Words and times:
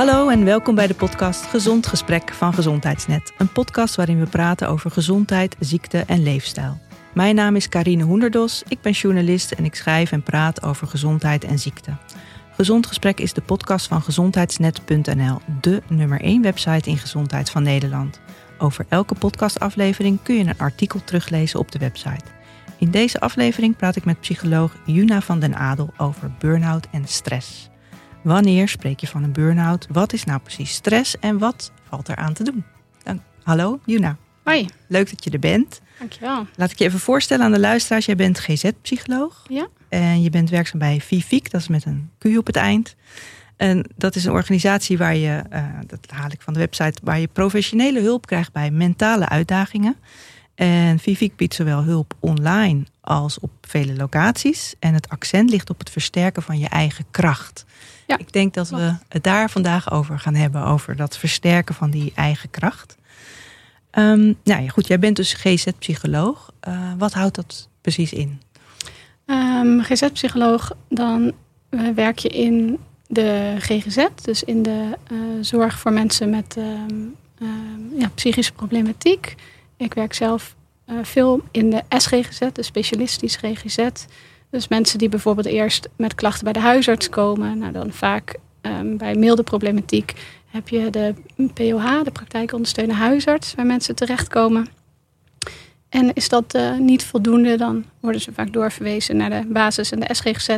Hallo 0.00 0.28
en 0.28 0.44
welkom 0.44 0.74
bij 0.74 0.86
de 0.86 0.94
podcast 0.94 1.46
Gezond 1.46 1.86
Gesprek 1.86 2.32
van 2.34 2.54
Gezondheidsnet. 2.54 3.32
Een 3.38 3.52
podcast 3.52 3.94
waarin 3.94 4.20
we 4.20 4.26
praten 4.26 4.68
over 4.68 4.90
gezondheid, 4.90 5.56
ziekte 5.58 5.98
en 6.06 6.22
leefstijl. 6.22 6.78
Mijn 7.14 7.34
naam 7.34 7.56
is 7.56 7.68
Karine 7.68 8.02
Hoenderdos, 8.04 8.62
ik 8.68 8.80
ben 8.80 8.92
journalist 8.92 9.52
en 9.52 9.64
ik 9.64 9.74
schrijf 9.74 10.12
en 10.12 10.22
praat 10.22 10.62
over 10.62 10.86
gezondheid 10.86 11.44
en 11.44 11.58
ziekte. 11.58 11.96
Gezond 12.56 12.86
Gesprek 12.86 13.20
is 13.20 13.32
de 13.32 13.40
podcast 13.40 13.86
van 13.86 14.02
gezondheidsnet.nl, 14.02 15.38
de 15.60 15.82
nummer 15.88 16.20
1 16.20 16.42
website 16.42 16.90
in 16.90 16.98
gezondheid 16.98 17.50
van 17.50 17.62
Nederland. 17.62 18.20
Over 18.58 18.86
elke 18.88 19.14
podcastaflevering 19.14 20.18
kun 20.22 20.34
je 20.34 20.44
een 20.44 20.58
artikel 20.58 21.04
teruglezen 21.04 21.58
op 21.58 21.72
de 21.72 21.78
website. 21.78 22.24
In 22.78 22.90
deze 22.90 23.20
aflevering 23.20 23.76
praat 23.76 23.96
ik 23.96 24.04
met 24.04 24.20
psycholoog 24.20 24.76
Juna 24.84 25.20
van 25.20 25.40
den 25.40 25.56
Adel 25.56 25.92
over 25.96 26.30
burn-out 26.38 26.86
en 26.90 27.06
stress. 27.06 27.69
Wanneer 28.22 28.68
spreek 28.68 29.00
je 29.00 29.06
van 29.06 29.22
een 29.22 29.32
burn-out? 29.32 29.86
Wat 29.90 30.12
is 30.12 30.24
nou 30.24 30.40
precies 30.40 30.72
stress 30.72 31.18
en 31.18 31.38
wat 31.38 31.72
valt 31.88 32.08
er 32.08 32.16
aan 32.16 32.32
te 32.32 32.44
doen? 32.44 32.64
Dan, 33.02 33.22
hallo, 33.42 33.80
Juna. 33.84 34.16
Hoi. 34.44 34.68
Leuk 34.88 35.10
dat 35.10 35.24
je 35.24 35.30
er 35.30 35.38
bent. 35.38 35.80
Dankjewel. 35.98 36.46
Laat 36.56 36.70
ik 36.70 36.78
je 36.78 36.84
even 36.84 37.00
voorstellen 37.00 37.44
aan 37.44 37.52
de 37.52 37.60
luisteraars. 37.60 38.06
Jij 38.06 38.16
bent 38.16 38.38
GZ-psycholoog. 38.38 39.44
Ja. 39.48 39.68
En 39.88 40.22
je 40.22 40.30
bent 40.30 40.50
werkzaam 40.50 40.78
bij 40.78 41.00
VIVIC, 41.00 41.50
dat 41.50 41.60
is 41.60 41.68
met 41.68 41.84
een 41.84 42.10
Q 42.18 42.24
op 42.24 42.46
het 42.46 42.56
eind. 42.56 42.96
En 43.56 43.90
dat 43.96 44.14
is 44.16 44.24
een 44.24 44.32
organisatie 44.32 44.98
waar 44.98 45.16
je, 45.16 45.42
uh, 45.52 45.64
dat 45.86 45.98
haal 46.06 46.30
ik 46.30 46.40
van 46.40 46.52
de 46.52 46.58
website, 46.58 47.00
waar 47.02 47.20
je 47.20 47.28
professionele 47.28 48.00
hulp 48.00 48.26
krijgt 48.26 48.52
bij 48.52 48.70
mentale 48.70 49.28
uitdagingen. 49.28 49.96
En 50.54 50.98
VIVIC 50.98 51.36
biedt 51.36 51.54
zowel 51.54 51.82
hulp 51.82 52.14
online 52.18 52.84
als 53.00 53.38
op 53.38 53.50
vele 53.60 53.94
locaties. 53.94 54.74
En 54.78 54.94
het 54.94 55.08
accent 55.08 55.50
ligt 55.50 55.70
op 55.70 55.78
het 55.78 55.90
versterken 55.90 56.42
van 56.42 56.58
je 56.58 56.68
eigen 56.68 57.04
kracht. 57.10 57.64
Ja, 58.10 58.18
ik 58.18 58.32
denk 58.32 58.54
dat 58.54 58.68
we 58.68 58.94
het 59.08 59.22
daar 59.22 59.50
vandaag 59.50 59.92
over 59.92 60.18
gaan 60.18 60.34
hebben, 60.34 60.64
over 60.64 60.96
dat 60.96 61.16
versterken 61.16 61.74
van 61.74 61.90
die 61.90 62.12
eigen 62.14 62.50
kracht. 62.50 62.96
Um, 63.92 64.38
nou 64.44 64.62
ja, 64.62 64.68
goed, 64.68 64.86
jij 64.86 64.98
bent 64.98 65.16
dus 65.16 65.32
GZ-psycholoog. 65.32 66.52
Uh, 66.68 66.92
wat 66.98 67.12
houdt 67.12 67.34
dat 67.34 67.68
precies 67.80 68.12
in? 68.12 68.40
Um, 69.26 69.82
GZ-psycholoog, 69.82 70.72
dan 70.88 71.32
uh, 71.70 71.94
werk 71.94 72.18
je 72.18 72.28
in 72.28 72.78
de 73.06 73.56
GGZ, 73.58 74.06
dus 74.22 74.42
in 74.42 74.62
de 74.62 74.96
uh, 75.12 75.18
zorg 75.40 75.78
voor 75.78 75.92
mensen 75.92 76.30
met 76.30 76.56
um, 76.58 77.16
ja, 77.98 78.10
psychische 78.14 78.52
problematiek. 78.52 79.34
Ik 79.76 79.94
werk 79.94 80.14
zelf 80.14 80.54
veel 81.02 81.40
in 81.50 81.70
de 81.70 81.82
SGGZ, 81.88 82.40
de 82.52 82.62
specialistisch 82.62 83.36
GGZ. 83.36 83.88
Dus 84.50 84.68
mensen 84.68 84.98
die 84.98 85.08
bijvoorbeeld 85.08 85.46
eerst 85.46 85.88
met 85.96 86.14
klachten 86.14 86.44
bij 86.44 86.52
de 86.52 86.60
huisarts 86.60 87.08
komen, 87.08 87.58
nou 87.58 87.72
dan 87.72 87.92
vaak 87.92 88.38
um, 88.62 88.96
bij 88.96 89.14
milde 89.14 89.42
problematiek 89.42 90.14
heb 90.46 90.68
je 90.68 90.90
de 90.90 91.14
POH, 91.54 92.04
de 92.04 92.10
praktijkondersteunende 92.10 93.00
huisarts, 93.00 93.54
waar 93.54 93.66
mensen 93.66 93.94
terechtkomen. 93.94 94.66
En 95.88 96.12
is 96.14 96.28
dat 96.28 96.54
uh, 96.54 96.78
niet 96.78 97.04
voldoende, 97.04 97.56
dan 97.56 97.84
worden 98.00 98.20
ze 98.20 98.32
vaak 98.32 98.52
doorverwezen 98.52 99.16
naar 99.16 99.30
de 99.30 99.46
basis 99.48 99.90
en 99.90 100.00
de 100.00 100.14
SGGZ. 100.14 100.56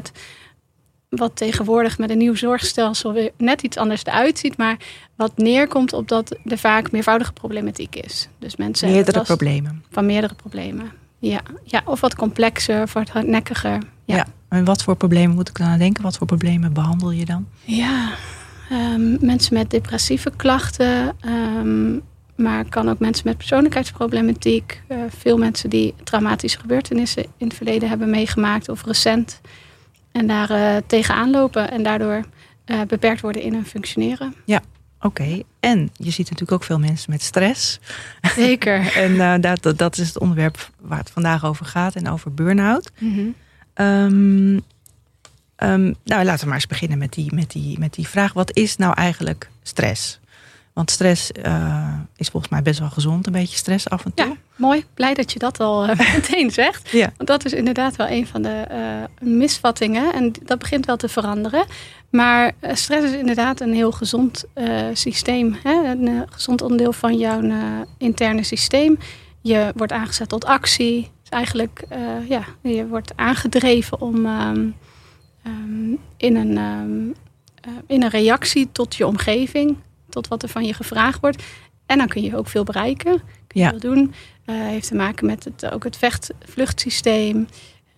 Wat 1.08 1.36
tegenwoordig 1.36 1.98
met 1.98 2.10
een 2.10 2.18
nieuw 2.18 2.34
zorgstelsel 2.34 3.12
weer 3.12 3.30
net 3.36 3.62
iets 3.62 3.76
anders 3.76 4.04
eruit 4.04 4.38
ziet. 4.38 4.56
Maar 4.56 4.76
wat 5.16 5.36
neerkomt 5.36 5.92
op 5.92 6.08
dat 6.08 6.36
er 6.44 6.58
vaak 6.58 6.92
meervoudige 6.92 7.32
problematiek 7.32 7.96
is. 7.96 8.28
Dus 8.38 8.56
mensen 8.56 8.90
meerdere 8.90 9.22
problemen. 9.22 9.84
Van 9.90 10.06
meerdere 10.06 10.34
problemen. 10.34 10.92
Ja, 11.22 11.40
ja, 11.64 11.82
of 11.84 12.00
wat 12.00 12.14
complexer, 12.14 12.82
of 12.82 12.92
wat 12.92 13.08
hardnekkiger. 13.08 13.78
Ja. 14.04 14.16
ja. 14.16 14.26
En 14.48 14.64
wat 14.64 14.82
voor 14.82 14.96
problemen 14.96 15.34
moet 15.34 15.48
ik 15.48 15.58
dan 15.58 15.66
aan 15.66 15.78
denken? 15.78 16.02
Wat 16.02 16.16
voor 16.16 16.26
problemen 16.26 16.72
behandel 16.72 17.10
je 17.10 17.24
dan? 17.24 17.46
Ja, 17.64 18.12
um, 18.72 19.16
mensen 19.20 19.54
met 19.54 19.70
depressieve 19.70 20.30
klachten. 20.36 21.16
Um, 21.26 22.02
maar 22.36 22.64
kan 22.64 22.88
ook 22.88 22.98
mensen 22.98 23.28
met 23.28 23.36
persoonlijkheidsproblematiek. 23.36 24.82
Uh, 24.88 24.98
veel 25.08 25.38
mensen 25.38 25.70
die 25.70 25.94
traumatische 26.04 26.58
gebeurtenissen 26.58 27.24
in 27.36 27.46
het 27.46 27.56
verleden 27.56 27.88
hebben 27.88 28.10
meegemaakt 28.10 28.68
of 28.68 28.84
recent. 28.84 29.40
En 30.12 30.26
daar 30.26 30.50
uh, 30.50 30.76
tegenaan 30.86 31.30
lopen 31.30 31.70
en 31.70 31.82
daardoor 31.82 32.24
uh, 32.66 32.80
beperkt 32.88 33.20
worden 33.20 33.42
in 33.42 33.54
hun 33.54 33.66
functioneren. 33.66 34.34
Ja, 34.44 34.62
Oké, 35.02 35.22
okay. 35.22 35.44
En 35.62 35.90
je 35.96 36.10
ziet 36.10 36.30
natuurlijk 36.30 36.52
ook 36.52 36.64
veel 36.64 36.78
mensen 36.78 37.10
met 37.10 37.22
stress. 37.22 37.80
Zeker. 38.34 38.92
en 39.04 39.12
uh, 39.12 39.34
dat, 39.40 39.78
dat 39.78 39.98
is 39.98 40.06
het 40.06 40.18
onderwerp 40.18 40.70
waar 40.80 40.98
het 40.98 41.10
vandaag 41.10 41.44
over 41.44 41.66
gaat 41.66 41.94
en 41.94 42.08
over 42.08 42.34
burn-out. 42.34 42.90
Mm 42.98 43.14
-hmm. 43.14 43.34
um, 43.86 44.60
um, 45.56 45.94
nou, 46.04 46.24
laten 46.24 46.40
we 46.40 46.46
maar 46.46 46.54
eens 46.54 46.66
beginnen 46.66 46.98
met 46.98 47.12
die, 47.12 47.34
met, 47.34 47.50
die, 47.50 47.78
met 47.78 47.94
die 47.94 48.08
vraag. 48.08 48.32
Wat 48.32 48.56
is 48.56 48.76
nou 48.76 48.94
eigenlijk 48.94 49.50
stress? 49.62 50.20
Want 50.72 50.90
stress 50.90 51.30
uh, 51.46 51.94
is 52.16 52.28
volgens 52.28 52.52
mij 52.52 52.62
best 52.62 52.78
wel 52.78 52.90
gezond, 52.90 53.26
een 53.26 53.32
beetje 53.32 53.56
stress 53.56 53.88
af 53.88 54.04
en 54.04 54.14
toe. 54.14 54.26
Ja, 54.26 54.36
mooi. 54.62 54.84
Blij 54.94 55.14
dat 55.14 55.32
je 55.32 55.38
dat 55.38 55.60
al 55.60 55.88
uh, 55.88 55.96
meteen 56.14 56.50
zegt. 56.50 56.90
Ja. 56.90 57.12
Want 57.16 57.28
dat 57.28 57.44
is 57.44 57.52
inderdaad 57.52 57.96
wel 57.96 58.08
een 58.08 58.26
van 58.26 58.42
de 58.42 58.64
uh, 58.70 59.28
misvattingen. 59.28 60.12
En 60.12 60.32
dat 60.42 60.58
begint 60.58 60.86
wel 60.86 60.96
te 60.96 61.08
veranderen. 61.08 61.64
Maar 62.10 62.52
stress 62.72 63.04
is 63.04 63.18
inderdaad 63.18 63.60
een 63.60 63.74
heel 63.74 63.92
gezond 63.92 64.44
systeem. 64.92 65.56
Hè? 65.62 65.90
Een 65.90 66.26
gezond 66.30 66.62
onderdeel 66.62 66.92
van 66.92 67.18
jouw 67.18 67.40
interne 67.98 68.42
systeem. 68.42 68.98
Je 69.40 69.72
wordt 69.76 69.92
aangezet 69.92 70.28
tot 70.28 70.44
actie. 70.44 71.10
Dus 71.20 71.30
eigenlijk, 71.30 71.84
ja, 72.28 72.44
je 72.62 72.86
wordt 72.86 73.12
aangedreven 73.16 74.00
om 74.00 74.26
um, 74.26 74.74
um, 75.46 75.98
in, 76.16 76.36
een, 76.36 76.58
um, 76.58 77.14
in 77.86 78.02
een 78.02 78.10
reactie 78.10 78.68
tot 78.72 78.94
je 78.94 79.06
omgeving 79.06 79.76
tot 80.12 80.28
wat 80.28 80.42
er 80.42 80.48
van 80.48 80.64
je 80.64 80.74
gevraagd 80.74 81.20
wordt. 81.20 81.42
En 81.86 81.98
dan 81.98 82.08
kun 82.08 82.22
je 82.22 82.36
ook 82.36 82.48
veel 82.48 82.64
bereiken. 82.64 83.22
Kun 83.46 83.60
je 83.60 83.60
ja. 83.60 83.70
veel 83.70 83.78
doen. 83.78 84.14
Uh, 84.46 84.56
heeft 84.56 84.88
te 84.88 84.94
maken 84.94 85.26
met 85.26 85.44
het, 85.44 85.70
ook 85.72 85.84
het 85.84 85.96
vecht-vluchtsysteem. 85.96 87.48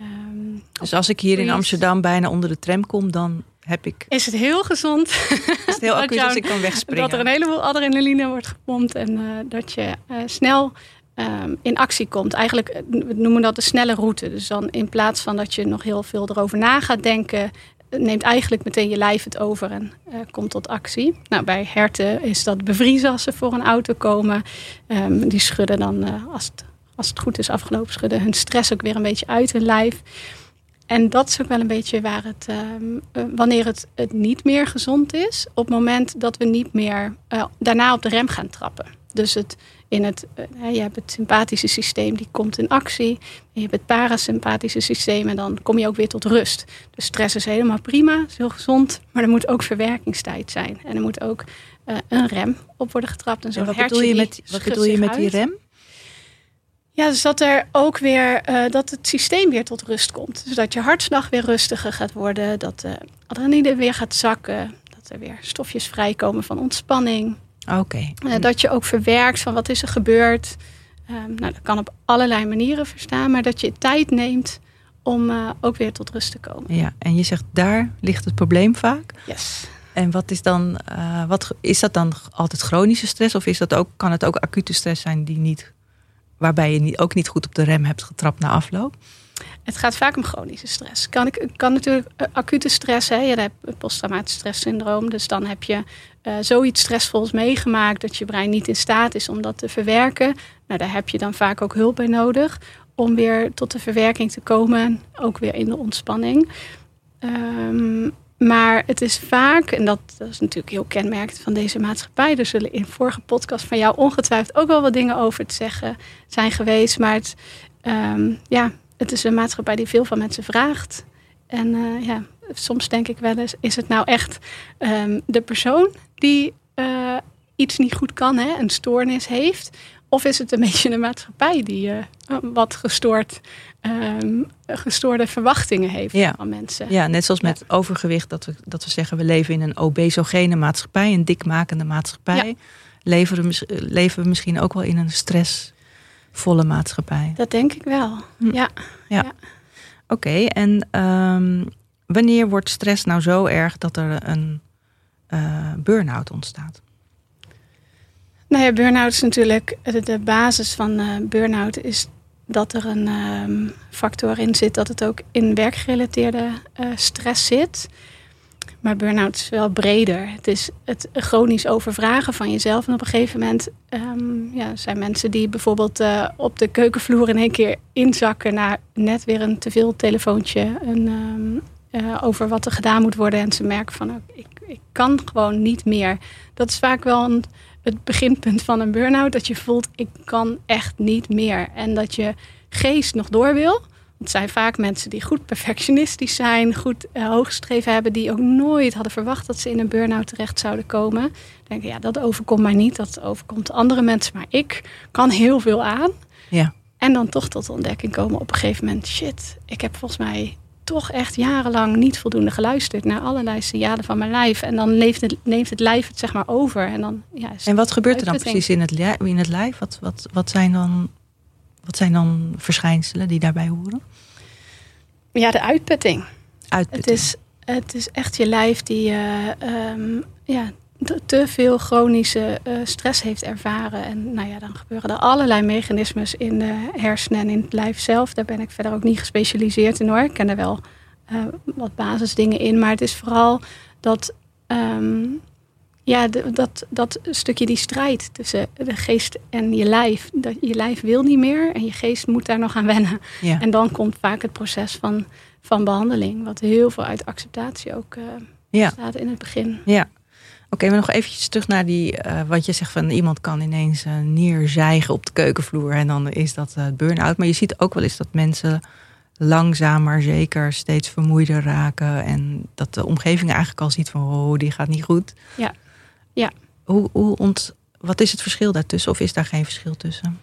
Um, 0.00 0.62
dus 0.72 0.92
als 0.92 1.08
ik 1.08 1.20
hier 1.20 1.38
in 1.38 1.50
Amsterdam 1.50 2.00
bijna 2.00 2.30
onder 2.30 2.48
de 2.48 2.58
tram 2.58 2.86
kom, 2.86 3.10
dan 3.10 3.44
heb 3.60 3.86
ik... 3.86 4.04
Is 4.08 4.26
het 4.26 4.34
heel 4.34 4.62
gezond. 4.62 5.08
Is 5.08 5.64
het 5.66 5.80
heel 5.80 5.94
acuut 6.02 6.18
als 6.18 6.34
ik 6.34 6.42
kan 6.42 6.60
wegspringen. 6.60 7.02
Dat 7.02 7.12
er 7.12 7.20
een 7.20 7.32
heleboel 7.32 7.62
adrenaline 7.62 8.28
wordt 8.28 8.46
gepompt. 8.46 8.94
En 8.94 9.10
uh, 9.10 9.20
dat 9.44 9.72
je 9.72 9.94
uh, 10.10 10.16
snel 10.26 10.72
um, 11.14 11.58
in 11.62 11.76
actie 11.76 12.08
komt. 12.08 12.32
Eigenlijk, 12.32 12.82
we 12.90 13.14
noemen 13.14 13.42
dat 13.42 13.54
de 13.54 13.60
snelle 13.60 13.94
route. 13.94 14.30
Dus 14.30 14.46
dan 14.46 14.68
in 14.68 14.88
plaats 14.88 15.20
van 15.20 15.36
dat 15.36 15.54
je 15.54 15.66
nog 15.66 15.82
heel 15.82 16.02
veel 16.02 16.28
erover 16.28 16.58
na 16.58 16.80
gaat 16.80 17.02
denken 17.02 17.50
neemt 17.98 18.22
eigenlijk 18.22 18.64
meteen 18.64 18.88
je 18.88 18.96
lijf 18.96 19.24
het 19.24 19.38
over 19.38 19.70
en 19.70 19.92
uh, 20.08 20.14
komt 20.30 20.50
tot 20.50 20.68
actie. 20.68 21.18
Nou, 21.28 21.44
bij 21.44 21.68
herten 21.72 22.22
is 22.22 22.44
dat 22.44 22.64
bevriezen 22.64 23.10
als 23.10 23.22
ze 23.22 23.32
voor 23.32 23.52
een 23.52 23.64
auto 23.64 23.94
komen. 23.94 24.42
Um, 24.88 25.28
die 25.28 25.40
schudden 25.40 25.78
dan, 25.78 26.08
uh, 26.08 26.26
als, 26.32 26.44
het, 26.44 26.64
als 26.94 27.08
het 27.08 27.18
goed 27.18 27.38
is 27.38 27.50
afgelopen, 27.50 27.92
schudden 27.92 28.22
hun 28.22 28.32
stress 28.32 28.72
ook 28.72 28.82
weer 28.82 28.96
een 28.96 29.02
beetje 29.02 29.26
uit 29.26 29.52
hun 29.52 29.64
lijf. 29.64 30.02
En 30.86 31.10
dat 31.10 31.28
is 31.28 31.40
ook 31.42 31.48
wel 31.48 31.60
een 31.60 31.66
beetje 31.66 32.00
waar 32.00 32.24
het, 32.24 32.46
um, 32.50 33.00
uh, 33.12 33.24
wanneer 33.36 33.64
het, 33.64 33.86
het 33.94 34.12
niet 34.12 34.44
meer 34.44 34.66
gezond 34.66 35.14
is, 35.14 35.46
op 35.54 35.64
het 35.64 35.74
moment 35.74 36.20
dat 36.20 36.36
we 36.36 36.44
niet 36.44 36.72
meer 36.72 37.14
daarna 37.58 37.92
op 37.92 38.02
de 38.02 38.08
rem 38.08 38.28
gaan 38.28 38.48
trappen. 38.48 38.86
Dus 39.12 39.34
het, 39.34 39.56
in 39.94 40.04
het, 40.04 40.26
uh, 40.36 40.74
je 40.74 40.80
hebt 40.80 40.96
het 40.96 41.10
sympathische 41.10 41.66
systeem, 41.66 42.16
die 42.16 42.28
komt 42.30 42.58
in 42.58 42.68
actie. 42.68 43.18
Je 43.52 43.60
hebt 43.60 43.72
het 43.72 43.86
parasympathische 43.86 44.80
systeem 44.80 45.28
en 45.28 45.36
dan 45.36 45.58
kom 45.62 45.78
je 45.78 45.86
ook 45.86 45.96
weer 45.96 46.08
tot 46.08 46.24
rust. 46.24 46.64
Dus 46.90 47.04
stress 47.04 47.34
is 47.34 47.44
helemaal 47.44 47.80
prima, 47.80 48.24
is 48.28 48.36
heel 48.36 48.48
gezond. 48.48 49.00
Maar 49.10 49.22
er 49.22 49.28
moet 49.28 49.48
ook 49.48 49.62
verwerkingstijd 49.62 50.50
zijn. 50.50 50.80
En 50.84 50.96
er 50.96 51.02
moet 51.02 51.20
ook 51.20 51.44
uh, 51.86 51.96
een 52.08 52.26
rem 52.26 52.56
op 52.76 52.92
worden 52.92 53.10
getrapt. 53.10 53.44
En, 53.44 53.52
zo 53.52 53.60
en 53.60 53.66
wat 53.66 53.76
bedoel 53.76 54.02
je 54.02 54.14
met, 54.14 54.42
wat 54.50 54.62
bedoel 54.62 54.84
je 54.84 54.98
met 54.98 55.14
die 55.14 55.28
rem? 55.28 55.54
Ja, 56.90 57.08
dus 57.08 57.22
dat 57.22 57.40
er 57.40 57.68
ook 57.72 57.98
weer 57.98 58.48
uh, 58.50 58.70
dat 58.70 58.90
het 58.90 59.08
systeem 59.08 59.50
weer 59.50 59.64
tot 59.64 59.82
rust 59.82 60.12
komt. 60.12 60.44
Dus 60.44 60.54
dat 60.54 60.72
je 60.72 60.80
hartslag 60.80 61.30
weer 61.30 61.44
rustiger 61.44 61.92
gaat 61.92 62.12
worden, 62.12 62.58
dat 62.58 62.80
de 62.80 62.98
adrenaline 63.26 63.76
weer 63.76 63.94
gaat 63.94 64.14
zakken, 64.14 64.74
dat 64.94 65.10
er 65.10 65.18
weer 65.18 65.38
stofjes 65.40 65.86
vrijkomen 65.86 66.44
van 66.44 66.58
ontspanning. 66.58 67.36
Oké. 67.66 67.78
Okay. 67.78 68.14
Uh, 68.26 68.38
dat 68.40 68.60
je 68.60 68.70
ook 68.70 68.84
verwerkt 68.84 69.40
van 69.40 69.54
wat 69.54 69.68
is 69.68 69.82
er 69.82 69.88
gebeurd. 69.88 70.56
Um, 71.10 71.34
nou, 71.34 71.52
dat 71.52 71.62
kan 71.62 71.78
op 71.78 71.92
allerlei 72.04 72.46
manieren 72.46 72.86
verstaan, 72.86 73.30
maar 73.30 73.42
dat 73.42 73.60
je 73.60 73.72
tijd 73.72 74.10
neemt 74.10 74.60
om 75.02 75.30
uh, 75.30 75.50
ook 75.60 75.76
weer 75.76 75.92
tot 75.92 76.10
rust 76.10 76.30
te 76.30 76.38
komen. 76.38 76.74
Ja, 76.74 76.94
en 76.98 77.14
je 77.14 77.22
zegt 77.22 77.44
daar 77.52 77.90
ligt 78.00 78.24
het 78.24 78.34
probleem 78.34 78.76
vaak. 78.76 79.14
Yes. 79.26 79.66
En 79.92 80.10
wat 80.10 80.30
is 80.30 80.42
dan, 80.42 80.78
uh, 80.92 81.24
wat, 81.24 81.54
is 81.60 81.80
dat 81.80 81.94
dan 81.94 82.12
altijd 82.30 82.62
chronische 82.62 83.06
stress 83.06 83.34
of 83.34 83.46
is 83.46 83.58
dat 83.58 83.74
ook, 83.74 83.88
kan 83.96 84.10
het 84.10 84.24
ook 84.24 84.36
acute 84.36 84.72
stress 84.72 85.02
zijn 85.02 85.24
die 85.24 85.38
niet, 85.38 85.72
waarbij 86.36 86.72
je 86.72 86.80
niet, 86.80 86.98
ook 86.98 87.14
niet 87.14 87.28
goed 87.28 87.46
op 87.46 87.54
de 87.54 87.62
rem 87.62 87.84
hebt 87.84 88.02
getrapt 88.02 88.40
na 88.40 88.48
afloop? 88.48 88.96
Het 89.62 89.76
gaat 89.76 89.96
vaak 89.96 90.16
om 90.16 90.24
chronische 90.24 90.66
stress. 90.66 91.08
Kan, 91.08 91.26
ik, 91.26 91.48
kan 91.56 91.72
natuurlijk 91.72 92.06
uh, 92.16 92.26
acute 92.32 92.68
stress, 92.68 93.08
hè? 93.08 93.16
je 93.16 93.34
hebt 93.34 93.78
posttraumatisch 93.78 94.34
stresssyndroom, 94.34 95.10
dus 95.10 95.28
dan 95.28 95.46
heb 95.46 95.62
je 95.62 95.82
uh, 96.22 96.34
zoiets 96.40 96.80
stressvols 96.80 97.32
meegemaakt 97.32 98.00
dat 98.00 98.16
je 98.16 98.24
brein 98.24 98.50
niet 98.50 98.68
in 98.68 98.76
staat 98.76 99.14
is 99.14 99.28
om 99.28 99.42
dat 99.42 99.58
te 99.58 99.68
verwerken. 99.68 100.34
Nou, 100.66 100.78
daar 100.78 100.92
heb 100.92 101.08
je 101.08 101.18
dan 101.18 101.34
vaak 101.34 101.62
ook 101.62 101.74
hulp 101.74 101.96
bij 101.96 102.06
nodig 102.06 102.60
om 102.94 103.14
weer 103.14 103.54
tot 103.54 103.70
de 103.70 103.78
verwerking 103.78 104.32
te 104.32 104.40
komen, 104.40 105.02
ook 105.14 105.38
weer 105.38 105.54
in 105.54 105.66
de 105.66 105.76
ontspanning. 105.76 106.48
Um, 107.20 108.14
maar 108.38 108.82
het 108.86 109.00
is 109.00 109.18
vaak, 109.18 109.70
en 109.70 109.84
dat, 109.84 109.98
dat, 110.18 110.28
is 110.28 110.40
natuurlijk 110.40 110.70
heel 110.70 110.84
kenmerkend 110.84 111.38
van 111.38 111.52
deze 111.52 111.78
maatschappij. 111.78 112.36
Er 112.36 112.46
zullen 112.46 112.72
in 112.72 112.86
vorige 112.86 113.20
podcast 113.20 113.64
van 113.64 113.78
jou 113.78 113.96
ongetwijfeld 113.96 114.56
ook 114.56 114.66
wel 114.66 114.82
wat 114.82 114.92
dingen 114.92 115.16
over 115.16 115.46
te 115.46 115.54
zeggen 115.54 115.96
zijn 116.26 116.50
geweest. 116.50 116.98
Maar 116.98 117.14
het, 117.14 117.34
ehm, 117.80 118.32
ja, 118.48 118.72
het 118.96 119.12
is 119.12 119.24
een 119.24 119.34
maatschappij 119.34 119.76
die 119.76 119.88
veel 119.88 120.04
van 120.04 120.18
mensen 120.18 120.42
vraagt. 120.42 121.04
En 121.46 121.74
uh, 121.74 122.06
ja, 122.06 122.22
soms 122.52 122.88
denk 122.88 123.08
ik 123.08 123.18
wel 123.18 123.38
eens, 123.38 123.54
is 123.60 123.76
het 123.76 123.88
nou 123.88 124.04
echt 124.04 124.38
um, 124.78 125.20
de 125.26 125.40
persoon 125.40 125.88
die 126.14 126.52
uh, 126.74 127.16
iets 127.56 127.78
niet 127.78 127.94
goed 127.94 128.12
kan, 128.12 128.36
hè, 128.36 128.58
een 128.58 128.70
stoornis 128.70 129.26
heeft? 129.26 129.76
Of 130.08 130.24
is 130.24 130.38
het 130.38 130.52
een 130.52 130.60
beetje 130.70 130.90
de 130.90 130.96
maatschappij 130.96 131.62
die 131.62 131.88
uh, 131.88 131.96
wat 132.42 132.74
gestoord, 132.74 133.40
um, 133.80 134.46
gestoorde 134.66 135.26
verwachtingen 135.26 135.90
heeft 135.90 136.14
ja. 136.14 136.34
van 136.36 136.48
mensen? 136.48 136.86
Ja, 136.90 137.06
net 137.06 137.24
zoals 137.24 137.40
met 137.40 137.64
overgewicht, 137.68 138.30
dat 138.30 138.44
we, 138.44 138.54
dat 138.64 138.84
we 138.84 138.90
zeggen 138.90 139.16
we 139.16 139.24
leven 139.24 139.54
in 139.54 139.60
een 139.60 139.76
obesogene 139.76 140.56
maatschappij, 140.56 141.12
een 141.12 141.24
dikmakende 141.24 141.84
maatschappij. 141.84 142.46
Ja. 142.46 142.54
Leven, 143.02 143.42
we, 143.42 143.66
leven 143.68 144.22
we 144.22 144.28
misschien 144.28 144.60
ook 144.60 144.72
wel 144.72 144.82
in 144.82 144.96
een 144.96 145.10
stressvolle 146.34 146.64
maatschappij? 146.64 147.32
Dat 147.36 147.50
denk 147.50 147.72
ik 147.72 147.82
wel, 147.82 148.16
hm. 148.38 148.54
ja. 148.54 148.68
ja. 149.08 149.22
ja. 149.22 149.32
Oké, 150.08 150.28
okay, 150.28 150.46
en 150.46 150.88
um, 151.00 151.68
wanneer 152.06 152.48
wordt 152.48 152.68
stress 152.68 153.04
nou 153.04 153.20
zo 153.20 153.46
erg 153.46 153.78
dat 153.78 153.96
er 153.96 154.28
een 154.28 154.60
uh, 155.30 155.72
burn-out 155.76 156.30
ontstaat? 156.30 156.82
Nou 158.48 158.64
ja, 158.64 158.72
burn-out 158.72 159.12
is 159.12 159.20
natuurlijk 159.20 159.78
de, 159.82 160.00
de 160.00 160.18
basis 160.18 160.74
van 160.74 161.00
uh, 161.00 161.16
burn-out 161.22 161.78
is 161.78 162.08
dat 162.46 162.72
er 162.72 162.86
een 162.86 163.08
um, 163.08 163.72
factor 163.90 164.38
in 164.38 164.54
zit 164.54 164.74
dat 164.74 164.88
het 164.88 165.04
ook 165.04 165.20
in 165.30 165.54
werkgerelateerde 165.54 166.50
uh, 166.80 166.86
stress 166.94 167.46
zit. 167.46 167.88
Maar 168.84 168.96
burn-out 168.96 169.34
is 169.34 169.48
wel 169.48 169.68
breder. 169.68 170.28
Het 170.28 170.46
is 170.46 170.70
het 170.84 171.08
chronisch 171.12 171.66
overvragen 171.66 172.34
van 172.34 172.50
jezelf. 172.50 172.86
En 172.86 172.94
op 172.94 173.00
een 173.00 173.06
gegeven 173.06 173.40
moment 173.40 173.68
um, 173.90 174.50
ja, 174.54 174.76
zijn 174.76 174.98
mensen 174.98 175.30
die 175.30 175.48
bijvoorbeeld 175.48 176.00
uh, 176.00 176.28
op 176.36 176.58
de 176.58 176.68
keukenvloer 176.68 177.28
in 177.28 177.36
één 177.36 177.50
keer 177.50 177.76
inzakken 177.92 178.54
naar 178.54 178.80
net 178.94 179.24
weer 179.24 179.40
een 179.40 179.58
te 179.58 179.70
veel 179.70 179.96
telefoontje 179.96 180.78
een, 180.82 181.06
um, 181.06 181.62
uh, 181.90 182.20
over 182.22 182.48
wat 182.48 182.66
er 182.66 182.72
gedaan 182.72 183.02
moet 183.02 183.14
worden. 183.14 183.40
En 183.40 183.52
ze 183.52 183.62
merken 183.62 183.94
van 183.94 184.22
ik, 184.34 184.46
ik 184.66 184.80
kan 184.92 185.20
gewoon 185.24 185.62
niet 185.62 185.84
meer. 185.84 186.18
Dat 186.54 186.68
is 186.68 186.78
vaak 186.78 187.04
wel 187.04 187.40
het 187.82 188.04
beginpunt 188.04 188.62
van 188.62 188.80
een 188.80 188.90
burn-out. 188.90 189.32
Dat 189.32 189.46
je 189.46 189.56
voelt 189.56 189.88
ik 189.94 190.08
kan 190.24 190.58
echt 190.66 190.98
niet 190.98 191.28
meer. 191.28 191.68
En 191.74 191.94
dat 191.94 192.14
je 192.14 192.34
geest 192.68 193.14
nog 193.14 193.28
door 193.28 193.54
wil. 193.54 193.82
Het 194.18 194.30
zijn 194.30 194.48
vaak 194.48 194.78
mensen 194.78 195.10
die 195.10 195.22
goed 195.22 195.46
perfectionistisch 195.46 196.34
zijn, 196.34 196.74
goed 196.74 197.06
uh, 197.12 197.28
hoogstreven 197.28 197.92
hebben, 197.92 198.12
die 198.12 198.30
ook 198.30 198.38
nooit 198.38 198.94
hadden 198.94 199.12
verwacht 199.12 199.46
dat 199.46 199.58
ze 199.58 199.70
in 199.70 199.78
een 199.78 199.88
burn-out 199.88 200.26
terecht 200.26 200.60
zouden 200.60 200.86
komen. 200.86 201.32
Denken, 201.68 201.88
ja, 201.88 201.98
dat 201.98 202.18
overkomt 202.18 202.60
mij 202.60 202.74
niet, 202.74 202.96
dat 202.96 203.20
overkomt 203.20 203.70
andere 203.70 204.02
mensen, 204.02 204.32
maar 204.34 204.46
ik 204.48 204.80
kan 205.10 205.30
heel 205.30 205.60
veel 205.60 205.84
aan. 205.84 206.10
Ja. 206.50 206.72
En 206.98 207.12
dan 207.12 207.28
toch 207.28 207.48
tot 207.48 207.66
de 207.66 207.72
ontdekking 207.72 208.12
komen 208.12 208.40
op 208.40 208.50
een 208.52 208.58
gegeven 208.58 208.84
moment, 208.84 209.06
shit, 209.06 209.56
ik 209.66 209.80
heb 209.80 209.96
volgens 209.96 210.20
mij 210.20 210.56
toch 210.84 211.10
echt 211.10 211.34
jarenlang 211.34 211.96
niet 211.96 212.18
voldoende 212.18 212.50
geluisterd 212.50 213.04
naar 213.04 213.20
allerlei 213.20 213.62
signalen 213.62 214.04
van 214.04 214.18
mijn 214.18 214.30
lijf. 214.30 214.62
En 214.62 214.76
dan 214.76 214.90
leeft 214.90 215.20
het, 215.20 215.36
neemt 215.42 215.70
het 215.70 215.80
lijf 215.80 216.08
het 216.08 216.18
zeg 216.18 216.32
maar 216.32 216.46
over. 216.46 216.86
En, 216.86 217.00
dan, 217.00 217.22
ja, 217.34 217.52
en 217.64 217.76
wat 217.76 217.90
gebeurt 217.90 218.20
er 218.20 218.26
dan 218.26 218.38
precies 218.38 218.68
in 218.68 218.80
het, 218.80 218.90
lijf, 218.90 219.16
in 219.18 219.38
het 219.38 219.48
lijf? 219.48 219.78
Wat, 219.78 219.98
wat, 220.00 220.26
wat, 220.32 220.50
zijn 220.50 220.72
dan, 220.72 221.10
wat 221.84 221.96
zijn 221.96 222.12
dan 222.12 222.54
verschijnselen 222.56 223.28
die 223.28 223.38
daarbij 223.38 223.68
horen? 223.68 224.02
Ja, 225.32 225.50
de 225.50 225.60
uitputting. 225.60 226.24
uitputting. 226.68 227.04
Het, 227.04 227.20
is, 227.20 227.34
het 227.64 227.94
is 227.94 228.10
echt 228.10 228.36
je 228.36 228.46
lijf 228.46 228.82
die 228.82 229.10
uh, 229.10 229.48
um, 229.92 230.24
ja, 230.44 230.70
te 231.26 231.46
veel 231.46 231.78
chronische 231.78 232.60
uh, 232.68 232.78
stress 232.84 233.22
heeft 233.22 233.42
ervaren. 233.42 234.04
En 234.04 234.34
nou 234.34 234.48
ja, 234.48 234.58
dan 234.58 234.74
gebeuren 234.74 235.10
er 235.10 235.16
allerlei 235.16 235.62
mechanismes 235.62 236.34
in 236.34 236.58
de 236.58 236.90
hersenen 236.92 237.40
en 237.40 237.48
in 237.48 237.60
het 237.60 237.72
lijf 237.72 238.00
zelf. 238.00 238.34
Daar 238.34 238.44
ben 238.44 238.60
ik 238.60 238.70
verder 238.70 238.92
ook 238.92 239.02
niet 239.02 239.18
gespecialiseerd 239.18 240.00
in 240.00 240.08
hoor. 240.08 240.18
Ik 240.18 240.34
ken 240.34 240.48
er 240.48 240.56
wel 240.56 240.80
uh, 241.32 241.44
wat 241.64 241.94
basisdingen 241.94 242.58
in. 242.58 242.78
Maar 242.78 242.90
het 242.90 243.00
is 243.00 243.14
vooral 243.14 243.60
dat, 244.00 244.34
um, 244.66 245.40
ja, 246.04 246.28
de, 246.28 246.50
dat, 246.50 246.86
dat 246.88 247.18
stukje 247.30 247.66
die 247.66 247.76
strijd 247.76 248.28
tussen 248.32 248.66
de 248.74 248.96
geest 248.96 249.38
en 249.50 249.74
je 249.74 249.84
lijf. 249.84 250.30
Dat 250.32 250.54
je 250.60 250.74
lijf 250.74 251.00
wil 251.00 251.22
niet 251.22 251.38
meer 251.38 251.74
en 251.74 251.84
je 251.84 251.92
geest 251.92 252.26
moet 252.26 252.46
daar 252.46 252.58
nog 252.58 252.76
aan 252.76 252.86
wennen. 252.86 253.20
Ja. 253.40 253.60
En 253.60 253.70
dan 253.70 253.90
komt 253.90 254.16
vaak 254.20 254.42
het 254.42 254.52
proces 254.52 254.96
van, 255.00 255.24
van 255.60 255.84
behandeling. 255.84 256.44
Wat 256.44 256.60
heel 256.60 256.90
veel 256.90 257.04
uit 257.04 257.26
acceptatie 257.26 257.96
ook 257.96 258.14
uh, 258.14 258.24
ja. 258.70 258.90
staat 258.90 259.16
in 259.16 259.28
het 259.28 259.38
begin. 259.38 259.78
Ja. 259.84 260.08
Oké, 260.70 260.86
maar 260.86 260.96
nog 260.96 261.10
eventjes 261.10 261.48
terug 261.48 261.68
naar 261.68 261.86
die, 261.86 262.26
uh, 262.26 262.40
wat 262.46 262.66
je 262.66 262.72
zegt 262.72 262.90
van 262.90 263.10
iemand 263.10 263.40
kan 263.40 263.60
ineens 263.60 264.06
uh, 264.06 264.12
neerzijgen 264.18 265.14
op 265.14 265.26
de 265.26 265.32
keukenvloer 265.32 265.92
en 265.92 266.06
dan 266.06 266.28
is 266.28 266.54
dat 266.54 266.74
uh, 266.78 266.86
burn-out. 266.96 267.36
Maar 267.36 267.46
je 267.46 267.52
ziet 267.52 267.78
ook 267.78 267.94
wel 267.94 268.02
eens 268.02 268.16
dat 268.16 268.28
mensen 268.32 268.80
langzamer 269.36 270.22
zeker 270.22 270.72
steeds 270.72 271.08
vermoeider 271.08 271.62
raken 271.62 272.24
en 272.24 272.62
dat 272.74 272.94
de 272.94 273.06
omgeving 273.06 273.50
eigenlijk 273.50 273.80
al 273.80 273.90
ziet 273.90 274.10
van 274.10 274.22
oh, 274.22 274.56
die 274.56 274.70
gaat 274.70 274.88
niet 274.88 275.04
goed. 275.04 275.34
Ja, 275.56 275.74
ja. 276.34 276.50
Hoe, 276.84 277.08
hoe 277.12 277.36
ont, 277.36 277.74
wat 277.98 278.20
is 278.20 278.30
het 278.30 278.42
verschil 278.42 278.72
daartussen 278.72 279.10
of 279.10 279.20
is 279.20 279.32
daar 279.32 279.44
geen 279.44 279.64
verschil 279.64 279.96
tussen? 279.96 280.38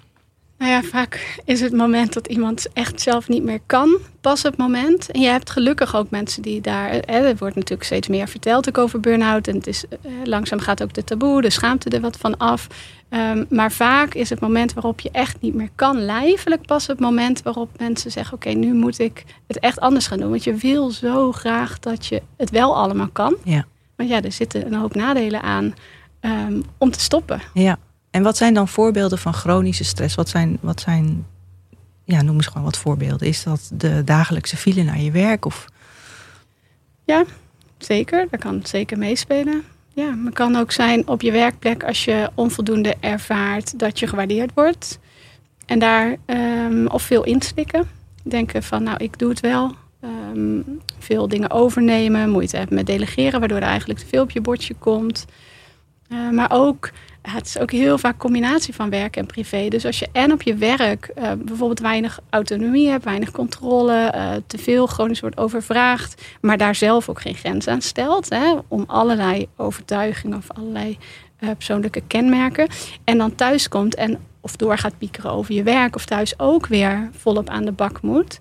Nou 0.61 0.73
ja, 0.73 0.81
vaak 0.81 1.39
is 1.45 1.61
het 1.61 1.73
moment 1.73 2.13
dat 2.13 2.27
iemand 2.27 2.67
echt 2.73 3.01
zelf 3.01 3.27
niet 3.27 3.43
meer 3.43 3.59
kan, 3.65 3.97
pas 4.21 4.43
het 4.43 4.57
moment. 4.57 5.11
En 5.11 5.21
je 5.21 5.27
hebt 5.27 5.49
gelukkig 5.49 5.95
ook 5.95 6.09
mensen 6.09 6.41
die 6.41 6.61
daar. 6.61 6.89
Hè, 6.89 6.99
er 7.05 7.35
wordt 7.37 7.55
natuurlijk 7.55 7.83
steeds 7.83 8.07
meer 8.07 8.27
verteld 8.27 8.67
ook 8.67 8.77
over 8.77 8.99
burn-out. 8.99 9.47
En 9.47 9.55
het 9.55 9.67
is, 9.67 9.85
eh, 9.87 10.11
langzaam 10.23 10.59
gaat 10.59 10.83
ook 10.83 10.93
de 10.93 11.03
taboe, 11.03 11.41
de 11.41 11.49
schaamte 11.49 11.89
er 11.89 12.01
wat 12.01 12.17
van 12.17 12.37
af. 12.37 12.67
Um, 13.09 13.45
maar 13.49 13.71
vaak 13.71 14.13
is 14.13 14.29
het 14.29 14.39
moment 14.39 14.73
waarop 14.73 14.99
je 14.99 15.09
echt 15.11 15.41
niet 15.41 15.53
meer 15.53 15.69
kan, 15.75 16.05
lijfelijk 16.05 16.65
pas 16.65 16.87
het 16.87 16.99
moment 16.99 17.41
waarop 17.41 17.69
mensen 17.79 18.11
zeggen: 18.11 18.33
Oké, 18.33 18.47
okay, 18.47 18.61
nu 18.61 18.73
moet 18.73 18.99
ik 18.99 19.23
het 19.47 19.59
echt 19.59 19.79
anders 19.79 20.07
gaan 20.07 20.19
doen. 20.19 20.29
Want 20.29 20.43
je 20.43 20.53
wil 20.53 20.89
zo 20.89 21.31
graag 21.31 21.79
dat 21.79 22.05
je 22.05 22.21
het 22.37 22.49
wel 22.49 22.75
allemaal 22.75 23.09
kan. 23.11 23.35
Ja. 23.43 23.65
Maar 24.01 24.09
ja, 24.09 24.21
er 24.21 24.31
zitten 24.31 24.65
een 24.65 24.73
hoop 24.73 24.95
nadelen 24.95 25.41
aan 25.41 25.73
um, 26.21 26.63
om 26.77 26.91
te 26.91 26.99
stoppen. 26.99 27.41
Ja. 27.53 27.79
En 28.11 28.23
wat 28.23 28.37
zijn 28.37 28.53
dan 28.53 28.67
voorbeelden 28.67 29.17
van 29.17 29.33
chronische 29.33 29.83
stress? 29.83 30.15
Wat 30.15 30.29
zijn, 30.29 30.57
wat 30.61 30.81
zijn 30.81 31.25
ja, 32.03 32.21
noem 32.21 32.35
eens 32.35 32.47
gewoon 32.47 32.63
wat 32.63 32.77
voorbeelden. 32.77 33.27
Is 33.27 33.43
dat 33.43 33.71
de 33.73 34.03
dagelijkse 34.03 34.57
file 34.57 34.83
naar 34.83 34.99
je 34.99 35.11
werk? 35.11 35.45
Of? 35.45 35.65
Ja, 37.05 37.23
zeker. 37.77 38.27
Dat 38.31 38.39
kan 38.39 38.59
zeker 38.63 38.97
meespelen. 38.97 39.63
Ja, 39.93 40.09
maar 40.09 40.25
het 40.25 40.33
kan 40.33 40.55
ook 40.55 40.71
zijn 40.71 41.07
op 41.07 41.21
je 41.21 41.31
werkplek 41.31 41.83
als 41.83 42.05
je 42.05 42.29
onvoldoende 42.35 42.95
ervaart 42.99 43.79
dat 43.79 43.99
je 43.99 44.07
gewaardeerd 44.07 44.51
wordt. 44.53 44.99
En 45.65 45.79
daar 45.79 46.15
um, 46.25 46.87
of 46.87 47.01
veel 47.01 47.23
inslikken. 47.23 47.89
Denken 48.23 48.63
van, 48.63 48.83
nou, 48.83 48.97
ik 49.03 49.19
doe 49.19 49.29
het 49.29 49.39
wel. 49.39 49.75
Um, 50.03 50.81
veel 50.99 51.27
dingen 51.27 51.49
overnemen, 51.49 52.29
moeite 52.29 52.57
hebben 52.57 52.75
met 52.75 52.85
delegeren, 52.85 53.39
waardoor 53.39 53.57
er 53.57 53.63
eigenlijk 53.63 53.99
te 53.99 54.05
veel 54.05 54.21
op 54.23 54.31
je 54.31 54.41
bordje 54.41 54.73
komt. 54.79 55.25
Uh, 56.09 56.29
maar 56.29 56.51
ook 56.51 56.91
het 57.21 57.45
is 57.45 57.59
ook 57.59 57.71
heel 57.71 57.97
vaak 57.97 58.17
combinatie 58.17 58.75
van 58.75 58.89
werk 58.89 59.15
en 59.15 59.25
privé. 59.25 59.67
Dus 59.67 59.85
als 59.85 59.99
je 59.99 60.07
en 60.11 60.31
op 60.31 60.41
je 60.41 60.55
werk 60.55 61.11
uh, 61.17 61.31
bijvoorbeeld 61.37 61.79
weinig 61.79 62.19
autonomie 62.29 62.89
hebt, 62.89 63.03
weinig 63.03 63.31
controle, 63.31 64.13
uh, 64.15 64.31
te 64.47 64.57
veel 64.57 64.87
chronisch 64.87 65.19
wordt 65.19 65.37
overvraagd, 65.37 66.21
maar 66.41 66.57
daar 66.57 66.75
zelf 66.75 67.09
ook 67.09 67.21
geen 67.21 67.35
grens 67.35 67.67
aan 67.67 67.81
stelt, 67.81 68.29
hè, 68.29 68.53
om 68.67 68.83
allerlei 68.87 69.47
overtuigingen 69.57 70.37
of 70.37 70.51
allerlei 70.51 70.97
persoonlijke 71.39 72.01
kenmerken, 72.07 72.67
en 73.03 73.17
dan 73.17 73.35
thuis 73.35 73.67
komt 73.67 73.95
en 73.95 74.19
of 74.41 74.55
door 74.55 74.77
gaat 74.77 74.97
piekeren 74.97 75.31
over 75.31 75.53
je 75.53 75.63
werk 75.63 75.95
of 75.95 76.05
thuis 76.05 76.39
ook 76.39 76.67
weer 76.67 77.09
volop 77.11 77.49
aan 77.49 77.65
de 77.65 77.71
bak 77.71 78.01
moet. 78.01 78.39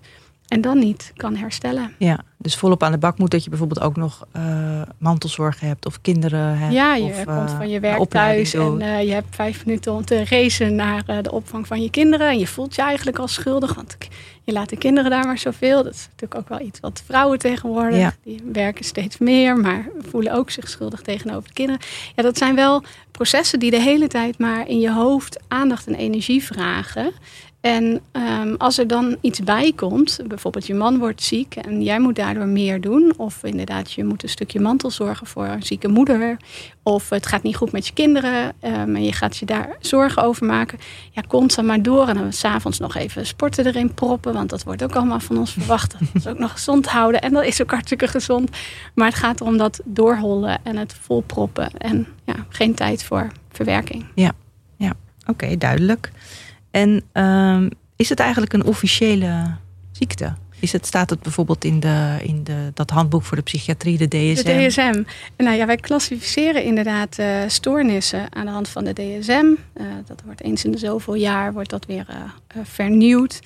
En 0.51 0.61
dan 0.61 0.79
niet 0.79 1.11
kan 1.15 1.35
herstellen. 1.35 1.93
Ja, 1.97 2.19
dus 2.37 2.55
volop 2.55 2.83
aan 2.83 2.91
de 2.91 2.97
bak 2.97 3.17
moet 3.17 3.31
dat 3.31 3.43
je 3.43 3.49
bijvoorbeeld 3.49 3.81
ook 3.81 3.95
nog 3.95 4.27
uh, 4.35 4.81
mantelzorg 4.97 5.59
hebt 5.59 5.85
of 5.85 6.01
kinderen 6.01 6.57
hebt. 6.57 6.73
Ja, 6.73 6.95
je 6.95 7.03
of, 7.03 7.23
komt 7.23 7.51
van 7.51 7.69
je 7.69 7.79
werk 7.79 8.09
thuis 8.09 8.53
en 8.53 8.81
uh, 8.81 9.03
je 9.03 9.11
hebt 9.11 9.35
vijf 9.35 9.65
minuten 9.65 9.93
om 9.93 10.05
te 10.05 10.25
racen 10.25 10.75
naar 10.75 11.03
uh, 11.07 11.17
de 11.21 11.31
opvang 11.31 11.67
van 11.67 11.81
je 11.81 11.89
kinderen. 11.89 12.29
En 12.29 12.39
je 12.39 12.47
voelt 12.47 12.75
je 12.75 12.81
eigenlijk 12.81 13.19
al 13.19 13.27
schuldig, 13.27 13.73
want 13.73 13.97
je 14.43 14.51
laat 14.51 14.69
de 14.69 14.77
kinderen 14.77 15.11
daar 15.11 15.25
maar 15.25 15.37
zoveel. 15.37 15.83
Dat 15.83 15.93
is 15.93 16.03
natuurlijk 16.03 16.35
ook 16.35 16.49
wel 16.49 16.67
iets 16.67 16.79
wat 16.79 17.03
vrouwen 17.05 17.39
tegenwoordig, 17.39 17.99
ja. 17.99 18.13
die 18.23 18.41
werken 18.51 18.85
steeds 18.85 19.17
meer, 19.17 19.57
maar 19.57 19.89
voelen 20.09 20.33
ook 20.33 20.49
zich 20.49 20.69
schuldig 20.69 21.01
tegenover 21.01 21.47
de 21.47 21.53
kinderen. 21.53 21.81
Ja, 22.15 22.23
dat 22.23 22.37
zijn 22.37 22.55
wel 22.55 22.83
processen 23.11 23.59
die 23.59 23.71
de 23.71 23.81
hele 23.81 24.07
tijd 24.07 24.37
maar 24.37 24.67
in 24.67 24.79
je 24.79 24.91
hoofd 24.91 25.39
aandacht 25.47 25.87
en 25.87 25.95
energie 25.95 26.43
vragen. 26.43 27.11
En 27.61 28.01
um, 28.11 28.55
als 28.57 28.77
er 28.77 28.87
dan 28.87 29.17
iets 29.21 29.39
bij 29.39 29.73
komt, 29.75 30.19
bijvoorbeeld 30.27 30.67
je 30.67 30.73
man 30.73 30.97
wordt 30.97 31.23
ziek 31.23 31.55
en 31.55 31.83
jij 31.83 31.99
moet 31.99 32.15
daardoor 32.15 32.47
meer 32.47 32.81
doen, 32.81 33.13
of 33.17 33.43
inderdaad 33.43 33.91
je 33.91 34.03
moet 34.03 34.23
een 34.23 34.29
stukje 34.29 34.59
mantel 34.59 34.91
zorgen 34.91 35.27
voor 35.27 35.45
een 35.45 35.63
zieke 35.63 35.87
moeder, 35.87 36.37
of 36.83 37.09
het 37.09 37.25
gaat 37.25 37.43
niet 37.43 37.55
goed 37.55 37.71
met 37.71 37.87
je 37.87 37.93
kinderen 37.93 38.53
um, 38.61 38.95
en 38.95 39.03
je 39.03 39.13
gaat 39.13 39.37
je 39.37 39.45
daar 39.45 39.77
zorgen 39.79 40.23
over 40.23 40.45
maken, 40.45 40.79
ja, 41.11 41.21
constant 41.27 41.67
maar 41.67 41.81
door 41.81 42.07
en 42.07 42.15
dan 42.15 42.33
s'avonds 42.33 42.79
nog 42.79 42.95
even 42.95 43.25
sporten 43.25 43.65
erin 43.65 43.93
proppen, 43.93 44.33
want 44.33 44.49
dat 44.49 44.63
wordt 44.63 44.83
ook 44.83 44.95
allemaal 44.95 45.19
van 45.19 45.37
ons 45.37 45.53
verwacht. 45.53 45.91
Dat 45.99 46.09
is 46.13 46.27
ook 46.27 46.39
nog 46.39 46.51
gezond 46.51 46.87
houden 46.87 47.21
en 47.21 47.33
dat 47.33 47.45
is 47.45 47.61
ook 47.61 47.71
hartstikke 47.71 48.07
gezond. 48.07 48.57
Maar 48.93 49.07
het 49.07 49.15
gaat 49.15 49.41
erom 49.41 49.57
dat 49.57 49.81
doorhollen 49.85 50.59
en 50.63 50.77
het 50.77 50.93
volproppen 51.01 51.77
en 51.77 52.07
ja, 52.25 52.35
geen 52.49 52.73
tijd 52.73 53.03
voor 53.03 53.31
verwerking. 53.51 54.05
Ja, 54.15 54.31
ja. 54.77 54.93
oké, 55.25 55.57
duidelijk. 55.57 56.11
En 56.71 57.03
um, 57.13 57.69
is 57.95 58.09
het 58.09 58.19
eigenlijk 58.19 58.53
een 58.53 58.63
officiële 58.65 59.55
ziekte? 59.91 60.33
Is 60.59 60.71
het, 60.71 60.85
staat 60.85 61.09
het 61.09 61.21
bijvoorbeeld 61.21 61.63
in, 61.63 61.79
de, 61.79 62.17
in 62.23 62.43
de, 62.43 62.71
dat 62.73 62.89
handboek 62.89 63.23
voor 63.23 63.37
de 63.37 63.43
psychiatrie, 63.43 63.97
de 63.97 64.07
DSM? 64.07 64.43
De 64.43 64.67
DSM. 64.67 65.03
Nou 65.37 65.57
ja, 65.57 65.65
wij 65.65 65.75
klassificeren 65.75 66.63
inderdaad 66.63 67.19
uh, 67.19 67.41
stoornissen 67.47 68.35
aan 68.35 68.45
de 68.45 68.51
hand 68.51 68.69
van 68.69 68.83
de 68.83 68.93
DSM. 68.93 69.45
Eh, 69.73 69.85
dat 70.05 70.21
wordt 70.25 70.41
eens 70.41 70.65
in 70.65 70.71
de 70.71 70.77
zoveel 70.77 71.15
jaar 71.15 71.53
wordt 71.53 71.69
dat 71.69 71.85
weer 71.85 72.05
vernieuwd. 72.63 73.39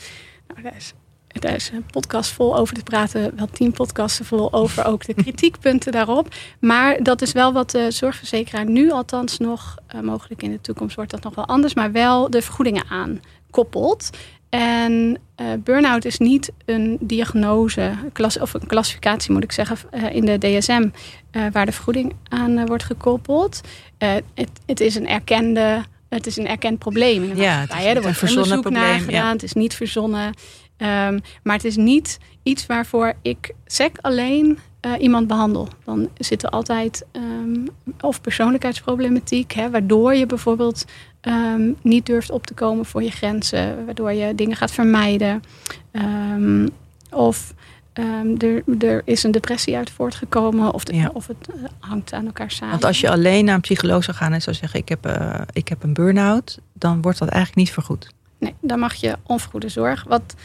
Nou, 0.47 0.61
daar 0.61 0.75
is, 0.77 0.93
daar 1.39 1.55
is 1.55 1.69
een 1.73 1.85
podcast 1.91 2.31
vol 2.31 2.57
over 2.57 2.75
te 2.75 2.83
praten. 2.83 3.35
Wel 3.35 3.47
tien 3.47 3.71
podcasten 3.71 4.25
vol 4.25 4.53
over 4.53 4.85
ook 4.85 5.05
de 5.05 5.13
kritiekpunten 5.13 5.91
daarop. 5.91 6.35
Maar 6.59 7.03
dat 7.03 7.21
is 7.21 7.31
wel 7.31 7.53
wat 7.53 7.71
de 7.71 7.91
zorgverzekeraar 7.91 8.65
nu 8.65 8.91
althans 8.91 9.37
nog... 9.37 9.75
mogelijk 10.01 10.43
in 10.43 10.51
de 10.51 10.61
toekomst 10.61 10.95
wordt 10.95 11.11
dat 11.11 11.23
nog 11.23 11.35
wel 11.35 11.45
anders... 11.45 11.73
maar 11.73 11.91
wel 11.91 12.29
de 12.29 12.41
vergoedingen 12.41 12.85
aankoppelt. 12.89 14.09
En 14.49 15.17
uh, 15.41 15.47
burn-out 15.63 16.05
is 16.05 16.17
niet 16.17 16.51
een 16.65 16.97
diagnose, 17.01 17.91
of 18.41 18.53
een 18.53 18.67
klassificatie 18.67 19.31
moet 19.31 19.43
ik 19.43 19.51
zeggen, 19.51 19.77
uh, 19.91 20.15
in 20.15 20.25
de 20.25 20.37
DSM, 20.37 20.89
waar 21.51 21.65
de 21.65 21.71
vergoeding 21.71 22.13
aan 22.29 22.65
wordt 22.65 22.83
gekoppeld. 22.83 23.61
Het, 23.97 24.49
het, 24.65 24.79
is 24.79 24.95
een 24.95 25.07
erkende, 25.07 25.83
het 26.09 26.27
is 26.27 26.37
een 26.37 26.47
erkend 26.47 26.79
probleem. 26.79 27.23
In 27.23 27.35
de 27.35 27.41
ja, 27.41 27.59
het 27.59 27.69
is 27.69 27.85
er 27.85 28.01
wordt 28.01 28.21
onderzoek 28.21 28.61
probleem, 28.61 28.81
naar 28.81 28.99
gedaan, 28.99 29.25
ja. 29.25 29.31
het 29.31 29.43
is 29.43 29.53
niet 29.53 29.73
verzonnen. 29.73 30.33
Um, 30.77 31.21
maar 31.43 31.55
het 31.55 31.63
is 31.63 31.75
niet 31.75 32.19
iets 32.43 32.65
waarvoor 32.65 33.13
ik 33.21 33.53
sec 33.65 33.97
alleen 34.01 34.59
iemand 34.99 35.27
behandel. 35.27 35.67
Dan 35.83 36.09
zit 36.17 36.43
er 36.43 36.49
altijd 36.49 37.05
um, 37.11 37.67
of 38.01 38.21
persoonlijkheidsproblematiek, 38.21 39.51
hè, 39.51 39.69
waardoor 39.69 40.15
je 40.15 40.25
bijvoorbeeld 40.25 40.85
um, 41.21 41.75
niet 41.81 42.05
durft 42.05 42.29
op 42.29 42.45
te 42.47 42.53
komen 42.53 42.85
voor 42.85 43.03
je 43.03 43.11
grenzen, 43.11 43.85
waardoor 43.85 44.11
je 44.11 44.35
dingen 44.35 44.55
gaat 44.55 44.71
vermijden. 44.71 45.43
Of 47.11 47.53
er, 47.93 48.63
er, 48.79 49.01
is 49.05 49.23
een 49.23 49.31
depressie 49.31 49.75
uit 49.75 49.89
voortgekomen, 49.89 50.73
of, 50.73 50.83
de, 50.83 50.95
ja. 50.95 51.09
of 51.13 51.27
het 51.27 51.49
uh, 51.55 51.63
hangt 51.79 52.13
aan 52.13 52.25
elkaar 52.25 52.51
samen. 52.51 52.71
Want 52.71 52.85
als 52.85 52.99
je 52.99 53.09
alleen 53.09 53.45
naar 53.45 53.55
een 53.55 53.61
psycholoog 53.61 54.03
zou 54.03 54.17
gaan 54.17 54.33
en 54.33 54.41
zou 54.41 54.55
zeggen: 54.55 54.79
Ik 54.79 54.89
heb, 54.89 55.07
uh, 55.07 55.41
ik 55.53 55.67
heb 55.67 55.83
een 55.83 55.93
burn-out, 55.93 56.59
dan 56.73 57.01
wordt 57.01 57.19
dat 57.19 57.27
eigenlijk 57.27 57.57
niet 57.57 57.73
vergoed. 57.73 58.13
Nee, 58.45 58.55
dan 58.61 58.79
mag 58.79 58.93
je 58.93 59.17
onvergoede 59.23 59.69
zorg. 59.69 60.03
Wat 60.07 60.35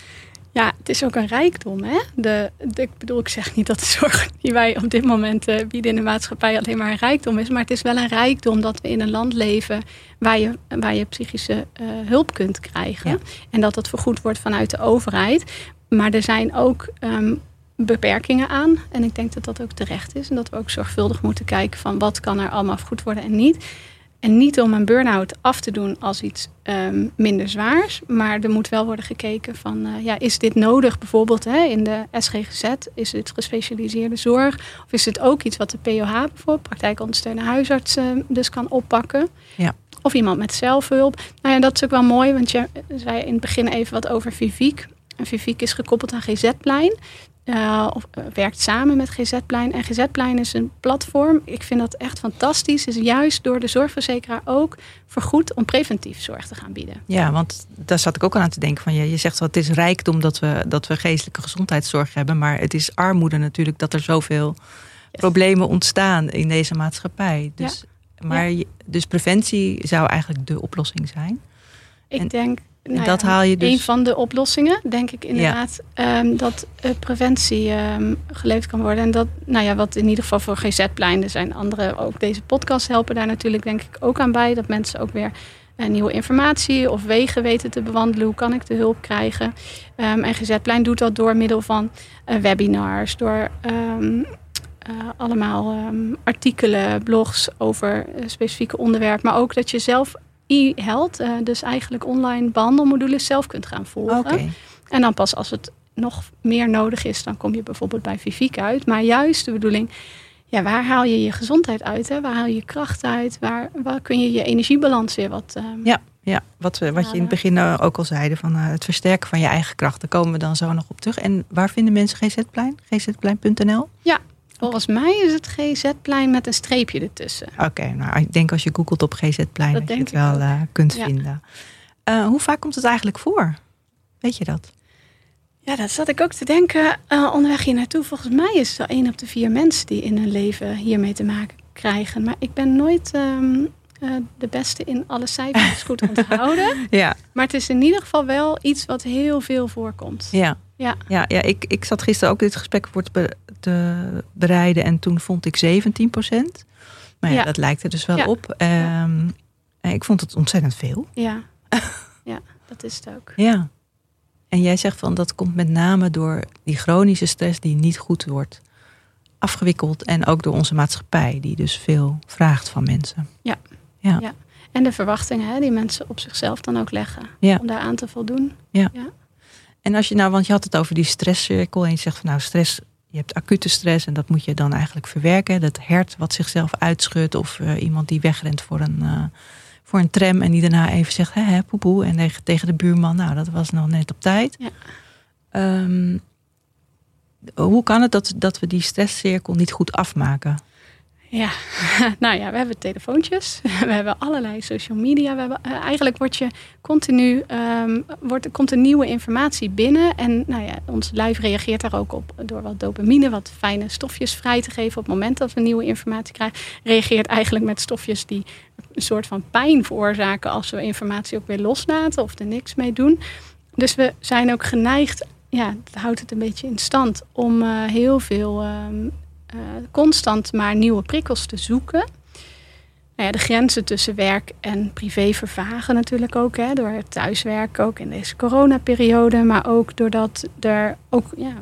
ja, 0.53 0.73
het 0.79 0.89
is 0.89 1.05
ook 1.05 1.15
een 1.15 1.27
rijkdom. 1.27 1.83
Hè? 1.83 2.01
De, 2.15 2.51
de, 2.59 2.83
ik 2.83 2.99
bedoel, 2.99 3.19
ik 3.19 3.29
zeg 3.29 3.57
niet 3.57 3.67
dat 3.67 3.79
de 3.79 3.87
zorg 3.87 4.31
die 4.41 4.53
wij 4.53 4.77
op 4.77 4.91
dit 4.91 5.05
moment 5.05 5.49
uh, 5.49 5.57
bieden 5.69 5.91
in 5.91 5.97
de 5.97 6.03
maatschappij 6.03 6.59
alleen 6.59 6.79
maar 6.79 6.91
een 6.91 6.97
rijkdom 6.97 7.39
is. 7.39 7.49
Maar 7.49 7.61
het 7.61 7.71
is 7.71 7.83
wel 7.83 7.97
een 7.97 8.09
rijkdom 8.09 8.61
dat 8.61 8.81
we 8.81 8.89
in 8.89 9.01
een 9.01 9.11
land 9.11 9.33
leven 9.33 9.83
waar 10.19 10.39
je, 10.39 10.59
waar 10.69 10.95
je 10.95 11.05
psychische 11.05 11.67
uh, 11.81 11.89
hulp 12.09 12.35
kunt 12.35 12.61
krijgen. 12.61 13.11
Ja. 13.11 13.19
En 13.51 13.61
dat 13.61 13.75
dat 13.75 13.89
vergoed 13.89 14.23
wordt 14.23 14.39
vanuit 14.39 14.71
de 14.71 14.79
overheid. 14.79 15.69
Maar 15.89 16.11
er 16.11 16.23
zijn 16.23 16.55
ook 16.55 16.89
um, 17.01 17.41
beperkingen 17.77 18.49
aan. 18.49 18.79
En 18.91 19.05
ik 19.05 19.15
denk 19.15 19.33
dat 19.33 19.45
dat 19.45 19.63
ook 19.63 19.73
terecht 19.73 20.17
is. 20.17 20.31
En 20.31 20.37
dat 20.37 20.49
we 20.49 20.57
ook 20.57 20.71
zorgvuldig 20.71 21.23
moeten 21.23 21.45
kijken 21.45 21.81
van 21.81 21.99
wat 21.99 22.21
kan 22.21 22.39
er 22.39 22.51
allemaal 22.51 22.77
vergoed 22.77 23.03
worden 23.03 23.25
en 23.25 23.37
niet. 23.37 23.65
En 24.21 24.37
niet 24.37 24.61
om 24.61 24.73
een 24.73 24.85
burn-out 24.85 25.35
af 25.41 25.61
te 25.61 25.71
doen 25.71 25.97
als 26.01 26.23
iets 26.23 26.49
um, 26.65 27.13
minder 27.17 27.49
zwaars. 27.49 28.01
Maar 28.07 28.41
er 28.41 28.51
moet 28.51 28.69
wel 28.69 28.85
worden 28.85 29.05
gekeken 29.05 29.57
van, 29.57 29.87
uh, 29.87 30.05
ja, 30.05 30.19
is 30.19 30.39
dit 30.39 30.55
nodig 30.55 30.99
bijvoorbeeld 30.99 31.45
hè, 31.45 31.65
in 31.65 31.85
de 31.85 32.05
SGGZ? 32.13 32.65
Is 32.95 33.13
het 33.13 33.33
gespecialiseerde 33.35 34.17
zorg? 34.17 34.55
Of 34.85 34.93
is 34.93 35.05
het 35.05 35.21
ook 35.21 35.43
iets 35.43 35.57
wat 35.57 35.71
de 35.71 35.79
POH 35.79 36.13
bijvoorbeeld, 36.13 36.63
praktijkondersteunende 36.63 37.51
huisarts, 37.51 37.97
uh, 37.97 38.05
dus 38.29 38.49
kan 38.49 38.71
oppakken? 38.71 39.29
Ja. 39.57 39.75
Of 40.03 40.15
iemand 40.15 40.39
met 40.39 40.55
zelfhulp. 40.55 41.21
Nou 41.43 41.55
ja, 41.55 41.61
dat 41.61 41.75
is 41.75 41.85
ook 41.85 41.91
wel 41.91 42.03
mooi, 42.03 42.33
want 42.33 42.51
je 42.51 42.67
zei 42.97 43.21
in 43.21 43.33
het 43.33 43.41
begin 43.41 43.69
even 43.69 43.93
wat 43.93 44.09
over 44.09 44.33
Viviek. 44.33 44.87
En 45.17 45.27
Viviek 45.27 45.63
is 45.63 45.73
gekoppeld 45.73 46.13
aan 46.13 46.23
GZ-plein. 46.23 46.95
Uh, 47.51 47.91
of, 47.93 48.07
uh, 48.19 48.25
werkt 48.35 48.61
samen 48.61 48.97
met 48.97 49.11
GZ-plein. 49.11 49.73
En 49.73 49.85
GZ-plein 49.85 50.39
is 50.39 50.55
een 50.55 50.71
platform. 50.81 51.41
Ik 51.45 51.63
vind 51.63 51.81
dat 51.81 51.95
echt 51.95 52.19
fantastisch. 52.19 52.87
Is 52.87 52.97
juist 52.97 53.43
door 53.43 53.61
de 53.61 53.67
zorgverzekeraar 53.67 54.41
ook 54.45 54.77
vergoed 55.07 55.55
om 55.55 55.65
preventief 55.65 56.21
zorg 56.21 56.47
te 56.47 56.55
gaan 56.55 56.73
bieden. 56.73 56.95
Ja, 57.07 57.33
want 57.33 57.67
daar 57.77 57.99
zat 57.99 58.17
ik 58.17 58.23
ook 58.23 58.35
al 58.35 58.41
aan 58.41 58.49
te 58.49 58.61
denken. 58.61 58.83
Van, 58.83 58.95
je, 58.95 59.11
je 59.11 59.17
zegt 59.17 59.39
wel, 59.39 59.49
het 59.49 59.57
is 59.57 59.71
rijkdom 59.71 60.21
dat 60.21 60.39
we, 60.39 60.65
dat 60.69 60.87
we 60.87 60.97
geestelijke 60.97 61.43
gezondheidszorg 61.43 62.15
hebben. 62.15 62.39
Maar 62.39 62.59
het 62.59 62.75
is 62.75 62.95
armoede 62.95 63.39
natuurlijk 63.39 63.79
dat 63.79 63.93
er 63.93 64.01
zoveel 64.01 64.55
yes. 64.57 64.67
problemen 65.11 65.69
ontstaan 65.69 66.29
in 66.29 66.49
deze 66.49 66.75
maatschappij. 66.75 67.53
Dus, 67.55 67.85
ja. 68.19 68.27
maar, 68.27 68.51
ja. 68.51 68.65
dus 68.85 69.05
preventie 69.05 69.87
zou 69.87 70.07
eigenlijk 70.07 70.47
de 70.47 70.63
oplossing 70.63 71.09
zijn. 71.09 71.41
Ik 72.09 72.21
en, 72.21 72.29
denk 72.29 72.59
nou 72.83 73.05
dat 73.05 73.21
ja, 73.21 73.27
haal 73.27 73.43
je 73.43 73.57
dus. 73.57 73.73
Een 73.73 73.79
van 73.79 74.03
de 74.03 74.17
oplossingen, 74.17 74.81
denk 74.89 75.11
ik 75.11 75.25
inderdaad, 75.25 75.81
ja. 75.95 76.19
um, 76.19 76.37
dat 76.37 76.67
uh, 76.85 76.91
preventie 76.99 77.73
um, 77.73 78.17
geleefd 78.33 78.67
kan 78.67 78.81
worden. 78.81 79.05
En 79.05 79.11
dat, 79.11 79.27
nou 79.45 79.65
ja, 79.65 79.75
wat 79.75 79.97
in 79.97 80.09
ieder 80.09 80.23
geval 80.23 80.41
voor 80.41 80.57
GZ-plein, 80.57 81.23
er 81.23 81.31
zijn 81.31 81.55
andere, 81.55 81.97
ook 81.97 82.21
deze 82.21 82.43
podcast 82.43 82.89
helpen 82.89 83.15
daar 83.15 83.27
natuurlijk, 83.27 83.63
denk 83.63 83.83
ik, 83.83 83.97
ook 84.01 84.21
aan 84.21 84.33
bij. 84.33 84.55
Dat 84.55 84.69
mensen 84.69 85.01
ook 85.01 85.11
weer 85.11 85.31
uh, 85.77 85.87
nieuwe 85.87 86.13
informatie 86.13 86.91
of 86.91 87.05
wegen 87.05 87.43
weten 87.43 87.71
te 87.71 87.83
bewandelen. 87.83 88.27
Hoe 88.27 88.35
kan 88.35 88.53
ik 88.53 88.67
de 88.67 88.75
hulp 88.75 88.97
krijgen? 89.01 89.55
Um, 89.97 90.25
en 90.25 90.35
GZ-plein 90.35 90.83
doet 90.83 90.99
dat 90.99 91.15
door 91.15 91.37
middel 91.37 91.61
van 91.61 91.91
uh, 92.27 92.37
webinars, 92.37 93.17
door. 93.17 93.51
allemaal 95.17 95.93
artikelen, 96.25 97.03
blogs 97.03 97.49
over 97.59 98.07
specifieke 98.27 98.77
onderwerpen. 98.77 99.31
Maar 99.31 99.41
ook 99.41 99.55
dat 99.55 99.71
je 99.71 99.79
zelf 99.79 100.15
e-health, 100.51 101.21
uh, 101.21 101.31
dus 101.45 101.63
eigenlijk 101.63 102.07
online 102.07 102.51
behandelmodules 102.51 103.25
zelf 103.25 103.47
kunt 103.47 103.67
gaan 103.67 103.87
volgen. 103.87 104.19
Okay. 104.19 104.51
En 104.89 105.01
dan 105.01 105.15
pas 105.15 105.35
als 105.35 105.51
het 105.51 105.71
nog 105.95 106.23
meer 106.41 106.69
nodig 106.69 107.05
is, 107.05 107.23
dan 107.23 107.37
kom 107.37 107.55
je 107.55 107.63
bijvoorbeeld 107.63 108.03
bij 108.03 108.19
Viviek 108.19 108.59
uit. 108.59 108.87
Maar 108.87 109.03
juist 109.03 109.45
de 109.45 109.53
bedoeling, 109.53 109.91
ja, 110.45 110.63
waar 110.63 110.85
haal 110.85 111.05
je 111.05 111.23
je 111.23 111.33
gezondheid 111.33 111.83
uit? 111.83 112.09
Hè? 112.09 112.21
Waar 112.21 112.35
haal 112.35 112.47
je 112.47 112.55
je 112.55 112.65
kracht 112.65 113.05
uit? 113.05 113.39
Waar, 113.41 113.71
waar 113.83 114.01
kun 114.01 114.21
je 114.21 114.33
je 114.33 114.43
energiebalans 114.43 115.15
weer 115.15 115.29
wat... 115.29 115.55
Um, 115.57 115.81
ja, 115.85 116.01
ja, 116.23 116.41
wat, 116.57 116.79
we, 116.79 116.93
wat 116.93 117.07
je 117.07 117.15
in 117.15 117.21
het 117.21 117.29
begin 117.29 117.59
ook 117.59 117.99
al 117.99 118.05
zeiden, 118.05 118.39
van 118.39 118.53
uh, 118.57 118.67
het 118.67 118.85
versterken 118.85 119.29
van 119.29 119.41
je 119.41 119.47
eigen 119.47 119.77
kracht. 119.77 120.01
Daar 120.01 120.11
komen 120.11 120.33
we 120.33 120.39
dan 120.39 120.57
zo 120.57 120.73
nog 120.73 120.85
op 120.89 121.01
terug. 121.01 121.19
En 121.19 121.45
waar 121.49 121.71
vinden 121.71 121.93
mensen 121.93 122.19
GZ-plein? 122.19 122.79
GZplein.nl? 122.91 123.89
Ja, 124.03 124.19
Volgens 124.61 124.87
mij 124.87 125.23
is 125.25 125.33
het 125.33 125.47
GZ-plein 125.47 126.31
met 126.31 126.47
een 126.47 126.55
streepje 126.55 127.01
ertussen. 127.01 127.47
Oké, 127.53 127.65
okay, 127.65 127.91
nou 127.91 128.21
ik 128.21 128.33
denk 128.33 128.53
als 128.53 128.63
je 128.63 128.71
googelt 128.73 129.03
op 129.03 129.15
GZ-plein 129.15 129.73
dat, 129.73 129.87
dat 129.87 129.97
je 129.97 130.03
het 130.03 130.11
wel 130.11 130.39
uh, 130.39 130.61
kunt 130.73 130.95
ja. 130.95 131.05
vinden. 131.05 131.43
Uh, 132.09 132.27
hoe 132.27 132.41
vaak 132.41 132.61
komt 132.61 132.75
het 132.75 132.85
eigenlijk 132.85 133.19
voor? 133.19 133.55
Weet 134.19 134.37
je 134.37 134.45
dat? 134.45 134.73
Ja, 135.61 135.77
dat 135.77 135.91
zat 135.91 136.09
ik 136.09 136.21
ook 136.21 136.33
te 136.33 136.45
denken 136.45 136.99
uh, 137.09 137.31
onderweg 137.35 137.65
hier 137.65 137.75
naartoe. 137.75 138.05
Volgens 138.05 138.35
mij 138.35 138.53
is 138.55 138.79
er 138.79 138.89
één 138.89 139.09
op 139.09 139.19
de 139.19 139.27
vier 139.27 139.51
mensen 139.51 139.87
die 139.87 140.03
in 140.03 140.19
hun 140.19 140.31
leven 140.31 140.77
hiermee 140.77 141.13
te 141.13 141.25
maken 141.25 141.57
krijgen. 141.73 142.23
Maar 142.23 142.37
ik 142.39 142.55
ben 142.55 142.77
nooit 142.77 143.15
um, 143.15 143.69
de 144.39 144.49
beste 144.51 144.85
in 144.85 145.05
alle 145.07 145.27
cijfers 145.27 145.83
goed 145.83 146.03
onthouden. 146.09 146.87
ja. 146.91 147.17
Maar 147.33 147.45
het 147.45 147.55
is 147.55 147.69
in 147.69 147.83
ieder 147.83 148.01
geval 148.01 148.25
wel 148.25 148.59
iets 148.63 148.85
wat 148.85 149.03
heel 149.03 149.41
veel 149.41 149.69
voorkomt. 149.69 150.29
Ja. 150.31 150.59
Ja, 150.81 150.97
ja, 151.09 151.25
ja 151.29 151.43
ik, 151.43 151.65
ik 151.69 151.85
zat 151.85 152.03
gisteren 152.03 152.33
ook 152.33 152.39
dit 152.39 152.57
gesprek 152.57 152.89
voor 152.89 153.03
te, 153.03 153.37
te 153.61 153.95
bereiden 154.33 154.85
en 154.85 154.99
toen 154.99 155.21
vond 155.21 155.47
ik 155.47 155.57
17 155.57 156.11
procent. 156.11 156.65
Maar 157.19 157.31
ja, 157.31 157.37
ja, 157.37 157.45
dat 157.45 157.57
lijkt 157.57 157.83
er 157.83 157.91
dus 157.91 158.07
wel 158.07 158.17
ja. 158.17 158.25
op. 158.25 158.55
Um, 159.03 159.35
ik 159.81 160.05
vond 160.05 160.21
het 160.21 160.37
ontzettend 160.37 160.75
veel. 160.75 161.07
Ja. 161.13 161.43
ja, 162.33 162.41
dat 162.67 162.85
is 162.85 162.97
het 162.97 163.09
ook. 163.09 163.33
Ja. 163.37 163.69
En 164.49 164.63
jij 164.63 164.77
zegt 164.77 164.99
van 164.99 165.15
dat 165.15 165.35
komt 165.35 165.55
met 165.55 165.69
name 165.69 166.11
door 166.11 166.45
die 166.65 166.77
chronische 166.77 167.27
stress 167.27 167.61
die 167.61 167.75
niet 167.75 167.99
goed 167.99 168.25
wordt 168.25 168.61
afgewikkeld. 169.39 170.05
En 170.05 170.27
ook 170.27 170.43
door 170.43 170.55
onze 170.55 170.75
maatschappij, 170.75 171.39
die 171.41 171.57
dus 171.57 171.77
veel 171.77 172.19
vraagt 172.27 172.69
van 172.69 172.83
mensen. 172.83 173.29
Ja. 173.43 173.57
Ja. 173.99 174.19
ja. 174.21 174.33
En 174.73 174.83
de 174.83 174.93
verwachtingen 174.93 175.53
hè, 175.53 175.61
die 175.61 175.71
mensen 175.71 176.09
op 176.09 176.21
zichzelf 176.21 176.61
dan 176.61 176.77
ook 176.77 176.91
leggen. 176.91 177.27
Ja. 177.39 177.57
Om 177.61 177.67
daar 177.67 177.81
aan 177.81 177.97
te 177.97 178.09
voldoen. 178.09 178.53
Ja. 178.71 178.91
ja. 178.93 179.09
En 179.83 179.95
als 179.95 180.09
je 180.09 180.15
nou, 180.15 180.31
want 180.31 180.47
je 180.47 180.53
had 180.53 180.65
het 180.65 180.77
over 180.77 180.95
die 180.95 181.05
stresscirkel. 181.05 181.85
En 181.85 181.91
je 181.91 181.97
zegt 181.97 182.19
van 182.19 182.29
nou, 182.29 182.41
stress, 182.41 182.81
je 183.07 183.17
hebt 183.17 183.35
acute 183.35 183.69
stress 183.69 184.07
en 184.07 184.15
dat 184.15 184.29
moet 184.29 184.45
je 184.45 184.55
dan 184.55 184.73
eigenlijk 184.73 185.07
verwerken. 185.07 185.61
Dat 185.61 185.79
hert 185.83 186.17
wat 186.19 186.33
zichzelf 186.33 186.71
uitschudt. 186.79 187.35
Of 187.35 187.59
uh, 187.59 187.83
iemand 187.83 188.09
die 188.09 188.21
wegrent 188.21 188.63
voor 188.63 188.81
een, 188.81 188.99
uh, 189.03 189.25
voor 189.83 189.99
een 189.99 190.11
tram 190.11 190.43
en 190.43 190.51
die 190.51 190.61
daarna 190.61 190.91
even 190.91 191.13
zegt, 191.13 191.35
hè, 191.35 191.43
hè 191.43 191.63
poepoe. 191.63 192.05
En 192.05 192.31
tegen 192.45 192.67
de 192.67 192.75
buurman, 192.75 193.17
nou, 193.17 193.35
dat 193.35 193.49
was 193.49 193.71
nog 193.71 193.89
net 193.89 194.11
op 194.11 194.21
tijd. 194.21 194.57
Ja. 194.59 194.71
Ehm, 195.51 196.19
hoe 197.55 197.83
kan 197.83 198.03
het 198.03 198.13
dat, 198.13 198.33
dat 198.37 198.59
we 198.59 198.67
die 198.67 198.83
stresscirkel 198.83 199.55
niet 199.55 199.73
goed 199.73 199.93
afmaken? 199.93 200.59
Ja, 201.33 201.51
nou 202.19 202.39
ja, 202.39 202.51
we 202.51 202.57
hebben 202.57 202.79
telefoontjes, 202.79 203.61
we 203.87 203.93
hebben 203.93 204.19
allerlei 204.19 204.61
social 204.61 204.99
media. 204.99 205.35
We 205.35 205.41
hebben, 205.41 205.61
uh, 205.67 205.73
eigenlijk 205.73 206.19
wordt 206.19 206.37
je 206.37 206.47
continu, 206.81 207.45
um, 207.85 208.05
wordt, 208.21 208.51
komt 208.51 208.71
er 208.71 208.77
nieuwe 208.77 209.07
informatie 209.07 209.71
binnen. 209.71 210.15
En 210.17 210.45
nou 210.47 210.63
ja, 210.63 210.79
ons 210.85 211.11
lijf 211.13 211.39
reageert 211.39 211.81
daar 211.81 211.95
ook 211.95 212.13
op 212.13 212.33
door 212.45 212.63
wat 212.63 212.81
dopamine, 212.81 213.31
wat 213.31 213.53
fijne 213.59 213.89
stofjes 213.89 214.35
vrij 214.35 214.61
te 214.61 214.71
geven. 214.71 214.99
Op 214.99 215.05
het 215.05 215.15
moment 215.15 215.39
dat 215.39 215.53
we 215.53 215.61
nieuwe 215.61 215.85
informatie 215.85 216.35
krijgen, 216.35 216.59
reageert 216.85 217.27
eigenlijk 217.27 217.65
met 217.65 217.81
stofjes 217.81 218.27
die 218.27 218.45
een 218.93 219.03
soort 219.03 219.27
van 219.27 219.45
pijn 219.51 219.85
veroorzaken 219.85 220.51
als 220.51 220.71
we 220.71 220.83
informatie 220.83 221.39
ook 221.39 221.47
weer 221.47 221.61
loslaten 221.61 222.23
of 222.23 222.39
er 222.39 222.47
niks 222.47 222.75
mee 222.75 222.93
doen. 222.93 223.21
Dus 223.75 223.95
we 223.95 224.13
zijn 224.19 224.53
ook 224.53 224.65
geneigd, 224.65 225.27
ja, 225.49 225.75
dat 225.85 226.03
houdt 226.03 226.21
het 226.21 226.33
een 226.33 226.39
beetje 226.39 226.67
in 226.67 226.79
stand, 226.79 227.23
om 227.33 227.63
uh, 227.63 227.85
heel 227.85 228.21
veel 228.21 228.63
uh, 228.63 228.69
constant 229.91 230.53
maar 230.53 230.75
nieuwe 230.75 231.03
prikkels 231.03 231.47
te 231.47 231.57
zoeken. 231.57 232.05
Nou 233.21 233.33
ja, 233.33 233.39
de 233.39 233.45
grenzen 233.45 233.85
tussen 233.85 234.15
werk 234.15 234.53
en 234.61 234.93
privé 234.93 235.33
vervagen 235.33 235.95
natuurlijk 235.95 236.37
ook. 236.37 236.57
Hè, 236.57 236.75
door 236.75 236.89
het 236.89 237.11
thuiswerken 237.11 237.85
ook 237.85 237.99
in 237.99 238.11
deze 238.11 238.37
coronaperiode. 238.37 239.43
Maar 239.43 239.67
ook 239.67 239.97
doordat 239.97 240.49
er 240.61 240.97
ook 241.09 241.25
ja, 241.37 241.53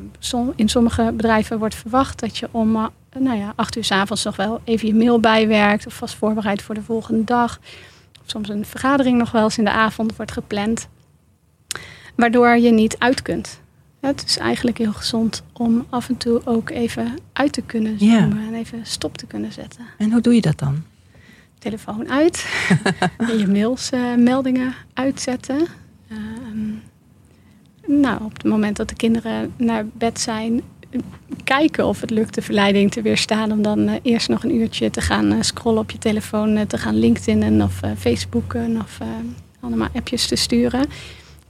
in 0.54 0.68
sommige 0.68 1.12
bedrijven 1.14 1.58
wordt 1.58 1.74
verwacht 1.74 2.20
dat 2.20 2.38
je 2.38 2.48
om 2.50 2.76
uh, 2.76 2.86
nou 3.18 3.38
ja, 3.38 3.52
acht 3.56 3.76
uur 3.76 3.84
s 3.84 3.90
avonds 3.90 4.24
nog 4.24 4.36
wel 4.36 4.60
even 4.64 4.88
je 4.88 4.94
mail 4.94 5.20
bijwerkt. 5.20 5.86
Of 5.86 5.94
vast 5.94 6.14
voorbereid 6.14 6.62
voor 6.62 6.74
de 6.74 6.82
volgende 6.82 7.24
dag. 7.24 7.60
Soms 8.24 8.48
een 8.48 8.64
vergadering 8.64 9.18
nog 9.18 9.30
wel 9.30 9.44
eens 9.44 9.58
in 9.58 9.64
de 9.64 9.70
avond 9.70 10.16
wordt 10.16 10.32
gepland. 10.32 10.88
Waardoor 12.14 12.56
je 12.56 12.70
niet 12.70 12.98
uit 12.98 13.22
kunt. 13.22 13.60
Het 14.00 14.24
is 14.26 14.36
eigenlijk 14.36 14.78
heel 14.78 14.92
gezond 14.92 15.42
om 15.52 15.86
af 15.88 16.08
en 16.08 16.16
toe 16.16 16.40
ook 16.44 16.70
even 16.70 17.18
uit 17.32 17.52
te 17.52 17.62
kunnen 17.62 17.98
zoomen 17.98 18.46
en 18.46 18.54
even 18.54 18.80
stop 18.82 19.16
te 19.16 19.26
kunnen 19.26 19.52
zetten. 19.52 19.84
En 19.98 20.12
hoe 20.12 20.20
doe 20.20 20.34
je 20.34 20.40
dat 20.40 20.58
dan? 20.58 20.82
Telefoon 21.58 22.08
uit, 22.10 22.46
je 23.38 23.46
mails, 23.46 23.92
uh, 23.92 24.14
meldingen 24.14 24.74
uitzetten. 24.94 25.66
Uh, 26.12 26.18
nou, 27.86 28.24
op 28.24 28.32
het 28.32 28.44
moment 28.44 28.76
dat 28.76 28.88
de 28.88 28.94
kinderen 28.94 29.52
naar 29.56 29.86
bed 29.86 30.20
zijn, 30.20 30.62
kijken 31.44 31.86
of 31.86 32.00
het 32.00 32.10
lukt 32.10 32.34
de 32.34 32.42
verleiding 32.42 32.90
te 32.90 33.02
weerstaan 33.02 33.52
om 33.52 33.62
dan 33.62 33.78
uh, 33.78 33.94
eerst 34.02 34.28
nog 34.28 34.44
een 34.44 34.54
uurtje 34.54 34.90
te 34.90 35.00
gaan 35.00 35.32
uh, 35.32 35.42
scrollen 35.42 35.80
op 35.80 35.90
je 35.90 35.98
telefoon, 35.98 36.66
te 36.66 36.78
gaan 36.78 36.98
LinkedIn 36.98 37.62
of 37.62 37.80
Facebooken 37.96 38.76
of 38.80 38.98
allemaal 39.60 39.88
appjes 39.92 40.26
te 40.26 40.36
sturen 40.36 40.86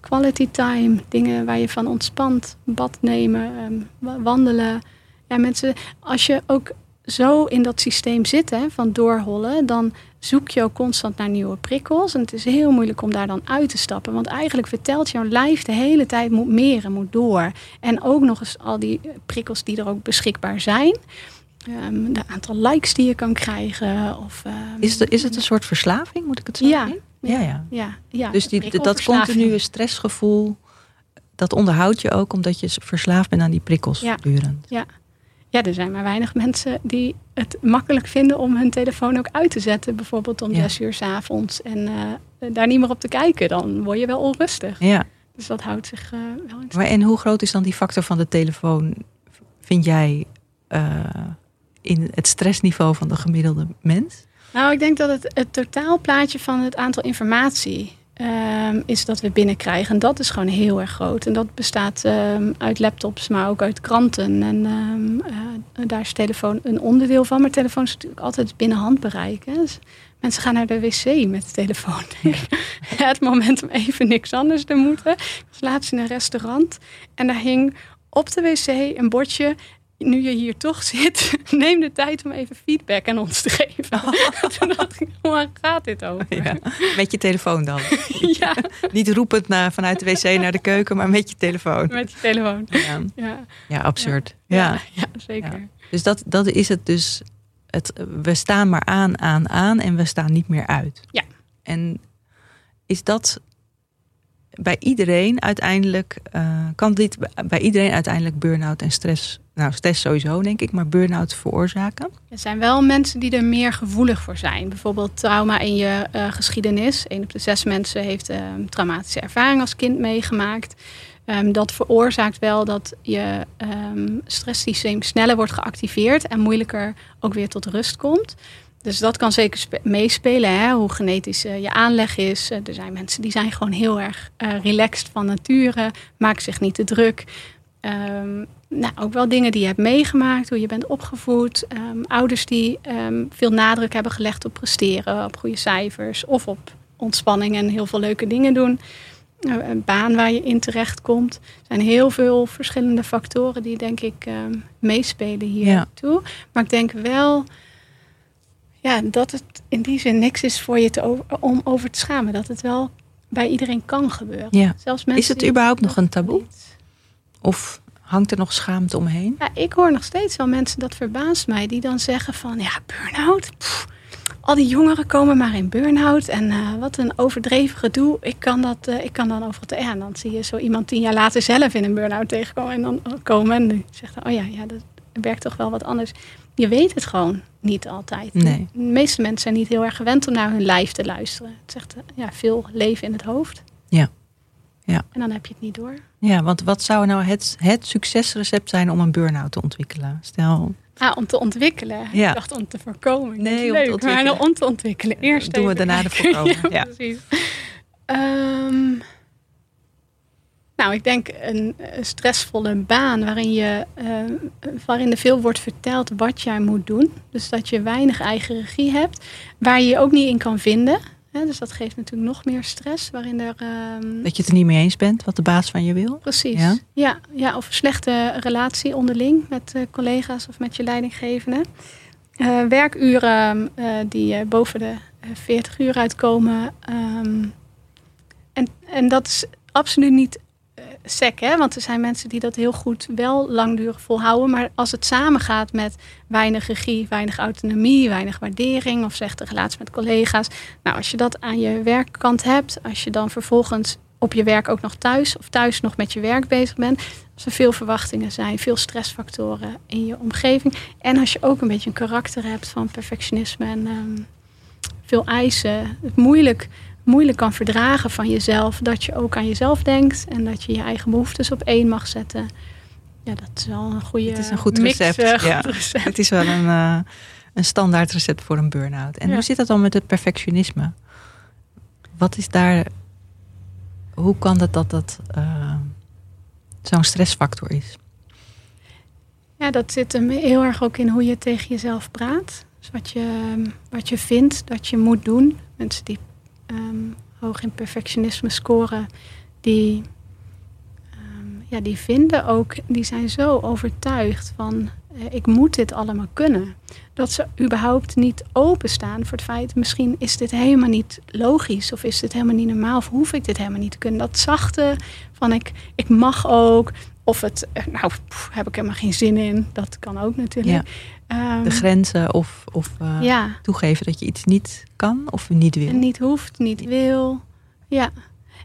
quality 0.01 0.49
time, 0.51 0.97
dingen 1.09 1.45
waar 1.45 1.59
je 1.59 1.69
van 1.69 1.87
ontspant, 1.87 2.57
bad 2.65 2.99
nemen, 3.01 3.53
um, 3.99 4.23
wandelen. 4.23 4.81
Ja, 5.29 5.39
mensen, 5.39 5.75
als 6.01 6.27
je 6.27 6.43
ook 6.47 6.71
zo 7.05 7.45
in 7.45 7.63
dat 7.63 7.81
systeem 7.81 8.25
zit 8.25 8.51
hè, 8.51 8.71
van 8.71 8.93
doorhollen, 8.93 9.67
dan 9.67 9.93
zoek 10.19 10.49
je 10.49 10.63
ook 10.63 10.73
constant 10.73 11.17
naar 11.17 11.29
nieuwe 11.29 11.57
prikkels. 11.57 12.15
En 12.15 12.21
het 12.21 12.33
is 12.33 12.45
heel 12.45 12.71
moeilijk 12.71 13.03
om 13.03 13.13
daar 13.13 13.27
dan 13.27 13.41
uit 13.45 13.69
te 13.69 13.79
stappen. 13.79 14.13
Want 14.13 14.27
eigenlijk 14.27 14.69
vertelt 14.69 15.11
jouw 15.11 15.25
lijf 15.25 15.63
de 15.63 15.73
hele 15.73 16.07
tijd 16.07 16.31
moet 16.31 16.49
meer 16.49 16.85
en 16.85 16.93
moet 16.93 17.13
door. 17.13 17.53
En 17.81 18.03
ook 18.03 18.23
nog 18.23 18.41
eens 18.41 18.59
al 18.59 18.79
die 18.79 19.01
prikkels 19.27 19.65
die 19.65 19.77
er 19.77 19.89
ook 19.89 20.03
beschikbaar 20.03 20.61
zijn. 20.61 20.97
Um, 21.87 22.13
de 22.13 22.23
aantal 22.27 22.57
likes 22.57 22.95
die 22.95 23.07
je 23.07 23.15
kan 23.15 23.33
krijgen. 23.33 24.19
Of, 24.19 24.43
um, 24.47 24.53
is, 24.81 24.99
het, 24.99 25.11
is 25.11 25.23
het 25.23 25.37
een 25.37 25.43
soort 25.43 25.65
verslaving, 25.65 26.27
moet 26.27 26.39
ik 26.39 26.47
het 26.47 26.57
zo 26.57 26.67
ja, 26.67 26.89
ja, 27.21 27.41
ja. 27.41 27.65
ja, 27.71 27.97
ja. 28.09 28.31
Dus 28.31 28.49
die, 28.49 28.81
dat 28.81 29.03
continue 29.03 29.59
stressgevoel, 29.59 30.57
dat 31.35 31.53
onderhoud 31.53 32.01
je 32.01 32.11
ook 32.11 32.33
omdat 32.33 32.61
je 32.61 32.69
verslaafd 32.83 33.31
bent 33.31 33.43
aan 33.43 33.51
die 33.51 33.61
prikkels 33.61 34.01
ja. 34.01 34.17
durend. 34.17 34.67
Ja. 34.69 34.87
ja, 35.49 35.63
er 35.63 35.75
zijn 35.75 35.91
maar 35.91 36.03
weinig 36.03 36.35
mensen 36.35 36.79
die 36.83 37.15
het 37.35 37.57
makkelijk 37.61 38.07
vinden 38.07 38.39
om 38.39 38.57
hun 38.57 38.71
telefoon 38.71 39.19
ook 39.19 39.29
uit 39.33 39.51
te 39.51 39.61
zetten. 39.61 39.97
Bijvoorbeeld 39.97 40.43
om 40.43 40.51
ja. 40.51 40.61
zes 40.61 40.81
uur 40.81 40.93
s 40.93 41.03
avonds 41.03 41.63
en 41.63 41.79
uh, 41.79 42.53
daar 42.53 42.67
niet 42.67 42.81
meer 42.81 42.91
op 42.91 43.01
te 43.01 43.09
kijken. 43.09 43.49
Dan 43.49 43.83
word 43.83 43.99
je 43.99 44.07
wel 44.07 44.21
onrustig. 44.21 44.81
Ja. 44.81 45.05
Dus 45.37 45.47
dat 45.47 45.63
houdt 45.63 45.87
zich 45.87 46.13
uh, 46.13 46.21
wel 46.49 46.61
in 46.61 46.69
maar 46.75 46.87
En 46.87 47.03
hoe 47.03 47.19
groot 47.19 47.43
is 47.43 47.53
dan 47.53 47.63
die 47.63 47.73
factor 47.73 48.03
van 48.03 48.19
de 48.19 48.29
telefoon, 48.29 48.95
vind 49.61 49.85
jij, 49.85 50.25
uh, 50.69 51.05
in 51.81 52.11
het 52.15 52.27
stressniveau 52.27 52.95
van 52.95 53.09
de 53.09 53.17
gemiddelde 53.17 53.67
mens? 53.81 54.27
Nou, 54.53 54.73
ik 54.73 54.79
denk 54.79 54.97
dat 54.97 55.09
het, 55.09 55.33
het 55.35 55.53
totaalplaatje 55.53 56.39
van 56.39 56.61
het 56.61 56.77
aantal 56.77 57.03
informatie 57.03 57.99
um, 58.21 58.83
is 58.87 59.05
dat 59.05 59.21
we 59.21 59.31
binnenkrijgen. 59.31 59.95
En 59.95 59.99
dat 59.99 60.19
is 60.19 60.31
gewoon 60.31 60.49
heel 60.49 60.81
erg 60.81 60.91
groot. 60.91 61.27
En 61.27 61.33
dat 61.33 61.55
bestaat 61.55 62.03
um, 62.05 62.55
uit 62.59 62.79
laptops, 62.79 63.29
maar 63.29 63.49
ook 63.49 63.63
uit 63.63 63.81
kranten. 63.81 64.43
En 64.43 64.67
um, 64.67 65.21
uh, 65.27 65.87
daar 65.87 66.01
is 66.01 66.13
telefoon 66.13 66.61
een 66.63 66.81
onderdeel 66.81 67.25
van. 67.25 67.41
Maar 67.41 67.51
telefoon 67.51 67.85
is 67.85 67.93
natuurlijk 67.93 68.21
altijd 68.21 68.57
binnen 68.57 68.79
handbereik. 68.79 69.45
Hè? 69.45 69.55
Dus 69.55 69.79
mensen 70.21 70.43
gaan 70.43 70.55
naar 70.55 70.67
de 70.67 70.81
wc 70.81 71.27
met 71.29 71.43
de 71.43 71.53
telefoon. 71.53 72.03
het 72.97 73.21
moment 73.21 73.63
om 73.63 73.69
even 73.69 74.09
niks 74.09 74.33
anders 74.33 74.65
te 74.65 74.75
moeten. 74.75 75.13
Ik 75.13 75.45
was 75.51 75.61
laatst 75.61 75.93
in 75.93 75.99
een 75.99 76.07
restaurant 76.07 76.79
en 77.15 77.27
daar 77.27 77.41
hing 77.41 77.75
op 78.11 78.31
de 78.33 78.41
wc 78.41 78.99
een 78.99 79.09
bordje 79.09 79.55
nu 79.99 80.23
je 80.23 80.31
hier 80.31 80.57
toch 80.57 80.83
zit, 80.83 81.33
neem 81.51 81.81
de 81.81 81.93
tijd 81.93 82.25
om 82.25 82.33
even 82.33 82.57
feedback 82.57 83.09
aan 83.09 83.19
ons 83.19 83.43
te 83.43 83.51
geven. 83.51 83.85
Oh. 83.93 84.13
Toen 84.59 84.69
dacht 84.77 85.01
ik, 85.01 85.09
waar 85.23 85.47
gaat 85.61 85.85
dit 85.85 86.05
over? 86.05 86.27
Ja, 86.29 86.57
met 86.97 87.11
je 87.11 87.19
telefoon 87.19 87.65
dan. 87.65 87.81
ja. 88.39 88.57
Niet 88.93 89.09
roepend 89.09 89.49
naar, 89.49 89.73
vanuit 89.73 89.99
de 89.99 90.05
wc 90.05 90.41
naar 90.41 90.53
de 90.53 90.61
keuken, 90.61 90.97
maar 90.97 91.11
met 91.11 91.31
je 91.31 91.37
telefoon. 91.37 91.87
Met 91.87 92.13
je 92.13 92.19
telefoon. 92.21 92.67
Ja, 92.71 93.01
ja. 93.15 93.45
ja 93.69 93.81
absurd. 93.81 94.35
Ja, 94.47 94.81
ja. 94.93 95.05
zeker. 95.17 95.69
Dus 95.91 96.03
dat, 96.03 96.23
dat 96.27 96.47
is 96.47 96.69
het 96.69 96.87
dus. 96.87 97.23
Het, 97.67 97.93
we 98.23 98.35
staan 98.35 98.69
maar 98.69 98.85
aan, 98.85 99.21
aan, 99.21 99.49
aan 99.49 99.81
en 99.81 99.97
we 99.97 100.05
staan 100.05 100.33
niet 100.33 100.49
meer 100.49 100.67
uit. 100.67 101.01
Ja. 101.11 101.23
En 101.63 102.01
is 102.87 103.03
dat 103.03 103.41
bij 104.51 104.77
iedereen 104.79 105.43
uiteindelijk, 105.43 106.19
uh, 106.33 106.69
kan 106.75 106.95
dit 106.95 107.17
bij 107.47 107.59
iedereen 107.59 107.93
uiteindelijk 107.93 108.39
burn-out 108.39 108.83
en 108.83 108.91
stress, 108.91 109.41
nou 109.59 109.73
stress 109.73 110.01
sowieso 110.01 110.43
denk 110.43 110.61
ik, 110.61 110.73
maar 110.73 110.89
burn-out 110.89 111.35
veroorzaken? 111.35 112.09
Er 112.29 112.39
zijn 112.39 112.59
wel 112.59 112.83
mensen 112.83 113.21
die 113.21 113.31
er 113.31 113.45
meer 113.45 113.73
gevoelig 113.73 114.23
voor 114.23 114.37
zijn. 114.37 114.69
Bijvoorbeeld 114.69 115.17
trauma 115.17 115.59
in 115.59 115.77
je 115.77 116.07
uh, 116.15 116.33
geschiedenis. 116.33 117.05
Een 117.09 117.23
op 117.23 117.33
de 117.33 117.39
zes 117.39 117.65
mensen 117.65 118.03
heeft 118.03 118.31
uh, 118.31 118.37
traumatische 118.69 119.21
ervaring 119.21 119.61
als 119.61 119.77
kind 119.77 119.99
meegemaakt. 119.99 120.75
Um, 121.25 121.53
dat 121.53 121.73
veroorzaakt 121.73 122.39
wel 122.39 122.65
dat 122.65 122.95
je 123.03 123.47
um, 123.59 124.21
stresssysteem 124.27 125.03
sneller 125.03 125.37
wordt 125.37 125.53
geactiveerd 125.53 126.27
en 126.27 126.41
moeilijker 126.41 126.95
ook 127.21 127.35
weer 127.35 127.49
tot 127.49 127.67
rust 127.67 127.97
komt. 127.97 128.35
Dus 128.83 128.99
dat 128.99 129.17
kan 129.17 129.33
zeker 129.33 129.67
meespelen, 129.83 130.61
hè? 130.61 130.73
hoe 130.73 130.93
genetisch 130.93 131.45
uh, 131.45 131.63
je 131.63 131.73
aanleg 131.73 132.17
is. 132.17 132.51
Uh, 132.51 132.59
er 132.65 132.75
zijn 132.75 132.93
mensen 132.93 133.23
die 133.23 133.31
zijn 133.31 133.53
gewoon 133.53 133.73
heel 133.73 134.01
erg 134.01 134.31
relaxed 134.63 135.09
van 135.13 135.27
nature, 135.27 135.91
maken 136.17 136.43
zich 136.43 136.61
niet 136.61 136.75
te 136.75 136.85
druk. 136.85 137.25
Um, 137.81 138.47
nou, 138.69 138.93
ook 138.97 139.13
wel 139.13 139.29
dingen 139.29 139.53
die 139.53 139.61
je 139.61 139.67
hebt 139.67 139.79
meegemaakt, 139.79 140.49
hoe 140.49 140.61
je 140.61 140.67
bent 140.67 140.87
opgevoed. 140.87 141.67
Um, 141.69 142.05
ouders 142.05 142.47
die 142.47 142.79
um, 142.89 143.29
veel 143.33 143.51
nadruk 143.51 143.93
hebben 143.93 144.13
gelegd 144.13 144.45
op 144.45 144.53
presteren, 144.53 145.25
op 145.25 145.37
goede 145.37 145.57
cijfers 145.57 146.25
of 146.25 146.49
op 146.49 146.73
ontspanning 146.97 147.57
en 147.57 147.69
heel 147.69 147.87
veel 147.87 148.01
leuke 148.01 148.27
dingen 148.27 148.55
doen. 148.55 148.81
Een 149.41 149.83
baan 149.85 150.15
waar 150.15 150.33
je 150.33 150.43
in 150.43 150.61
terecht 150.61 151.01
komt. 151.01 151.35
Er 151.35 151.67
zijn 151.69 151.81
heel 151.81 152.11
veel 152.11 152.47
verschillende 152.47 153.05
factoren 153.05 153.63
die 153.63 153.79
denk 153.79 154.01
ik 154.01 154.27
meespelen 154.79 155.49
hier 155.49 155.67
ja. 155.67 155.87
toe. 155.95 156.23
Maar 156.53 156.63
ik 156.63 156.71
denk 156.71 156.93
wel 156.93 157.45
ja, 158.81 159.01
dat 159.03 159.31
het 159.31 159.45
in 159.69 159.83
die 159.83 160.01
zin 160.01 160.19
niks 160.19 160.43
is 160.43 160.61
voor 160.61 160.79
je 160.79 160.91
te 160.91 161.03
over, 161.03 161.25
om 161.41 161.61
over 161.65 161.91
te 161.91 161.99
schamen. 161.99 162.33
Dat 162.33 162.49
het 162.49 162.61
wel 162.61 162.91
bij 163.29 163.49
iedereen 163.49 163.83
kan 163.85 164.11
gebeuren. 164.11 164.49
Ja. 164.51 164.75
Zelfs 164.79 165.05
mensen 165.05 165.23
is 165.23 165.41
het 165.41 165.51
überhaupt 165.51 165.81
nog 165.81 165.97
een 165.97 166.09
taboe? 166.09 166.43
Of 167.41 167.81
hangt 168.09 168.31
er 168.31 168.37
nog 168.37 168.53
schaamte 168.53 168.97
omheen? 168.97 169.37
Ja, 169.39 169.49
ik 169.55 169.73
hoor 169.73 169.93
nog 169.93 170.05
steeds 170.05 170.37
wel 170.37 170.47
mensen, 170.47 170.81
dat 170.81 170.95
verbaast 170.95 171.47
mij, 171.47 171.67
die 171.67 171.81
dan 171.81 171.99
zeggen 171.99 172.35
van 172.35 172.59
ja, 172.59 172.79
burn-out. 172.87 173.51
Al 174.41 174.55
die 174.55 174.67
jongeren 174.67 175.07
komen 175.07 175.37
maar 175.37 175.55
in 175.55 175.69
burn-out. 175.69 176.29
En 176.29 176.45
uh, 176.45 176.75
wat 176.81 176.99
een 176.99 177.13
overdreven 177.17 177.79
gedoe. 177.79 178.19
Ik 178.21 178.37
kan, 178.39 178.61
dat, 178.61 178.89
uh, 178.89 179.05
ik 179.05 179.13
kan 179.13 179.29
dan 179.29 179.47
over. 179.47 179.63
Ja, 179.67 179.91
en 179.91 179.99
dan 179.99 180.17
zie 180.17 180.31
je 180.31 180.43
zo 180.43 180.57
iemand 180.57 180.87
tien 180.87 181.01
jaar 181.01 181.13
later 181.13 181.43
zelf 181.43 181.75
in 181.75 181.85
een 181.85 181.95
burn-out 181.95 182.29
tegenkomen. 182.29 182.73
En 182.73 182.83
dan 182.83 183.23
komen 183.23 183.57
en 183.57 183.69
die 183.69 183.85
zegt: 183.91 184.15
Oh 184.25 184.33
ja, 184.33 184.43
ja, 184.43 184.67
dat 184.67 184.83
werkt 185.13 185.43
toch 185.43 185.57
wel 185.57 185.71
wat 185.71 185.85
anders 185.85 186.13
je 186.59 186.69
weet 186.69 186.95
het 186.95 187.07
gewoon 187.07 187.41
niet 187.61 187.89
altijd. 187.89 188.35
Nee. 188.35 188.69
De 188.73 188.79
meeste 188.79 189.23
mensen 189.23 189.41
zijn 189.41 189.55
niet 189.55 189.69
heel 189.69 189.85
erg 189.85 189.97
gewend 189.97 190.27
om 190.27 190.33
naar 190.33 190.51
hun 190.51 190.65
lijf 190.65 190.93
te 190.93 191.05
luisteren. 191.05 191.57
Het 191.63 191.73
zegt 191.73 191.97
ja, 192.15 192.33
veel 192.33 192.65
leven 192.73 193.07
in 193.07 193.13
het 193.13 193.23
hoofd. 193.23 193.63
Ja. 193.89 194.11
Ja. 194.93 195.03
En 195.13 195.21
dan 195.21 195.31
heb 195.31 195.47
je 195.47 195.53
het 195.53 195.63
niet 195.63 195.75
door. 195.75 195.95
Ja, 196.19 196.43
want 196.43 196.63
wat 196.63 196.83
zou 196.83 197.07
nou 197.07 197.23
het, 197.23 197.57
het 197.59 197.87
succesrecept 197.87 198.71
zijn 198.71 198.91
om 198.91 199.01
een 199.01 199.13
burn-out 199.13 199.53
te 199.53 199.63
ontwikkelen? 199.63 200.19
Stel. 200.23 200.75
Ah, 200.97 201.17
om 201.17 201.27
te 201.27 201.41
ontwikkelen. 201.41 202.09
Ja. 202.13 202.29
Ik 202.29 202.35
dacht 202.35 202.53
om 202.53 202.69
te 202.69 202.79
voorkomen. 202.79 203.43
Nee, 203.43 203.71
om 203.71 203.85
te 203.85 203.93
ontwikkelen. 203.93 204.25
Maar 204.25 204.41
om 204.41 204.55
te 204.55 204.67
ontwikkelen. 204.67 205.17
Eerst 205.21 205.53
Doen 205.55 205.67
we 205.67 205.75
daarna 205.75 206.03
de 206.03 206.11
voorkomen. 206.17 206.57
Ja. 206.71 206.85
precies. 206.85 207.19
Ehm, 208.05 208.91
nou, 210.77 210.95
ik 210.95 211.05
denk 211.05 211.29
een, 211.41 211.75
een 211.79 212.05
stressvolle 212.05 212.75
baan 212.75 213.25
waarin, 213.25 213.53
je, 213.53 213.87
eh, 213.95 214.07
waarin 214.87 215.11
er 215.11 215.17
veel 215.17 215.41
wordt 215.41 215.59
verteld 215.59 216.11
wat 216.17 216.41
jij 216.41 216.61
moet 216.61 216.87
doen. 216.87 217.13
Dus 217.31 217.49
dat 217.49 217.69
je 217.69 217.83
weinig 217.83 218.21
eigen 218.21 218.57
regie 218.61 218.91
hebt, 218.91 219.25
waar 219.59 219.81
je 219.81 219.89
je 219.89 219.99
ook 219.99 220.13
niet 220.13 220.29
in 220.29 220.39
kan 220.39 220.59
vinden. 220.59 220.99
Dus 221.33 221.59
dat 221.59 221.73
geeft 221.73 221.97
natuurlijk 221.97 222.29
nog 222.29 222.45
meer 222.45 222.65
stress, 222.65 223.11
waarin 223.11 223.41
er... 223.41 223.55
ehm, 223.59 224.23
Dat 224.23 224.37
je 224.37 224.43
het 224.43 224.47
er 224.51 224.55
niet 224.57 224.67
mee 224.67 224.79
eens 224.83 224.97
bent 224.97 225.25
wat 225.25 225.37
de 225.37 225.43
baas 225.43 225.71
van 225.71 225.85
je 225.85 225.93
wil. 225.93 226.17
Precies. 226.17 226.61
Ja? 226.61 226.77
Ja? 226.93 227.19
Ja, 227.35 227.57
of 227.57 227.67
een 227.67 227.73
slechte 227.75 228.33
relatie 228.41 228.97
onderling 228.97 229.49
met 229.49 229.73
eh, 229.75 229.83
collega's 229.91 230.49
of 230.49 230.59
met 230.59 230.77
je 230.77 230.83
leidinggevende. 230.83 231.65
Eh, 232.37 232.63
werkuren 232.65 233.71
eh, 233.75 233.95
die 234.09 234.45
boven 234.45 234.79
de 234.79 234.95
eh, 235.21 235.31
40 235.35 235.79
uur 235.79 235.95
uitkomen. 235.95 236.75
ehm, 236.81 237.45
en, 238.53 238.67
en 238.91 239.09
dat 239.09 239.27
is 239.27 239.45
absoluut 239.73 240.13
niet 240.13 240.39
sec, 241.09 241.41
hè? 241.41 241.57
want 241.57 241.75
er 241.75 241.81
zijn 241.81 242.01
mensen 242.01 242.29
die 242.29 242.41
dat 242.41 242.57
heel 242.57 242.73
goed 242.73 243.09
wel 243.15 243.51
langdurig 243.51 244.01
volhouden. 244.01 244.51
Maar 244.51 244.71
als 244.75 244.91
het 244.91 245.05
samengaat 245.05 245.73
met 245.73 245.95
weinig 246.27 246.67
regie, 246.67 247.07
weinig 247.09 247.39
autonomie, 247.39 248.09
weinig 248.09 248.39
waardering 248.39 249.05
of 249.05 249.15
slechte 249.15 249.45
relatie 249.45 249.79
met 249.79 249.91
collega's. 249.91 250.49
Nou, 250.83 250.97
als 250.97 251.11
je 251.11 251.17
dat 251.17 251.41
aan 251.41 251.61
je 251.61 251.83
werkkant 251.83 252.45
hebt, 252.45 252.79
als 252.83 253.05
je 253.05 253.11
dan 253.11 253.31
vervolgens 253.31 253.99
op 254.19 254.33
je 254.33 254.43
werk 254.43 254.69
ook 254.69 254.81
nog 254.81 254.95
thuis 254.95 255.37
of 255.37 255.49
thuis 255.49 255.81
nog 255.81 255.97
met 255.97 256.13
je 256.13 256.21
werk 256.21 256.49
bezig 256.49 256.77
bent. 256.77 257.03
Als 257.35 257.47
er 257.47 257.53
veel 257.53 257.73
verwachtingen 257.73 258.33
zijn, 258.33 258.59
veel 258.59 258.77
stressfactoren 258.77 259.77
in 259.87 260.07
je 260.07 260.19
omgeving. 260.19 260.75
En 261.01 261.19
als 261.19 261.33
je 261.33 261.43
ook 261.43 261.61
een 261.61 261.69
beetje 261.69 261.89
een 261.89 261.95
karakter 261.95 262.45
hebt 262.45 262.69
van 262.69 262.89
perfectionisme 262.91 263.67
en 263.67 263.87
ehm, 263.87 264.23
veel 265.05 265.25
eisen. 265.25 265.99
Het 266.03 266.17
moeilijk, 266.17 266.69
moeilijk 267.09 267.37
kan 267.37 267.53
verdragen 267.53 268.11
van 268.11 268.29
jezelf. 268.31 268.79
Dat 268.83 269.05
je 269.05 269.15
ook 269.15 269.37
aan 269.37 269.47
jezelf 269.47 269.83
denkt 269.83 270.25
en 270.29 270.45
dat 270.45 270.63
je 270.63 270.73
je 270.73 270.83
eigen 270.83 271.11
behoeftes 271.11 271.51
op 271.53 271.63
één 271.63 271.89
mag 271.89 272.07
zetten. 272.07 272.49
Ja, 273.23 273.35
dat 273.35 273.51
is 273.55 273.67
wel 273.67 273.91
een 273.93 274.03
goede 274.03 274.29
Het 274.29 274.39
is 274.39 274.51
een 274.51 274.59
goed 274.59 274.79
mix, 274.81 274.99
recept, 274.99 275.19
eh, 275.19 275.39
goed 275.39 275.49
ja. 275.49 275.61
recept. 275.61 276.05
Het 276.05 276.19
is 276.19 276.29
wel 276.29 276.47
een, 276.47 276.67
eh, 276.67 276.99
een 277.55 277.65
standaard 277.65 278.13
recept 278.13 278.43
voor 278.43 278.59
een 278.59 278.69
burn-out. 278.69 279.17
En 279.17 279.29
Ja. 279.29 279.35
hoe 279.35 279.43
zit 279.43 279.57
dat 279.57 279.67
dan 279.67 279.81
met 279.81 279.95
het 279.95 280.07
perfectionisme? 280.07 280.93
Wat 282.19 282.37
is 282.37 282.49
daar... 282.49 282.87
Hoe 284.15 284.39
kan 284.39 284.59
dat 284.59 284.73
dat 284.73 284.91
dat 284.91 285.19
eh, 285.31 285.75
zo'n 286.83 287.05
stressfactor 287.05 287.71
is? 287.71 287.97
Ja, 289.59 289.71
dat 289.71 289.93
zit 289.93 290.13
hem 290.13 290.31
heel 290.31 290.63
erg 290.65 290.83
ook 290.83 290.97
in 290.97 291.09
hoe 291.09 291.25
je 291.25 291.39
tegen 291.39 291.69
jezelf 291.69 292.11
praat. 292.11 292.65
Dus 292.79 292.91
wat 292.93 293.11
je, 293.11 293.63
wat 293.91 294.09
je 294.09 294.19
vindt 294.19 294.67
dat 294.67 294.87
je 294.89 294.97
moet 294.97 295.25
doen. 295.25 295.59
Mensen 295.77 296.05
die 296.05 296.19
ehm, 296.69 297.13
hoog 297.39 297.63
in 297.63 297.71
perfectionisme 297.71 298.51
scoren, 298.51 299.07
die, 299.61 300.03
ehm, 301.11 301.63
ja, 301.69 301.81
die 301.81 301.97
vinden 301.97 302.47
ook, 302.47 302.75
die 302.87 303.05
zijn 303.05 303.31
zo 303.31 303.59
overtuigd 303.59 304.53
van 304.57 304.91
eh, 305.19 305.25
ik 305.31 305.47
moet 305.47 305.75
dit 305.75 305.93
allemaal 305.93 306.29
kunnen. 306.33 306.75
Dat 307.15 307.31
ze 307.33 307.47
überhaupt 307.61 308.17
niet 308.17 308.45
openstaan 308.53 309.25
voor 309.25 309.37
het 309.37 309.47
feit, 309.47 309.75
misschien 309.75 310.17
is 310.19 310.37
dit 310.37 310.51
helemaal 310.51 310.89
niet 310.89 311.21
logisch 311.27 311.93
of 311.93 312.05
is 312.05 312.21
dit 312.21 312.33
helemaal 312.33 312.55
niet 312.55 312.67
normaal 312.69 312.97
of 312.97 313.09
hoef 313.09 313.33
ik 313.33 313.45
dit 313.45 313.57
helemaal 313.57 313.81
niet 313.81 313.91
te 313.91 313.99
kunnen. 313.99 314.21
Dat 314.21 314.39
zachte 314.39 314.97
van 315.33 315.53
ik, 315.53 315.73
ik 315.95 316.09
mag 316.09 316.49
ook. 316.49 316.93
Of 317.29 317.41
het, 317.41 317.67
eh, 317.73 317.87
nou, 317.87 318.13
pff, 318.29 318.49
heb 318.53 318.69
ik 318.69 318.75
helemaal 318.75 318.97
geen 318.97 319.15
zin 319.15 319.37
in. 319.37 319.67
Dat 319.73 319.99
kan 319.99 320.19
ook 320.19 320.37
natuurlijk. 320.37 320.89
Ehm, 321.27 321.63
De 321.63 321.71
grenzen 321.71 322.35
of, 322.35 322.65
of 322.73 322.91
eh, 323.01 323.19
ja, 323.21 323.57
toegeven 323.63 324.07
dat 324.07 324.19
je 324.19 324.27
iets 324.27 324.45
niet 324.45 324.85
kan 324.97 325.23
of 325.31 325.51
niet 325.51 325.75
wil. 325.75 325.89
en 325.89 325.99
niet 325.99 326.19
hoeft, 326.19 326.59
niet 326.59 326.85
wil. 326.85 327.41
Ja. 327.89 328.11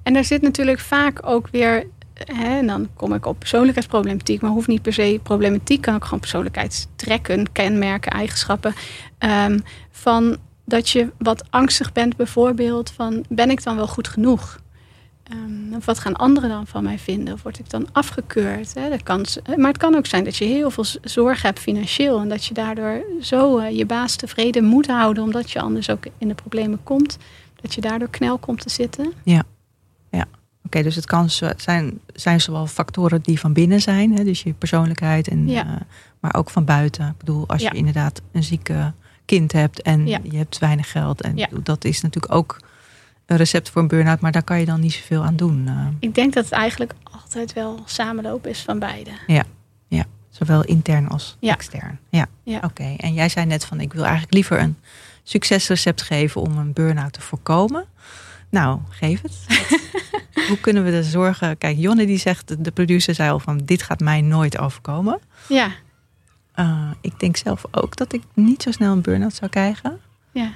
En 0.03 0.13
daar 0.13 0.23
zit 0.23 0.41
natuurlijk 0.41 0.79
vaak 0.79 1.19
ook 1.25 1.47
weer... 1.51 1.87
Hè, 2.13 2.57
en 2.57 2.67
dan 2.67 2.87
kom 2.95 3.13
ik 3.13 3.25
op 3.25 3.39
persoonlijkheidsproblematiek. 3.39 4.41
Maar 4.41 4.51
hoeft 4.51 4.67
niet 4.67 4.81
per 4.81 4.93
se 4.93 5.19
problematiek. 5.23 5.81
Kan 5.81 5.95
ook 5.95 6.03
gewoon 6.03 6.19
persoonlijkheidstrekken, 6.19 7.51
kenmerken, 7.51 8.11
eigenschappen. 8.11 8.73
ehm, 9.17 9.59
van 9.91 10.37
dat 10.65 10.89
je 10.89 11.07
wat 11.17 11.43
angstig 11.49 11.91
bent 11.91 12.15
bijvoorbeeld. 12.15 12.91
Van 12.91 13.25
ben 13.29 13.49
ik 13.49 13.63
dan 13.63 13.75
wel 13.75 13.87
goed 13.87 14.07
genoeg? 14.07 14.61
Of 15.75 15.85
wat 15.85 15.99
gaan 15.99 16.15
anderen 16.15 16.49
dan 16.49 16.67
van 16.67 16.83
mij 16.83 16.99
vinden? 16.99 17.33
Of 17.33 17.43
word 17.43 17.59
ik 17.59 17.69
dan 17.69 17.87
afgekeurd? 17.91 18.73
Hè? 18.73 18.89
Dat 18.89 19.03
kan, 19.03 19.25
maar 19.57 19.67
het 19.67 19.77
kan 19.77 19.95
ook 19.95 20.05
zijn 20.05 20.23
dat 20.23 20.35
je 20.35 20.45
heel 20.45 20.71
veel 20.71 20.85
zorg 21.01 21.41
hebt 21.41 21.59
financieel. 21.59 22.19
En 22.19 22.29
dat 22.29 22.45
je 22.45 22.53
daardoor 22.53 23.03
zo 23.21 23.57
eh, 23.57 23.77
je 23.77 23.85
baas 23.85 24.15
tevreden 24.15 24.63
moet 24.63 24.87
houden. 24.87 25.23
Omdat 25.23 25.51
je 25.51 25.61
anders 25.61 25.89
ook 25.89 26.03
in 26.17 26.27
de 26.27 26.33
problemen 26.33 26.79
komt. 26.83 27.17
Dat 27.61 27.73
je 27.73 27.81
daardoor 27.81 28.09
knel 28.09 28.37
komt 28.37 28.61
te 28.61 28.69
zitten. 28.69 29.13
Oké, 30.65 30.83
dus 30.83 30.95
het 30.95 31.05
kan 31.05 31.29
zijn, 31.57 31.99
zijn 32.13 32.41
zowel 32.41 32.67
factoren 32.67 33.21
die 33.21 33.39
van 33.39 33.53
binnen 33.53 33.81
zijn, 33.81 34.17
hè, 34.17 34.23
dus 34.23 34.43
je 34.43 34.53
persoonlijkheid, 34.53 35.27
en, 35.27 35.47
Ja. 35.47 35.65
eh, 35.65 35.81
maar 36.19 36.35
ook 36.35 36.49
van 36.49 36.65
buiten. 36.65 37.07
Ik 37.07 37.17
bedoel, 37.17 37.47
als 37.47 37.61
Ja. 37.61 37.69
je 37.71 37.77
inderdaad 37.77 38.21
een 38.31 38.43
zieke 38.43 38.93
kind 39.25 39.51
hebt 39.51 39.81
en 39.81 40.07
Ja. 40.07 40.19
je 40.23 40.37
hebt 40.37 40.57
weinig 40.57 40.91
geld, 40.91 41.21
en 41.21 41.37
Ja. 41.37 41.47
dat 41.63 41.85
is 41.85 42.01
natuurlijk 42.01 42.33
ook 42.33 42.59
een 43.25 43.37
recept 43.37 43.69
voor 43.69 43.81
een 43.81 43.87
burn-out, 43.87 44.19
maar 44.19 44.31
daar 44.31 44.43
kan 44.43 44.59
je 44.59 44.65
dan 44.65 44.79
niet 44.79 44.93
zoveel 44.93 45.23
aan 45.23 45.35
doen. 45.35 45.67
eh, 45.67 45.87
Ik 45.99 46.15
denk 46.15 46.33
dat 46.33 46.43
het 46.43 46.53
eigenlijk 46.53 46.93
altijd 47.03 47.53
wel 47.53 47.79
samenloop 47.85 48.47
is 48.47 48.61
van 48.61 48.79
beide. 48.79 49.11
zowel 50.29 50.63
intern 50.63 51.07
als 51.09 51.37
Ja. 51.39 51.53
extern. 51.53 51.99
Ja, 52.09 52.25
Ja. 52.43 52.59
oké. 52.63 52.93
En 52.97 53.13
jij 53.13 53.29
zei 53.29 53.45
net 53.45 53.65
van, 53.65 53.79
ik 53.79 53.93
wil 53.93 54.03
eigenlijk 54.03 54.33
liever 54.33 54.59
een 54.59 54.77
succesrecept 55.23 56.01
geven 56.01 56.41
om 56.41 56.57
een 56.57 56.73
burn-out 56.73 57.13
te 57.13 57.21
voorkomen. 57.21 57.85
Nou, 58.49 58.79
geef 58.89 59.21
het. 59.21 59.45
Hoe 60.47 60.57
kunnen 60.61 60.83
we 60.83 60.91
er 60.91 61.03
zorgen? 61.03 61.57
Kijk, 61.57 61.77
Jonne 61.77 62.05
die 62.05 62.17
zegt, 62.17 62.63
de 62.63 62.71
producer 62.71 63.15
zei 63.15 63.29
al 63.31 63.39
van, 63.39 63.57
dit 63.65 63.83
gaat 63.83 63.99
mij 63.99 64.21
nooit 64.21 64.57
overkomen. 64.57 65.19
Ja, 65.47 65.71
Uh, 66.55 66.91
ik 67.01 67.19
denk 67.19 67.37
zelf 67.37 67.63
ook 67.71 67.95
dat 67.95 68.13
ik 68.13 68.21
niet 68.33 68.61
zo 68.63 68.71
snel 68.71 68.91
een 68.91 69.01
burn-out 69.01 69.33
zou 69.33 69.49
krijgen. 69.51 69.99
ja. 70.31 70.51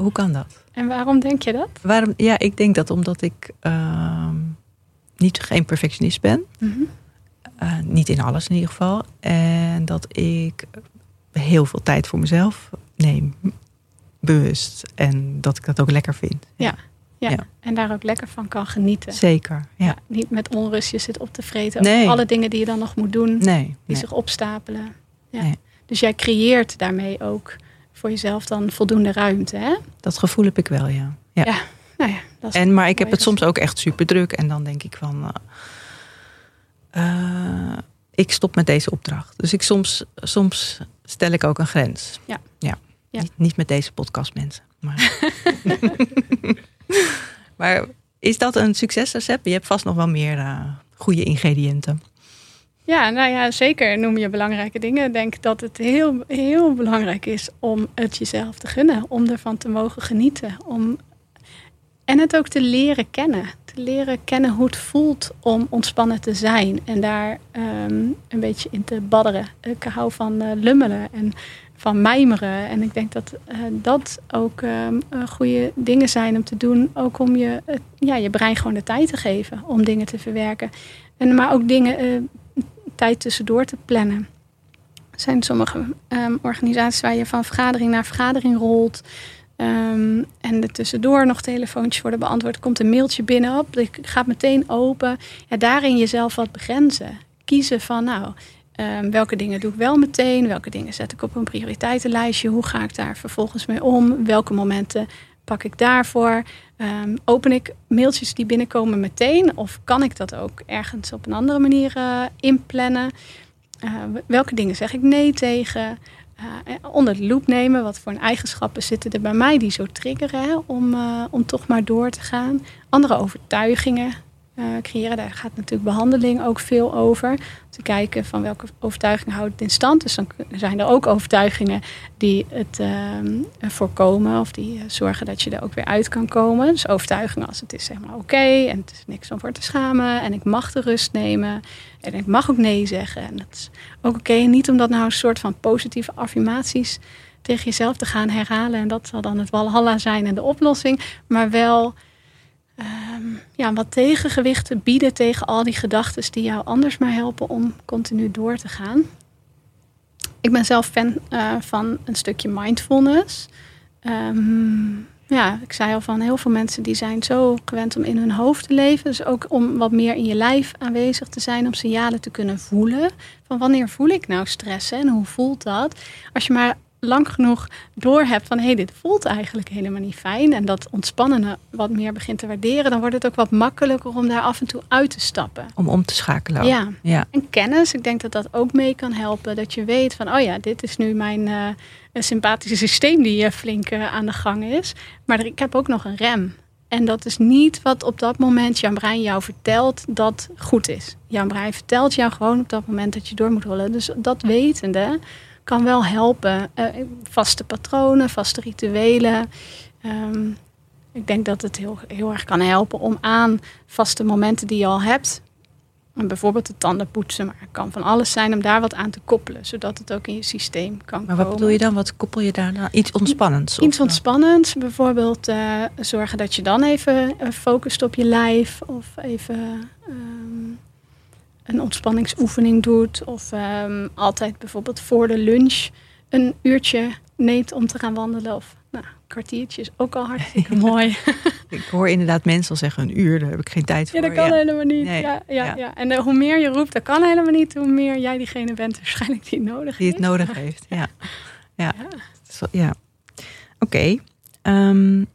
Hoe 0.00 0.12
kan 0.12 0.32
dat? 0.32 0.64
En 0.72 0.86
waarom 0.86 1.20
denk 1.20 1.42
je 1.42 1.52
dat? 1.52 1.68
Waarom? 1.82 2.14
Ja, 2.16 2.38
ik 2.38 2.56
denk 2.56 2.74
dat 2.74 2.90
omdat 2.90 3.22
ik 3.22 3.50
ehm, 3.60 4.36
niet 5.16 5.40
geen 5.40 5.64
perfectionist 5.64 6.20
ben. 6.20 6.44
Mhm. 6.58 6.80
Uh, 7.62 7.78
niet 7.84 8.08
in 8.08 8.20
alles 8.20 8.48
in 8.48 8.54
ieder 8.54 8.70
geval. 8.70 9.02
En 9.20 9.84
dat 9.84 10.16
ik 10.18 10.64
heel 11.32 11.64
veel 11.64 11.82
tijd 11.82 12.06
voor 12.06 12.18
mezelf 12.18 12.70
neem. 12.96 13.34
Bewust. 14.20 14.92
En 14.94 15.40
dat 15.40 15.56
ik 15.56 15.64
dat 15.64 15.80
ook 15.80 15.90
lekker 15.90 16.14
vind. 16.14 16.46
Ja. 16.56 16.74
Ja. 17.18 17.30
Ja. 17.30 17.46
En 17.60 17.74
daar 17.74 17.92
ook 17.92 18.02
lekker 18.02 18.28
van 18.28 18.48
kan 18.48 18.66
genieten. 18.66 19.12
Zeker. 19.12 19.64
Ja. 19.76 19.94
Niet 20.06 20.30
met 20.30 20.54
onrust 20.54 20.90
je 20.90 20.98
zit 20.98 21.18
op 21.18 21.32
te 21.32 21.42
vreten. 21.42 21.82
Nee. 21.82 22.00
Over 22.00 22.12
alle 22.12 22.26
dingen 22.26 22.50
die 22.50 22.58
je 22.58 22.64
dan 22.64 22.78
nog 22.78 22.96
moet 22.96 23.12
doen. 23.12 23.38
Nee. 23.38 23.64
Die 23.64 23.76
nee. 23.86 23.96
zich 23.96 24.12
opstapelen. 24.12 24.92
Ja. 25.30 25.42
Nee. 25.42 25.58
Dus 25.86 26.00
jij 26.00 26.14
creëert 26.14 26.78
daarmee 26.78 27.20
ook 27.20 27.56
voor 28.00 28.10
jezelf 28.10 28.46
dan 28.46 28.70
voldoende 28.70 29.12
ruimte. 29.12 29.56
Hè? 29.56 29.76
Dat 30.00 30.18
gevoel 30.18 30.44
heb 30.44 30.58
ik 30.58 30.68
wel, 30.68 30.86
ja. 30.86 31.16
ja. 31.32 31.44
Ja. 31.44 31.58
Nou 31.98 32.10
ja, 32.12 32.18
dat 32.40 32.54
is 32.54 32.60
En, 32.60 32.74
maar 32.74 32.88
ik 32.88 32.98
heb 32.98 33.10
het 33.10 33.22
soms 33.22 33.42
ook 33.42 33.58
echt 33.58 33.78
super 33.78 34.06
druk. 34.06 34.32
En 34.32 34.48
dan 34.48 34.64
denk 34.64 34.82
ik 34.82 34.96
van. 34.96 35.32
eh, 36.90 37.02
eh, 37.70 37.78
ik 38.14 38.32
stop 38.32 38.54
met 38.56 38.66
deze 38.66 38.90
opdracht. 38.90 39.38
Dus 39.38 39.52
ik 39.52 39.62
soms, 39.62 40.04
soms 40.14 40.80
stel 41.04 41.30
ik 41.30 41.44
ook 41.44 41.58
een 41.58 41.66
grens. 41.66 42.20
Ja. 42.24 42.40
ja. 42.58 42.78
Ja. 43.10 43.20
Niet, 43.20 43.32
niet 43.36 43.56
met 43.56 43.68
deze 43.68 43.92
podcast, 43.92 44.34
mensen. 44.34 44.64
Maar, 44.80 45.12
maar 47.56 47.86
is 48.18 48.38
dat 48.38 48.56
een 48.56 48.74
succesrecept? 48.74 49.44
Je 49.44 49.52
hebt 49.52 49.66
vast 49.66 49.84
nog 49.84 49.94
wel 49.94 50.08
meer 50.08 50.38
eh, 50.38 50.60
goede 50.94 51.22
ingrediënten. 51.22 52.02
Ja, 52.90 53.10
nou 53.10 53.30
ja, 53.30 53.50
zeker 53.50 53.98
noem 53.98 54.16
je 54.16 54.28
belangrijke 54.28 54.78
dingen. 54.78 55.06
Ik 55.06 55.12
denk 55.12 55.42
dat 55.42 55.60
het 55.60 55.76
heel, 55.76 56.24
heel 56.26 56.74
belangrijk 56.74 57.26
is 57.26 57.48
om 57.58 57.86
het 57.94 58.16
jezelf 58.16 58.58
te 58.58 58.66
gunnen. 58.66 59.04
Om 59.08 59.28
ervan 59.28 59.56
te 59.56 59.68
mogen 59.68 60.02
genieten. 60.02 60.56
Om... 60.66 60.98
En 62.04 62.18
het 62.18 62.36
ook 62.36 62.48
te 62.48 62.60
leren 62.60 63.10
kennen. 63.10 63.44
Te 63.64 63.82
leren 63.82 64.24
kennen 64.24 64.50
hoe 64.50 64.66
het 64.66 64.76
voelt 64.76 65.30
om 65.40 65.66
ontspannen 65.68 66.20
te 66.20 66.34
zijn. 66.34 66.80
En 66.84 67.00
daar 67.00 67.38
ehm, 67.50 68.04
een 68.28 68.40
beetje 68.40 68.68
in 68.72 68.84
te 68.84 69.00
badderen. 69.00 69.46
Ik 69.60 69.82
hou 69.82 70.12
van 70.12 70.40
eh, 70.40 70.50
lummelen 70.54 71.08
en 71.12 71.32
van 71.76 72.02
mijmeren. 72.02 72.68
En 72.68 72.82
ik 72.82 72.94
denk 72.94 73.12
dat 73.12 73.34
eh, 73.44 73.58
dat 73.70 74.18
ook 74.30 74.62
ehm, 74.62 75.00
eh, 75.08 75.26
goede 75.26 75.72
dingen 75.74 76.08
zijn 76.08 76.36
om 76.36 76.44
te 76.44 76.56
doen. 76.56 76.90
Ook 76.94 77.18
om 77.18 77.36
je, 77.36 77.62
ja, 77.98 78.16
je 78.16 78.30
brein 78.30 78.56
gewoon 78.56 78.74
de 78.74 78.82
tijd 78.82 79.08
te 79.08 79.16
geven 79.16 79.62
om 79.66 79.84
dingen 79.84 80.06
te 80.06 80.18
verwerken. 80.18 80.70
En, 81.16 81.34
maar 81.34 81.52
ook 81.52 81.68
dingen... 81.68 82.28
tijd 83.00 83.20
tussendoor 83.20 83.64
te 83.64 83.76
plannen. 83.84 84.28
Er 85.10 85.20
zijn 85.20 85.42
sommige 85.42 85.84
um, 86.08 86.38
organisaties 86.42 87.00
waar 87.00 87.14
je 87.14 87.26
van 87.26 87.44
vergadering 87.44 87.90
naar 87.90 88.04
vergadering 88.04 88.58
rolt. 88.58 89.00
Um, 89.56 90.26
en 90.40 90.62
er 90.62 90.72
tussendoor 90.72 91.26
nog 91.26 91.40
telefoontjes 91.40 92.02
worden 92.02 92.20
beantwoord. 92.20 92.58
Komt 92.58 92.80
een 92.80 92.90
mailtje 92.90 93.22
binnen 93.22 93.58
op. 93.58 93.74
Het 93.74 93.98
gaat 94.02 94.26
meteen 94.26 94.64
open. 94.66 95.18
Ja, 95.48 95.56
daarin 95.56 95.96
jezelf 95.96 96.34
wat 96.34 96.52
begrenzen. 96.52 97.18
Kiezen 97.44 97.80
van 97.80 98.04
nou, 98.04 98.32
Ehm, 98.80 99.10
welke 99.10 99.36
dingen 99.36 99.60
doe 99.60 99.70
ik 99.70 99.76
wel 99.76 99.96
meteen? 99.96 100.46
Welke 100.46 100.70
dingen 100.70 100.94
zet 100.94 101.12
ik 101.12 101.22
op 101.22 101.36
een 101.36 101.44
prioriteitenlijstje? 101.44 102.48
Hoe 102.48 102.66
ga 102.66 102.82
ik 102.82 102.94
daar 102.94 103.16
vervolgens 103.16 103.66
mee 103.66 103.84
om? 103.84 104.24
Welke 104.24 104.52
momenten 104.52 105.06
pak 105.50 105.64
ik 105.64 105.78
daarvoor? 105.78 106.42
Um, 106.76 107.16
open 107.24 107.52
ik 107.52 107.74
mailtjes 107.86 108.34
die 108.34 108.46
binnenkomen 108.46 109.00
meteen? 109.00 109.56
Of 109.56 109.80
kan 109.84 110.02
ik 110.02 110.16
dat 110.16 110.34
ook 110.34 110.62
ergens 110.66 111.12
op 111.12 111.26
een 111.26 111.32
andere 111.32 111.58
manier 111.58 111.92
uh, 111.96 112.22
inplannen? 112.40 113.10
Uh, 113.84 113.92
welke 114.26 114.54
dingen 114.54 114.76
zeg 114.76 114.92
ik 114.92 115.02
nee 115.02 115.32
tegen? 115.32 115.98
Uh, 116.38 116.74
onder 116.92 117.16
de 117.16 117.26
loep 117.26 117.46
nemen. 117.46 117.82
Wat 117.82 117.98
voor 117.98 118.12
eigenschappen 118.12 118.82
zitten 118.82 119.10
er 119.10 119.20
bij 119.20 119.32
mij 119.32 119.58
die 119.58 119.70
zo 119.70 119.86
triggeren 119.92 120.68
om, 120.68 120.96
toch 121.46 121.66
maar 121.66 121.84
door 121.84 122.10
te 122.10 122.20
gaan? 122.20 122.64
Andere 122.88 123.16
overtuigingen 123.16 124.12
creëren. 124.82 125.16
Daar 125.16 125.30
gaat 125.30 125.50
natuurlijk 125.54 125.82
behandeling 125.82 126.44
ook 126.44 126.60
veel 126.60 126.94
over. 126.94 127.38
Te 127.70 127.82
kijken 127.82 128.24
van 128.24 128.42
welke 128.42 128.66
overtuigingen 128.78 129.34
houdt 129.34 129.52
het 129.52 129.60
in 129.60 129.70
stand. 129.70 130.02
Dus 130.02 130.14
dan 130.14 130.26
zijn 130.52 130.80
er 130.80 130.86
ook 130.86 131.06
overtuigingen 131.06 131.80
die 132.16 132.46
het 132.48 132.78
uh, 132.80 132.88
voorkomen 133.60 134.40
of 134.40 134.52
die 134.52 134.76
uh, 134.76 134.82
zorgen 134.86 135.26
dat 135.26 135.42
je 135.42 135.50
er 135.50 135.62
ook 135.62 135.74
weer 135.74 135.84
uit 135.84 136.08
kan 136.08 136.28
komen. 136.28 136.66
Dus 136.66 136.88
overtuigingen 136.88 137.48
als 137.48 137.60
het 137.60 137.72
is 137.72 137.84
zeg 137.84 137.98
maar 138.00 138.14
oké 138.14 138.66
en 138.66 138.78
het 138.78 138.90
is 138.92 139.04
niks 139.06 139.30
om 139.30 139.40
voor 139.40 139.52
te 139.52 139.62
schamen 139.62 140.22
en 140.22 140.32
ik 140.32 140.44
mag 140.44 140.72
de 140.72 140.80
rust 140.80 141.12
nemen 141.12 141.60
en 142.00 142.14
ik 142.14 142.26
mag 142.26 142.50
ook 142.50 142.56
nee 142.56 142.86
zeggen. 142.86 143.22
En 143.22 143.36
dat 143.36 143.46
is 143.50 143.70
ook 144.00 144.16
oké. 144.16 144.32
Niet 144.32 144.70
omdat 144.70 144.90
nou 144.90 145.04
een 145.04 145.12
soort 145.12 145.38
van 145.38 145.54
positieve 145.60 146.12
affirmaties 146.14 146.98
tegen 147.42 147.64
jezelf 147.64 147.96
te 147.96 148.04
gaan 148.04 148.28
herhalen 148.28 148.80
en 148.80 148.88
dat 148.88 149.08
zal 149.08 149.20
dan 149.20 149.38
het 149.38 149.50
walhalla 149.50 149.98
zijn 149.98 150.26
en 150.26 150.34
de 150.34 150.42
oplossing, 150.42 151.00
maar 151.26 151.50
wel 151.50 151.94
um, 152.80 153.40
ja, 153.56 153.72
wat 153.72 153.90
tegengewichten 153.90 154.82
bieden 154.82 155.14
tegen 155.14 155.46
al 155.46 155.62
die 155.62 155.76
gedachten 155.76 156.32
die 156.32 156.42
jou 156.42 156.64
anders 156.64 156.98
maar 156.98 157.12
helpen 157.12 157.48
om 157.48 157.74
continu 157.84 158.30
door 158.30 158.56
te 158.56 158.68
gaan. 158.68 159.02
Ik 160.40 160.52
ben 160.52 160.64
zelf 160.64 160.86
fan 160.86 161.14
uh, 161.30 161.52
van 161.60 161.98
een 162.04 162.14
stukje 162.14 162.48
mindfulness. 162.48 163.48
Um, 164.02 165.08
ja, 165.26 165.58
ik 165.62 165.72
zei 165.72 165.94
al 165.94 166.00
van 166.00 166.20
heel 166.20 166.36
veel 166.36 166.50
mensen 166.50 166.82
die 166.82 166.94
zijn 166.94 167.22
zo 167.22 167.56
gewend 167.64 167.96
om 167.96 168.02
in 168.02 168.16
hun 168.16 168.30
hoofd 168.30 168.66
te 168.66 168.74
leven. 168.74 169.04
Dus 169.04 169.24
ook 169.24 169.46
om 169.48 169.78
wat 169.78 169.92
meer 169.92 170.14
in 170.14 170.24
je 170.24 170.34
lijf 170.34 170.72
aanwezig 170.78 171.28
te 171.28 171.40
zijn, 171.40 171.66
om 171.66 171.74
signalen 171.74 172.20
te 172.20 172.30
kunnen 172.30 172.58
voelen. 172.58 173.10
Van 173.46 173.58
wanneer 173.58 173.88
voel 173.88 174.08
ik 174.08 174.28
nou 174.28 174.46
stress 174.46 174.92
en 174.92 175.08
hoe 175.08 175.24
voelt 175.24 175.62
dat? 175.62 176.00
Als 176.32 176.46
je 176.46 176.52
maar 176.52 176.76
lang 177.00 177.32
genoeg 177.32 177.68
door 177.94 178.22
hebt 178.22 178.46
van 178.46 178.58
hé, 178.58 178.64
hey, 178.64 178.74
dit 178.74 178.92
voelt 179.00 179.24
eigenlijk 179.24 179.68
helemaal 179.68 180.00
niet 180.00 180.14
fijn. 180.14 180.52
En 180.52 180.64
dat 180.64 180.88
ontspannende 180.90 181.58
wat 181.70 181.90
meer 181.90 182.12
begint 182.12 182.38
te 182.38 182.46
waarderen, 182.46 182.90
dan 182.90 183.00
wordt 183.00 183.14
het 183.14 183.26
ook 183.26 183.34
wat 183.34 183.50
makkelijker 183.50 184.16
om 184.16 184.28
daar 184.28 184.42
af 184.42 184.60
en 184.60 184.66
toe 184.66 184.82
uit 184.88 185.10
te 185.10 185.20
stappen. 185.20 185.66
Om 185.74 185.88
om 185.88 186.04
te 186.04 186.14
schakelen. 186.14 186.64
Ja. 186.64 186.88
ja. 187.02 187.26
En 187.30 187.50
kennis, 187.50 187.94
ik 187.94 188.04
denk 188.04 188.20
dat 188.20 188.32
dat 188.32 188.48
ook 188.50 188.72
mee 188.72 188.94
kan 188.94 189.12
helpen. 189.12 189.56
Dat 189.56 189.74
je 189.74 189.84
weet 189.84 190.14
van 190.14 190.32
oh 190.32 190.40
ja, 190.40 190.58
dit 190.58 190.82
is 190.82 190.96
nu 190.96 191.14
mijn 191.14 191.46
uh, 191.46 191.68
sympathische 192.12 192.76
systeem 192.76 193.22
die 193.22 193.44
uh, 193.44 193.50
flink 193.50 193.90
uh, 193.90 194.12
aan 194.12 194.26
de 194.26 194.32
gang 194.32 194.64
is. 194.64 194.92
Maar 195.24 195.44
ik 195.44 195.58
heb 195.58 195.74
ook 195.74 195.88
nog 195.88 196.04
een 196.04 196.16
rem. 196.16 196.54
En 196.88 197.04
dat 197.04 197.26
is 197.26 197.36
niet 197.36 197.82
wat 197.82 198.02
op 198.02 198.18
dat 198.18 198.38
moment 198.38 198.78
jouw 198.78 198.92
brein 198.92 199.22
jou 199.22 199.42
vertelt 199.42 200.04
dat 200.08 200.48
goed 200.56 200.88
is. 200.88 201.16
Jouw 201.26 201.46
brein 201.46 201.72
vertelt 201.72 202.14
jou 202.14 202.32
gewoon 202.32 202.60
op 202.60 202.68
dat 202.68 202.86
moment 202.86 203.12
dat 203.12 203.28
je 203.28 203.34
door 203.34 203.50
moet 203.50 203.64
rollen. 203.64 203.92
Dus 203.92 204.10
dat 204.16 204.42
wetende 204.42 205.18
kan 205.64 205.84
wel 205.84 206.04
helpen. 206.04 206.70
Uh, 206.74 206.86
vaste 207.22 207.64
patronen, 207.64 208.28
vaste 208.28 208.60
rituelen. 208.60 209.50
Um, 210.04 210.56
ik 211.12 211.26
denk 211.26 211.44
dat 211.44 211.62
het 211.62 211.76
heel, 211.76 211.98
heel 212.08 212.32
erg 212.32 212.44
kan 212.44 212.60
helpen 212.60 213.00
om 213.00 213.18
aan 213.20 213.60
vaste 213.86 214.24
momenten 214.24 214.66
die 214.66 214.78
je 214.78 214.86
al 214.86 215.02
hebt. 215.02 215.42
Bijvoorbeeld 216.14 216.66
de 216.66 216.74
tanden 216.78 217.10
poetsen, 217.10 217.46
maar 217.46 217.56
het 217.58 217.68
kan 217.72 217.92
van 217.92 218.02
alles 218.02 218.32
zijn 218.32 218.52
om 218.52 218.62
daar 218.62 218.80
wat 218.80 218.94
aan 218.94 219.10
te 219.10 219.20
koppelen, 219.24 219.66
zodat 219.66 219.98
het 219.98 220.12
ook 220.12 220.26
in 220.26 220.34
je 220.34 220.42
systeem 220.42 221.04
kan 221.04 221.24
maar 221.26 221.36
wat 221.36 221.50
bedoel 221.50 221.68
je 221.68 221.78
dan? 221.78 221.94
Wat 221.94 222.16
koppel 222.16 222.40
je 222.40 222.52
daarna? 222.52 222.88
Iets 222.92 223.12
ontspannends? 223.12 223.78
Iets 223.78 224.00
ontspannends. 224.00 224.74
Bijvoorbeeld 224.74 225.48
uh, 225.48 225.84
zorgen 226.00 226.38
dat 226.38 226.54
je 226.54 226.62
dan 226.62 226.82
even 226.82 227.34
uh, 227.42 227.50
focust 227.50 228.02
op 228.02 228.14
je 228.14 228.24
lijf 228.24 228.80
of 228.86 229.06
even 229.16 229.90
um, 230.08 230.78
een 231.72 231.80
ontspanningsoefening 231.80 232.82
doet. 232.82 233.24
Of 233.24 233.52
um, 233.52 234.08
altijd 234.14 234.58
bijvoorbeeld 234.58 235.00
voor 235.00 235.28
de 235.28 235.38
lunch 235.38 235.88
een 236.28 236.54
uurtje 236.62 237.10
neemt 237.36 237.72
om 237.72 237.86
te 237.86 237.98
gaan 237.98 238.14
wandelen. 238.14 238.54
Of 238.54 238.76
nou, 238.90 239.04
een 239.04 239.12
kwartiertje 239.26 239.80
is 239.80 239.90
ook 239.96 240.14
al 240.14 240.26
hartstikke 240.26 240.76
mooi. 240.88 241.16
ik 241.68 241.84
hoor 241.90 242.08
inderdaad 242.08 242.44
mensen 242.44 242.70
al 242.70 242.76
zeggen 242.76 243.02
een 243.02 243.20
uur, 243.20 243.38
daar 243.38 243.50
heb 243.50 243.60
ik 243.60 243.68
geen 243.68 243.84
tijd 243.84 244.10
voor. 244.10 244.20
Ja, 244.20 244.26
dat 244.26 244.36
kan 244.36 244.52
helemaal 244.52 244.84
niet. 244.84 245.04
Nee. 245.04 245.22
Ja, 245.22 245.42
ja, 245.48 245.64
ja, 245.64 245.76
ja. 245.76 245.94
En 245.94 246.10
uh, 246.10 246.18
hoe 246.18 246.34
meer 246.34 246.58
je 246.58 246.68
roept, 246.68 246.92
dat 246.92 247.02
kan 247.02 247.22
helemaal 247.22 247.52
niet. 247.52 247.74
Hoe 247.74 247.86
meer 247.86 248.18
jij 248.18 248.38
diegene 248.38 248.74
bent 248.74 248.96
waarschijnlijk 248.96 249.50
die 249.50 249.58
het 249.58 249.68
nodig 249.68 249.98
heeft. 249.98 249.98
Die 249.98 250.08
het 250.08 250.18
nodig 250.18 250.54
heeft, 250.54 250.86
ja. 250.88 251.06
Ja, 251.74 251.94
ja. 251.96 252.68
ja. 252.70 252.94
Oké. 253.78 253.96
Okay. 253.96 254.20
Um, 254.62 255.26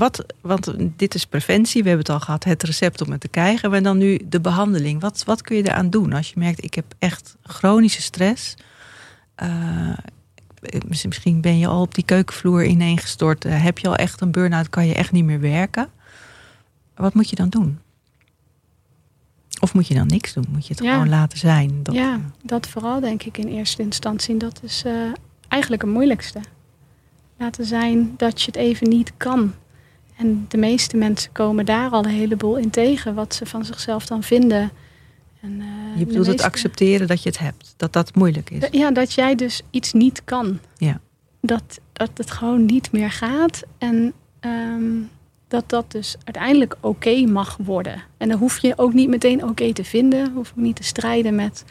wat, 0.00 0.24
want 0.40 0.72
dit 0.96 1.14
is 1.14 1.26
preventie, 1.26 1.82
we 1.82 1.88
hebben 1.88 2.06
het 2.06 2.16
al 2.16 2.24
gehad, 2.24 2.44
het 2.44 2.62
recept 2.62 3.00
om 3.00 3.10
het 3.10 3.20
te 3.20 3.28
krijgen. 3.28 3.74
En 3.74 3.82
dan 3.82 3.98
nu 3.98 4.20
de 4.28 4.40
behandeling. 4.40 5.00
Wat, 5.00 5.24
wat 5.24 5.42
kun 5.42 5.56
je 5.56 5.62
eraan 5.62 5.90
doen 5.90 6.12
als 6.12 6.28
je 6.28 6.38
merkt, 6.38 6.64
ik 6.64 6.74
heb 6.74 6.84
echt 6.98 7.36
chronische 7.42 8.02
stress. 8.02 8.54
Uh, 9.42 9.96
misschien 10.86 11.40
ben 11.40 11.58
je 11.58 11.66
al 11.66 11.80
op 11.80 11.94
die 11.94 12.04
keukenvloer 12.04 12.64
ineengestort. 12.64 13.44
Uh, 13.44 13.62
heb 13.62 13.78
je 13.78 13.88
al 13.88 13.96
echt 13.96 14.20
een 14.20 14.30
burn-out, 14.30 14.68
kan 14.68 14.86
je 14.86 14.94
echt 14.94 15.12
niet 15.12 15.24
meer 15.24 15.40
werken. 15.40 15.88
Wat 16.94 17.14
moet 17.14 17.30
je 17.30 17.36
dan 17.36 17.48
doen? 17.48 17.78
Of 19.60 19.74
moet 19.74 19.86
je 19.86 19.94
dan 19.94 20.06
niks 20.06 20.32
doen? 20.32 20.46
Moet 20.48 20.66
je 20.66 20.74
het 20.74 20.82
gewoon 20.82 21.08
laten 21.08 21.38
zijn? 21.38 21.82
Dat, 21.82 21.94
ja, 21.94 22.20
dat 22.42 22.68
vooral 22.68 23.00
denk 23.00 23.22
ik 23.22 23.38
in 23.38 23.48
eerste 23.48 23.82
instantie. 23.82 24.36
Dat 24.36 24.60
is 24.62 24.82
uh, 24.86 25.12
eigenlijk 25.48 25.82
het 25.82 25.90
moeilijkste. 25.90 26.40
Laten 27.36 27.64
zijn 27.64 28.14
dat 28.16 28.40
je 28.40 28.46
het 28.46 28.56
even 28.56 28.88
niet 28.88 29.12
kan. 29.16 29.52
En 30.20 30.46
de 30.48 30.56
meeste 30.56 30.96
mensen 30.96 31.32
komen 31.32 31.66
daar 31.66 31.90
al 31.90 32.04
een 32.04 32.10
heleboel 32.10 32.56
in 32.56 32.70
tegen, 32.70 33.14
wat 33.14 33.34
ze 33.34 33.46
van 33.46 33.64
zichzelf 33.64 34.06
dan 34.06 34.22
vinden. 34.22 34.70
En, 35.40 35.60
uh, 35.60 35.98
je 35.98 36.06
bedoelt 36.06 36.26
het 36.26 36.42
accepteren 36.42 37.06
dat 37.06 37.22
je 37.22 37.28
het 37.28 37.38
hebt, 37.38 37.74
dat 37.76 37.92
dat 37.92 38.14
moeilijk 38.14 38.50
is. 38.50 38.68
Ja, 38.70 38.90
dat 38.90 39.12
jij 39.12 39.34
dus 39.34 39.62
iets 39.70 39.92
niet 39.92 40.22
kan. 40.24 40.58
Ja. 40.76 41.00
Dat, 41.40 41.80
dat 41.92 42.10
het 42.14 42.30
gewoon 42.30 42.66
niet 42.66 42.92
meer 42.92 43.10
gaat. 43.10 43.62
En 43.78 44.12
um, 44.40 45.10
dat 45.48 45.64
dat 45.66 45.90
dus 45.92 46.16
uiteindelijk 46.24 46.76
oké 46.80 46.86
okay 46.86 47.24
mag 47.24 47.56
worden. 47.64 48.02
En 48.16 48.28
dan 48.28 48.38
hoef 48.38 48.58
je 48.58 48.72
ook 48.76 48.92
niet 48.92 49.08
meteen 49.08 49.42
oké 49.42 49.50
okay 49.50 49.72
te 49.72 49.84
vinden. 49.84 50.32
Hoef 50.32 50.52
niet 50.54 50.76
te 50.76 50.84
strijden 50.84 51.34
met 51.34 51.64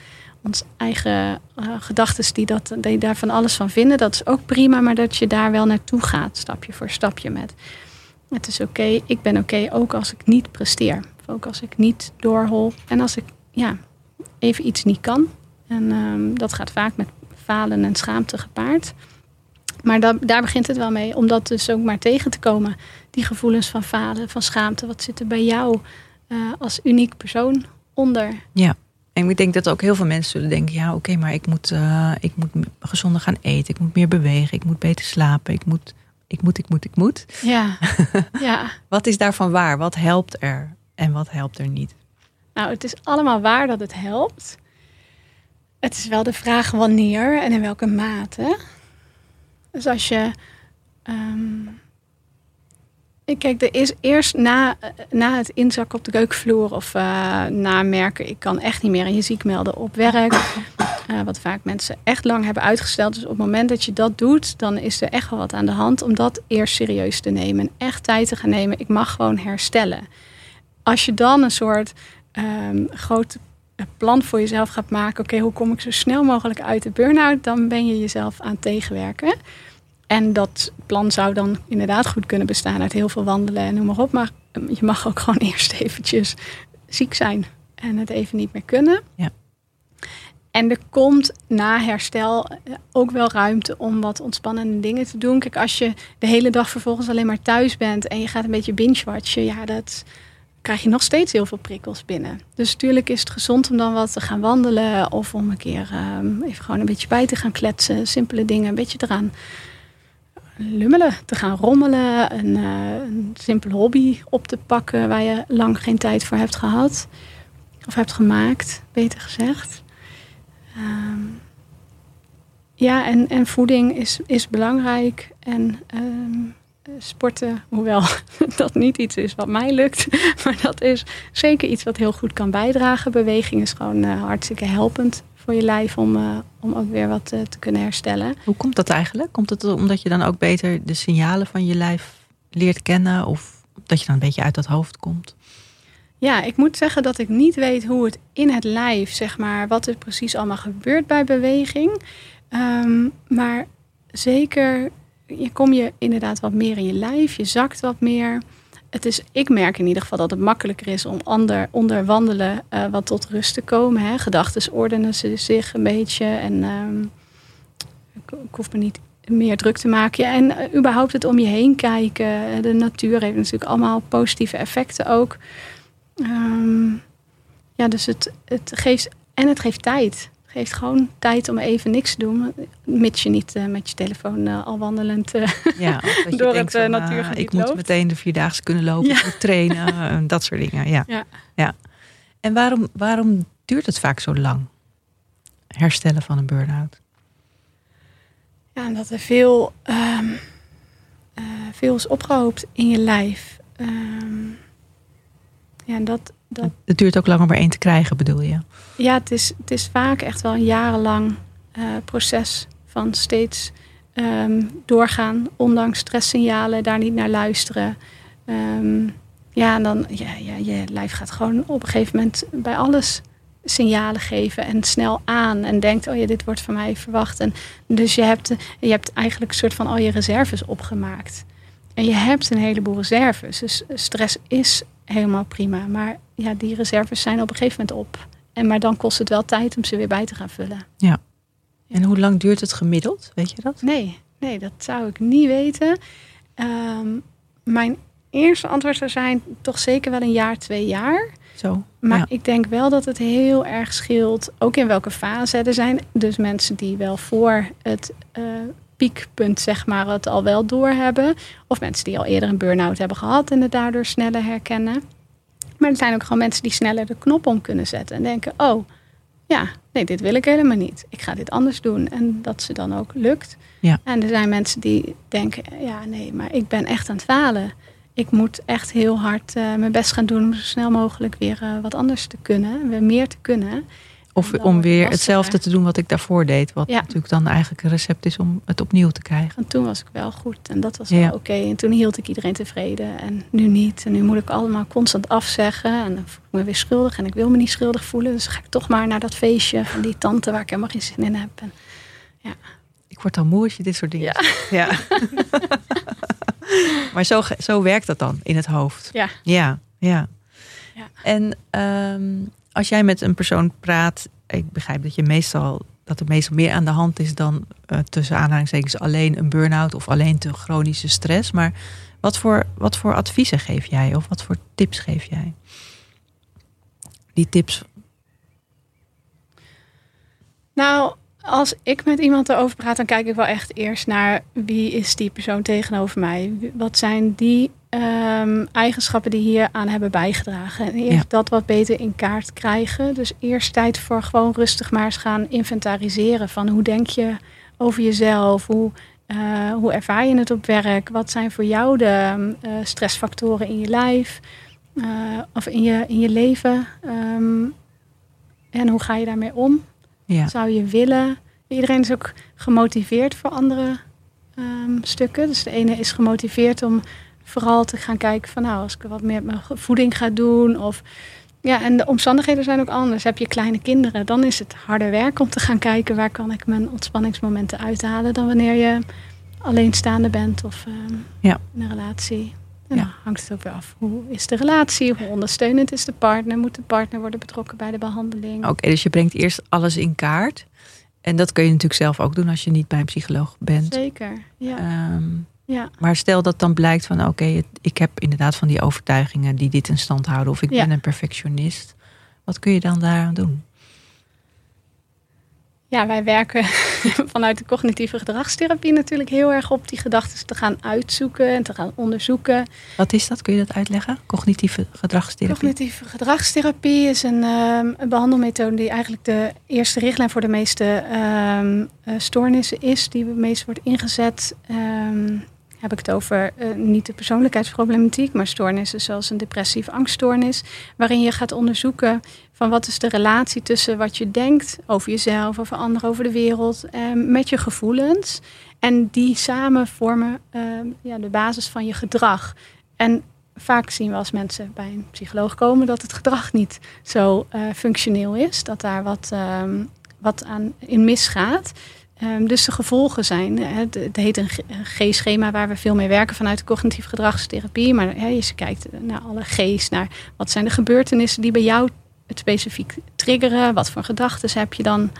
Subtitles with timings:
[0.43, 3.97] ons eigen uh, gedachten die, dat, die daar van alles van vinden.
[3.97, 7.53] Dat is ook prima, maar dat je daar wel naartoe gaat, stapje voor stapje met.
[8.29, 11.03] Het is oké, ik ben oké ook als ik niet presteer.
[11.25, 12.73] Ook als ik niet doorhol.
[12.87, 13.77] En als ik ja,
[14.39, 15.27] even iets niet kan.
[15.67, 17.07] En um, dat gaat vaak met
[17.43, 18.93] falen en schaamte gepaard.
[19.83, 21.15] Maar da daar begint het wel mee.
[21.15, 22.75] Om dat dus ook maar tegen te komen.
[23.09, 24.87] Die gevoelens van falen, van schaamte.
[24.87, 25.79] Wat zit er bij jou
[26.27, 28.33] uh, als uniek persoon onder?
[28.53, 28.75] Ja.
[29.13, 31.71] En ik denk dat ook heel veel mensen zullen denken: ja, oké, maar ik moet,
[31.71, 33.73] uh, ik moet gezonder gaan eten.
[33.73, 34.57] Ik moet meer bewegen.
[34.57, 35.53] Ik moet beter slapen.
[35.53, 35.93] Ik moet
[36.29, 37.25] ik moet, ik moet, ik moet.
[37.41, 37.77] Ja.
[38.39, 38.69] ja.
[38.87, 39.77] wat is daarvan waar?
[39.77, 41.95] Wat helpt er en wat helpt er niet?
[42.53, 44.57] Nou, het is allemaal waar dat het helpt.
[45.79, 48.57] Het is wel de vraag wanneer en in welke mate.
[49.71, 50.31] Dus als je.
[51.03, 51.79] Um,
[53.37, 54.77] kijk, er is eerst na,
[55.09, 59.05] na het inzakken op de keukenvloer of uh, na merken, ik kan echt niet meer
[59.05, 60.33] en je ziek melden op werk.
[61.26, 63.13] Wat vaak mensen echt lang hebben uitgesteld.
[63.13, 65.65] Dus op het moment dat je dat doet, dan is er echt wel wat aan
[65.65, 67.67] de hand om dat eerst serieus te nemen.
[67.67, 68.80] En echt tijd te gaan nemen.
[68.80, 70.08] Ik mag gewoon herstellen.
[70.84, 71.93] Als je dan een soort
[72.34, 73.38] um, groot
[73.98, 75.24] plan voor jezelf gaat maken.
[75.24, 77.43] Oké, hoe kom ik zo snel mogelijk uit de burn-out?
[77.43, 79.36] Dan ben je jezelf aan het tegenwerken.
[80.08, 83.86] En dat plan zou dan inderdaad goed kunnen bestaan uit heel veel wandelen en noem
[83.86, 84.12] maar op.
[84.12, 86.34] Maar je mag ook gewoon eerst eventjes
[86.88, 87.45] ziek zijn
[87.76, 89.02] en het even niet meer kunnen.
[89.15, 89.30] Ja.
[90.51, 95.39] En er komt na herstel eh, ook wel ruimte om wat ontspannende dingen te doen.
[95.39, 98.51] Kijk, als je de hele dag vervolgens alleen maar thuis bent en je gaat een
[98.51, 100.03] beetje binge-watchen, ja, dat
[100.62, 102.41] krijg je nog steeds heel veel prikkels binnen.
[102.55, 105.89] Dus natuurlijk is het gezond om dan wat te gaan wandelen of om een keer
[106.17, 109.31] um, even gewoon een beetje bij te gaan kletsen, simpele dingen, een beetje eraan
[110.57, 115.83] lummelen, te gaan rommelen, een, uh, een simpele hobby op te pakken waar je lang
[115.83, 117.07] geen tijd voor hebt gehad
[117.88, 119.78] of hebt gemaakt, beter gezegd.
[120.77, 121.41] Um,
[122.73, 125.29] ja, en, en voeding is, is belangrijk.
[125.39, 126.55] En um,
[126.97, 128.03] sporten, hoewel
[128.55, 130.08] dat niet iets is wat mij lukt,
[130.43, 133.12] maar dat is zeker iets wat heel goed kan bijdragen.
[133.12, 137.25] Beweging is gewoon uh, hartstikke helpend voor je lijf om, uh, om ook weer wat
[137.25, 138.36] te kunnen herstellen.
[138.45, 139.32] Hoe komt dat eigenlijk?
[139.32, 142.17] Komt het omdat je dan ook beter de signalen van je lijf
[142.49, 145.36] leert kennen of dat je dan een beetje uit dat hoofd komt?
[146.19, 149.67] Ja, ik moet zeggen dat ik niet weet hoe het in het lijf, zeg maar,
[149.67, 152.01] wat er precies allemaal gebeurt bij beweging.
[152.49, 153.67] Um, maar
[154.12, 154.89] zeker,
[155.25, 158.41] je kom je inderdaad wat meer in je lijf, je zakt wat meer.
[158.89, 162.62] Het is, ik merk in ieder geval dat het makkelijker is om ander, onder wandelen
[162.69, 164.19] uh, wat tot rust te komen.
[164.19, 167.12] Gedachten ordenen ze zich een beetje en um,
[168.13, 170.25] ik, hoef me niet meer druk te maken.
[170.25, 172.62] En uh, überhaupt het om je heen kijken.
[172.62, 175.38] De natuur heeft natuurlijk allemaal positieve effecten ook.
[176.19, 177.01] Um,
[177.75, 179.10] ja, dus het, het geeft.
[179.34, 180.29] En het geeft tijd.
[180.41, 182.53] Het geeft gewoon tijd om even niks te doen.
[182.84, 186.89] Mits je niet uh, met je telefoon uh, al wandelend uh, ja, door het van,
[186.89, 189.21] natuurgebied Ik moet meteen de vierdaagse kunnen lopen, Ja.
[189.39, 190.89] trainen, dat soort dingen.
[190.89, 191.03] Ja.
[191.08, 191.23] Ja.
[191.55, 191.75] Ja.
[192.39, 194.65] En waarom, waarom duurt het vaak zo lang?
[195.67, 197.01] Herstellen van een burn-out.
[198.73, 200.39] Ja, en dat er veel, um,
[201.71, 203.60] veel is opgehoopt in je lijf.
[203.77, 204.58] Um,
[205.89, 208.60] ja, dat, dat, Het duurt ook lang om er één te krijgen, bedoel je?
[208.97, 211.36] Ja, het is, het is vaak echt wel een jarenlang
[211.78, 213.71] uh, proces van steeds
[214.13, 217.97] um, doorgaan, ondanks stresssignalen, daar niet naar luisteren.
[218.45, 219.13] Um,
[219.52, 223.21] ja, en dan, ja, ja, je lijf gaat gewoon op een gegeven moment bij alles
[223.63, 227.39] signalen geven en snel aan en denkt, oh ja, dit wordt van mij verwacht.
[227.39, 227.54] En
[227.88, 231.45] dus je hebt, je hebt eigenlijk een soort van al je reserves opgemaakt.
[231.93, 233.60] En je hebt een heleboel reserves.
[233.60, 235.88] Dus stress is helemaal prima.
[235.88, 238.28] Maar ja, die reserves zijn op een gegeven moment op.
[238.54, 240.86] En maar dan kost het wel tijd om ze weer bij te gaan vullen.
[240.98, 241.17] Ja.
[241.88, 243.32] En hoe lang duurt het gemiddeld?
[243.36, 243.82] Weet je dat?
[243.82, 245.98] Nee, nee dat zou ik niet weten.
[246.56, 247.24] Um,
[247.63, 247.98] mijn
[248.30, 251.30] eerste antwoord zou zijn toch zeker wel een jaar, twee jaar.
[251.56, 251.84] Zo.
[252.00, 252.26] Maar ja.
[252.28, 256.00] ik denk wel dat het heel erg scheelt, ook in welke fase er zijn.
[256.12, 258.43] Dus mensen die wel voor het uh,
[258.99, 261.35] piekpunt, zeg maar, het al wel doorhebben.
[261.67, 265.03] Of mensen die al eerder een burn-out hebben gehad en het daardoor sneller herkennen.
[265.77, 268.53] Maar er zijn ook gewoon mensen die sneller de knop om kunnen zetten en denken:
[268.57, 268.88] oh,
[269.47, 271.05] ja, nee, dit wil ik helemaal niet.
[271.09, 272.07] Ik ga dit anders doen.
[272.07, 273.57] En dat ze dan ook lukt.
[273.79, 273.99] Ja.
[274.03, 277.71] En er zijn mensen die denken: ja, nee, maar ik ben echt aan het falen.
[278.13, 281.59] Ik moet echt heel hard uh, mijn best gaan doen om zo snel mogelijk weer
[281.63, 283.85] uh, wat anders te kunnen, weer meer te kunnen.
[284.39, 286.73] Of om weer hetzelfde te doen wat ik daarvoor deed.
[286.73, 286.99] Wat ja.
[286.99, 289.56] natuurlijk dan eigenlijk een recept is om het opnieuw te krijgen.
[289.56, 291.36] En toen was ik wel goed en dat was wel oké.
[291.36, 291.69] Okay.
[291.69, 294.04] En toen hield ik iedereen tevreden en nu niet.
[294.06, 296.06] En nu moet ik allemaal constant afzeggen.
[296.06, 298.32] En dan voel ik me weer schuldig en ik wil me niet schuldig voelen.
[298.32, 301.02] Dus ga ik toch maar naar dat feestje van die tante waar ik helemaal geen
[301.02, 301.49] zin in heb.
[301.56, 301.71] En,
[302.38, 302.54] ja.
[303.08, 304.41] Ik word al moe als je dit soort dingen ja.
[304.69, 304.99] Ja.
[307.13, 309.10] maar zo, zo werkt dat dan in het hoofd.
[309.13, 309.30] Ja.
[309.43, 310.28] Ja, ja.
[310.95, 311.08] ja.
[311.23, 311.58] En
[312.15, 316.55] um, als jij met een persoon praat, ik begrijp dat je meestal dat er meestal
[316.55, 320.53] meer aan de hand is dan uh, tussen aanhalingstekens alleen een burn-out of alleen te
[320.53, 321.51] chronische stress.
[321.51, 321.73] Maar
[322.19, 325.53] wat voor, wat voor adviezen geef jij of wat voor tips geef jij?
[327.34, 327.82] Die tips.
[330.73, 334.91] Nou, als ik met iemand erover praat, dan kijk ik wel echt eerst naar wie
[334.91, 336.53] is die persoon tegenover mij.
[336.73, 340.86] Wat zijn die um, eigenschappen die hier aan hebben bijgedragen.
[340.86, 341.23] En eerst ja.
[341.28, 343.13] dat wat beter in kaart krijgen.
[343.13, 346.49] Dus eerst tijd voor gewoon rustig maar eens gaan inventariseren.
[346.49, 347.36] Van hoe denk je
[347.78, 348.67] over jezelf?
[348.67, 348.91] Hoe,
[349.28, 351.10] uh, hoe ervaar je het op werk?
[351.10, 354.39] Wat zijn voor jou de uh, stressfactoren in je lijf?
[354.93, 355.06] Uh,
[355.54, 356.88] of in je, in je leven?
[357.06, 357.73] Um,
[358.69, 359.84] en hoe ga je daarmee om?
[360.25, 360.47] Ja.
[360.47, 361.38] Zou je willen?
[361.67, 363.97] Iedereen is ook gemotiveerd voor andere
[364.56, 365.47] um, stukken.
[365.47, 367.02] Dus de ene is gemotiveerd om
[367.49, 370.80] vooral te gaan kijken van nou, als ik wat meer met mijn voeding ga doen.
[370.80, 371.01] Of
[371.61, 373.24] ja, en de omstandigheden zijn ook anders.
[373.24, 376.51] Heb je kleine kinderen, dan is het harder werk om te gaan kijken waar kan
[376.51, 378.99] ik mijn ontspanningsmomenten uithalen dan wanneer je
[379.57, 381.59] alleenstaande bent of um, ja.
[381.74, 382.53] in een relatie.
[382.88, 383.95] En dan hangt het ook weer af.
[383.97, 385.13] Hoe is de relatie?
[385.13, 386.57] Hoe ondersteunend is de partner?
[386.57, 388.67] Moet de partner worden betrokken bij de behandeling?
[388.67, 390.65] Oké, dus je brengt eerst alles in kaart.
[391.21, 393.93] En dat kun je natuurlijk zelf ook doen als je niet bij een psycholoog bent.
[393.93, 394.78] Zeker, ja.
[394.78, 395.24] Ehm,
[395.70, 395.89] ja.
[395.99, 399.88] maar stel dat dan blijkt van oké, ik heb inderdaad van die overtuigingen die dit
[399.88, 400.53] in stand houden.
[400.53, 400.84] Of ik Ja.
[400.84, 401.95] ben een perfectionist.
[402.43, 403.63] Wat kun je dan daaraan doen?
[405.88, 406.63] Ja, wij werken
[407.34, 411.74] vanuit de cognitieve gedragstherapie natuurlijk heel erg op die gedachten te gaan uitzoeken en te
[411.74, 412.67] gaan onderzoeken.
[412.97, 413.41] Wat is dat?
[413.41, 414.17] Kun je dat uitleggen?
[414.26, 415.59] Cognitieve gedragstherapie.
[415.59, 420.86] Cognitieve gedragstherapie is een, ehm, een behandelmethode die eigenlijk de eerste richtlijn voor de meeste
[421.11, 424.55] ehm, eh, stoornissen is, die het meest wordt ingezet.
[424.67, 425.38] Ehm,
[425.80, 430.63] heb ik het over eh, niet de persoonlijkheidsproblematiek, maar stoornissen zoals een depressieve angststoornis,
[430.95, 432.21] waarin je gaat onderzoeken
[432.51, 436.32] van wat is de relatie tussen wat je denkt over jezelf, over anderen, over de
[436.32, 438.39] wereld, ehm, met je gevoelens.
[438.80, 442.55] En die samen vormen ehm, ja, de basis van je gedrag.
[442.95, 443.23] En
[443.55, 447.61] vaak zien we als mensen bij een psycholoog komen dat het gedrag niet zo eh,
[447.75, 449.84] functioneel is, dat daar wat, ehm,
[450.17, 451.71] wat aan in misgaat.
[452.20, 454.49] Ehm, dus de gevolgen zijn, het, het heet een
[454.84, 457.93] G-schema waar we veel mee werken vanuit de cognitieve gedragstherapie.
[457.93, 461.89] Maar hè, je kijkt naar alle G's, naar wat zijn de gebeurtenissen die bij jou
[462.28, 463.74] het specifiek triggeren.
[463.74, 465.11] Wat voor gedachten heb je dan?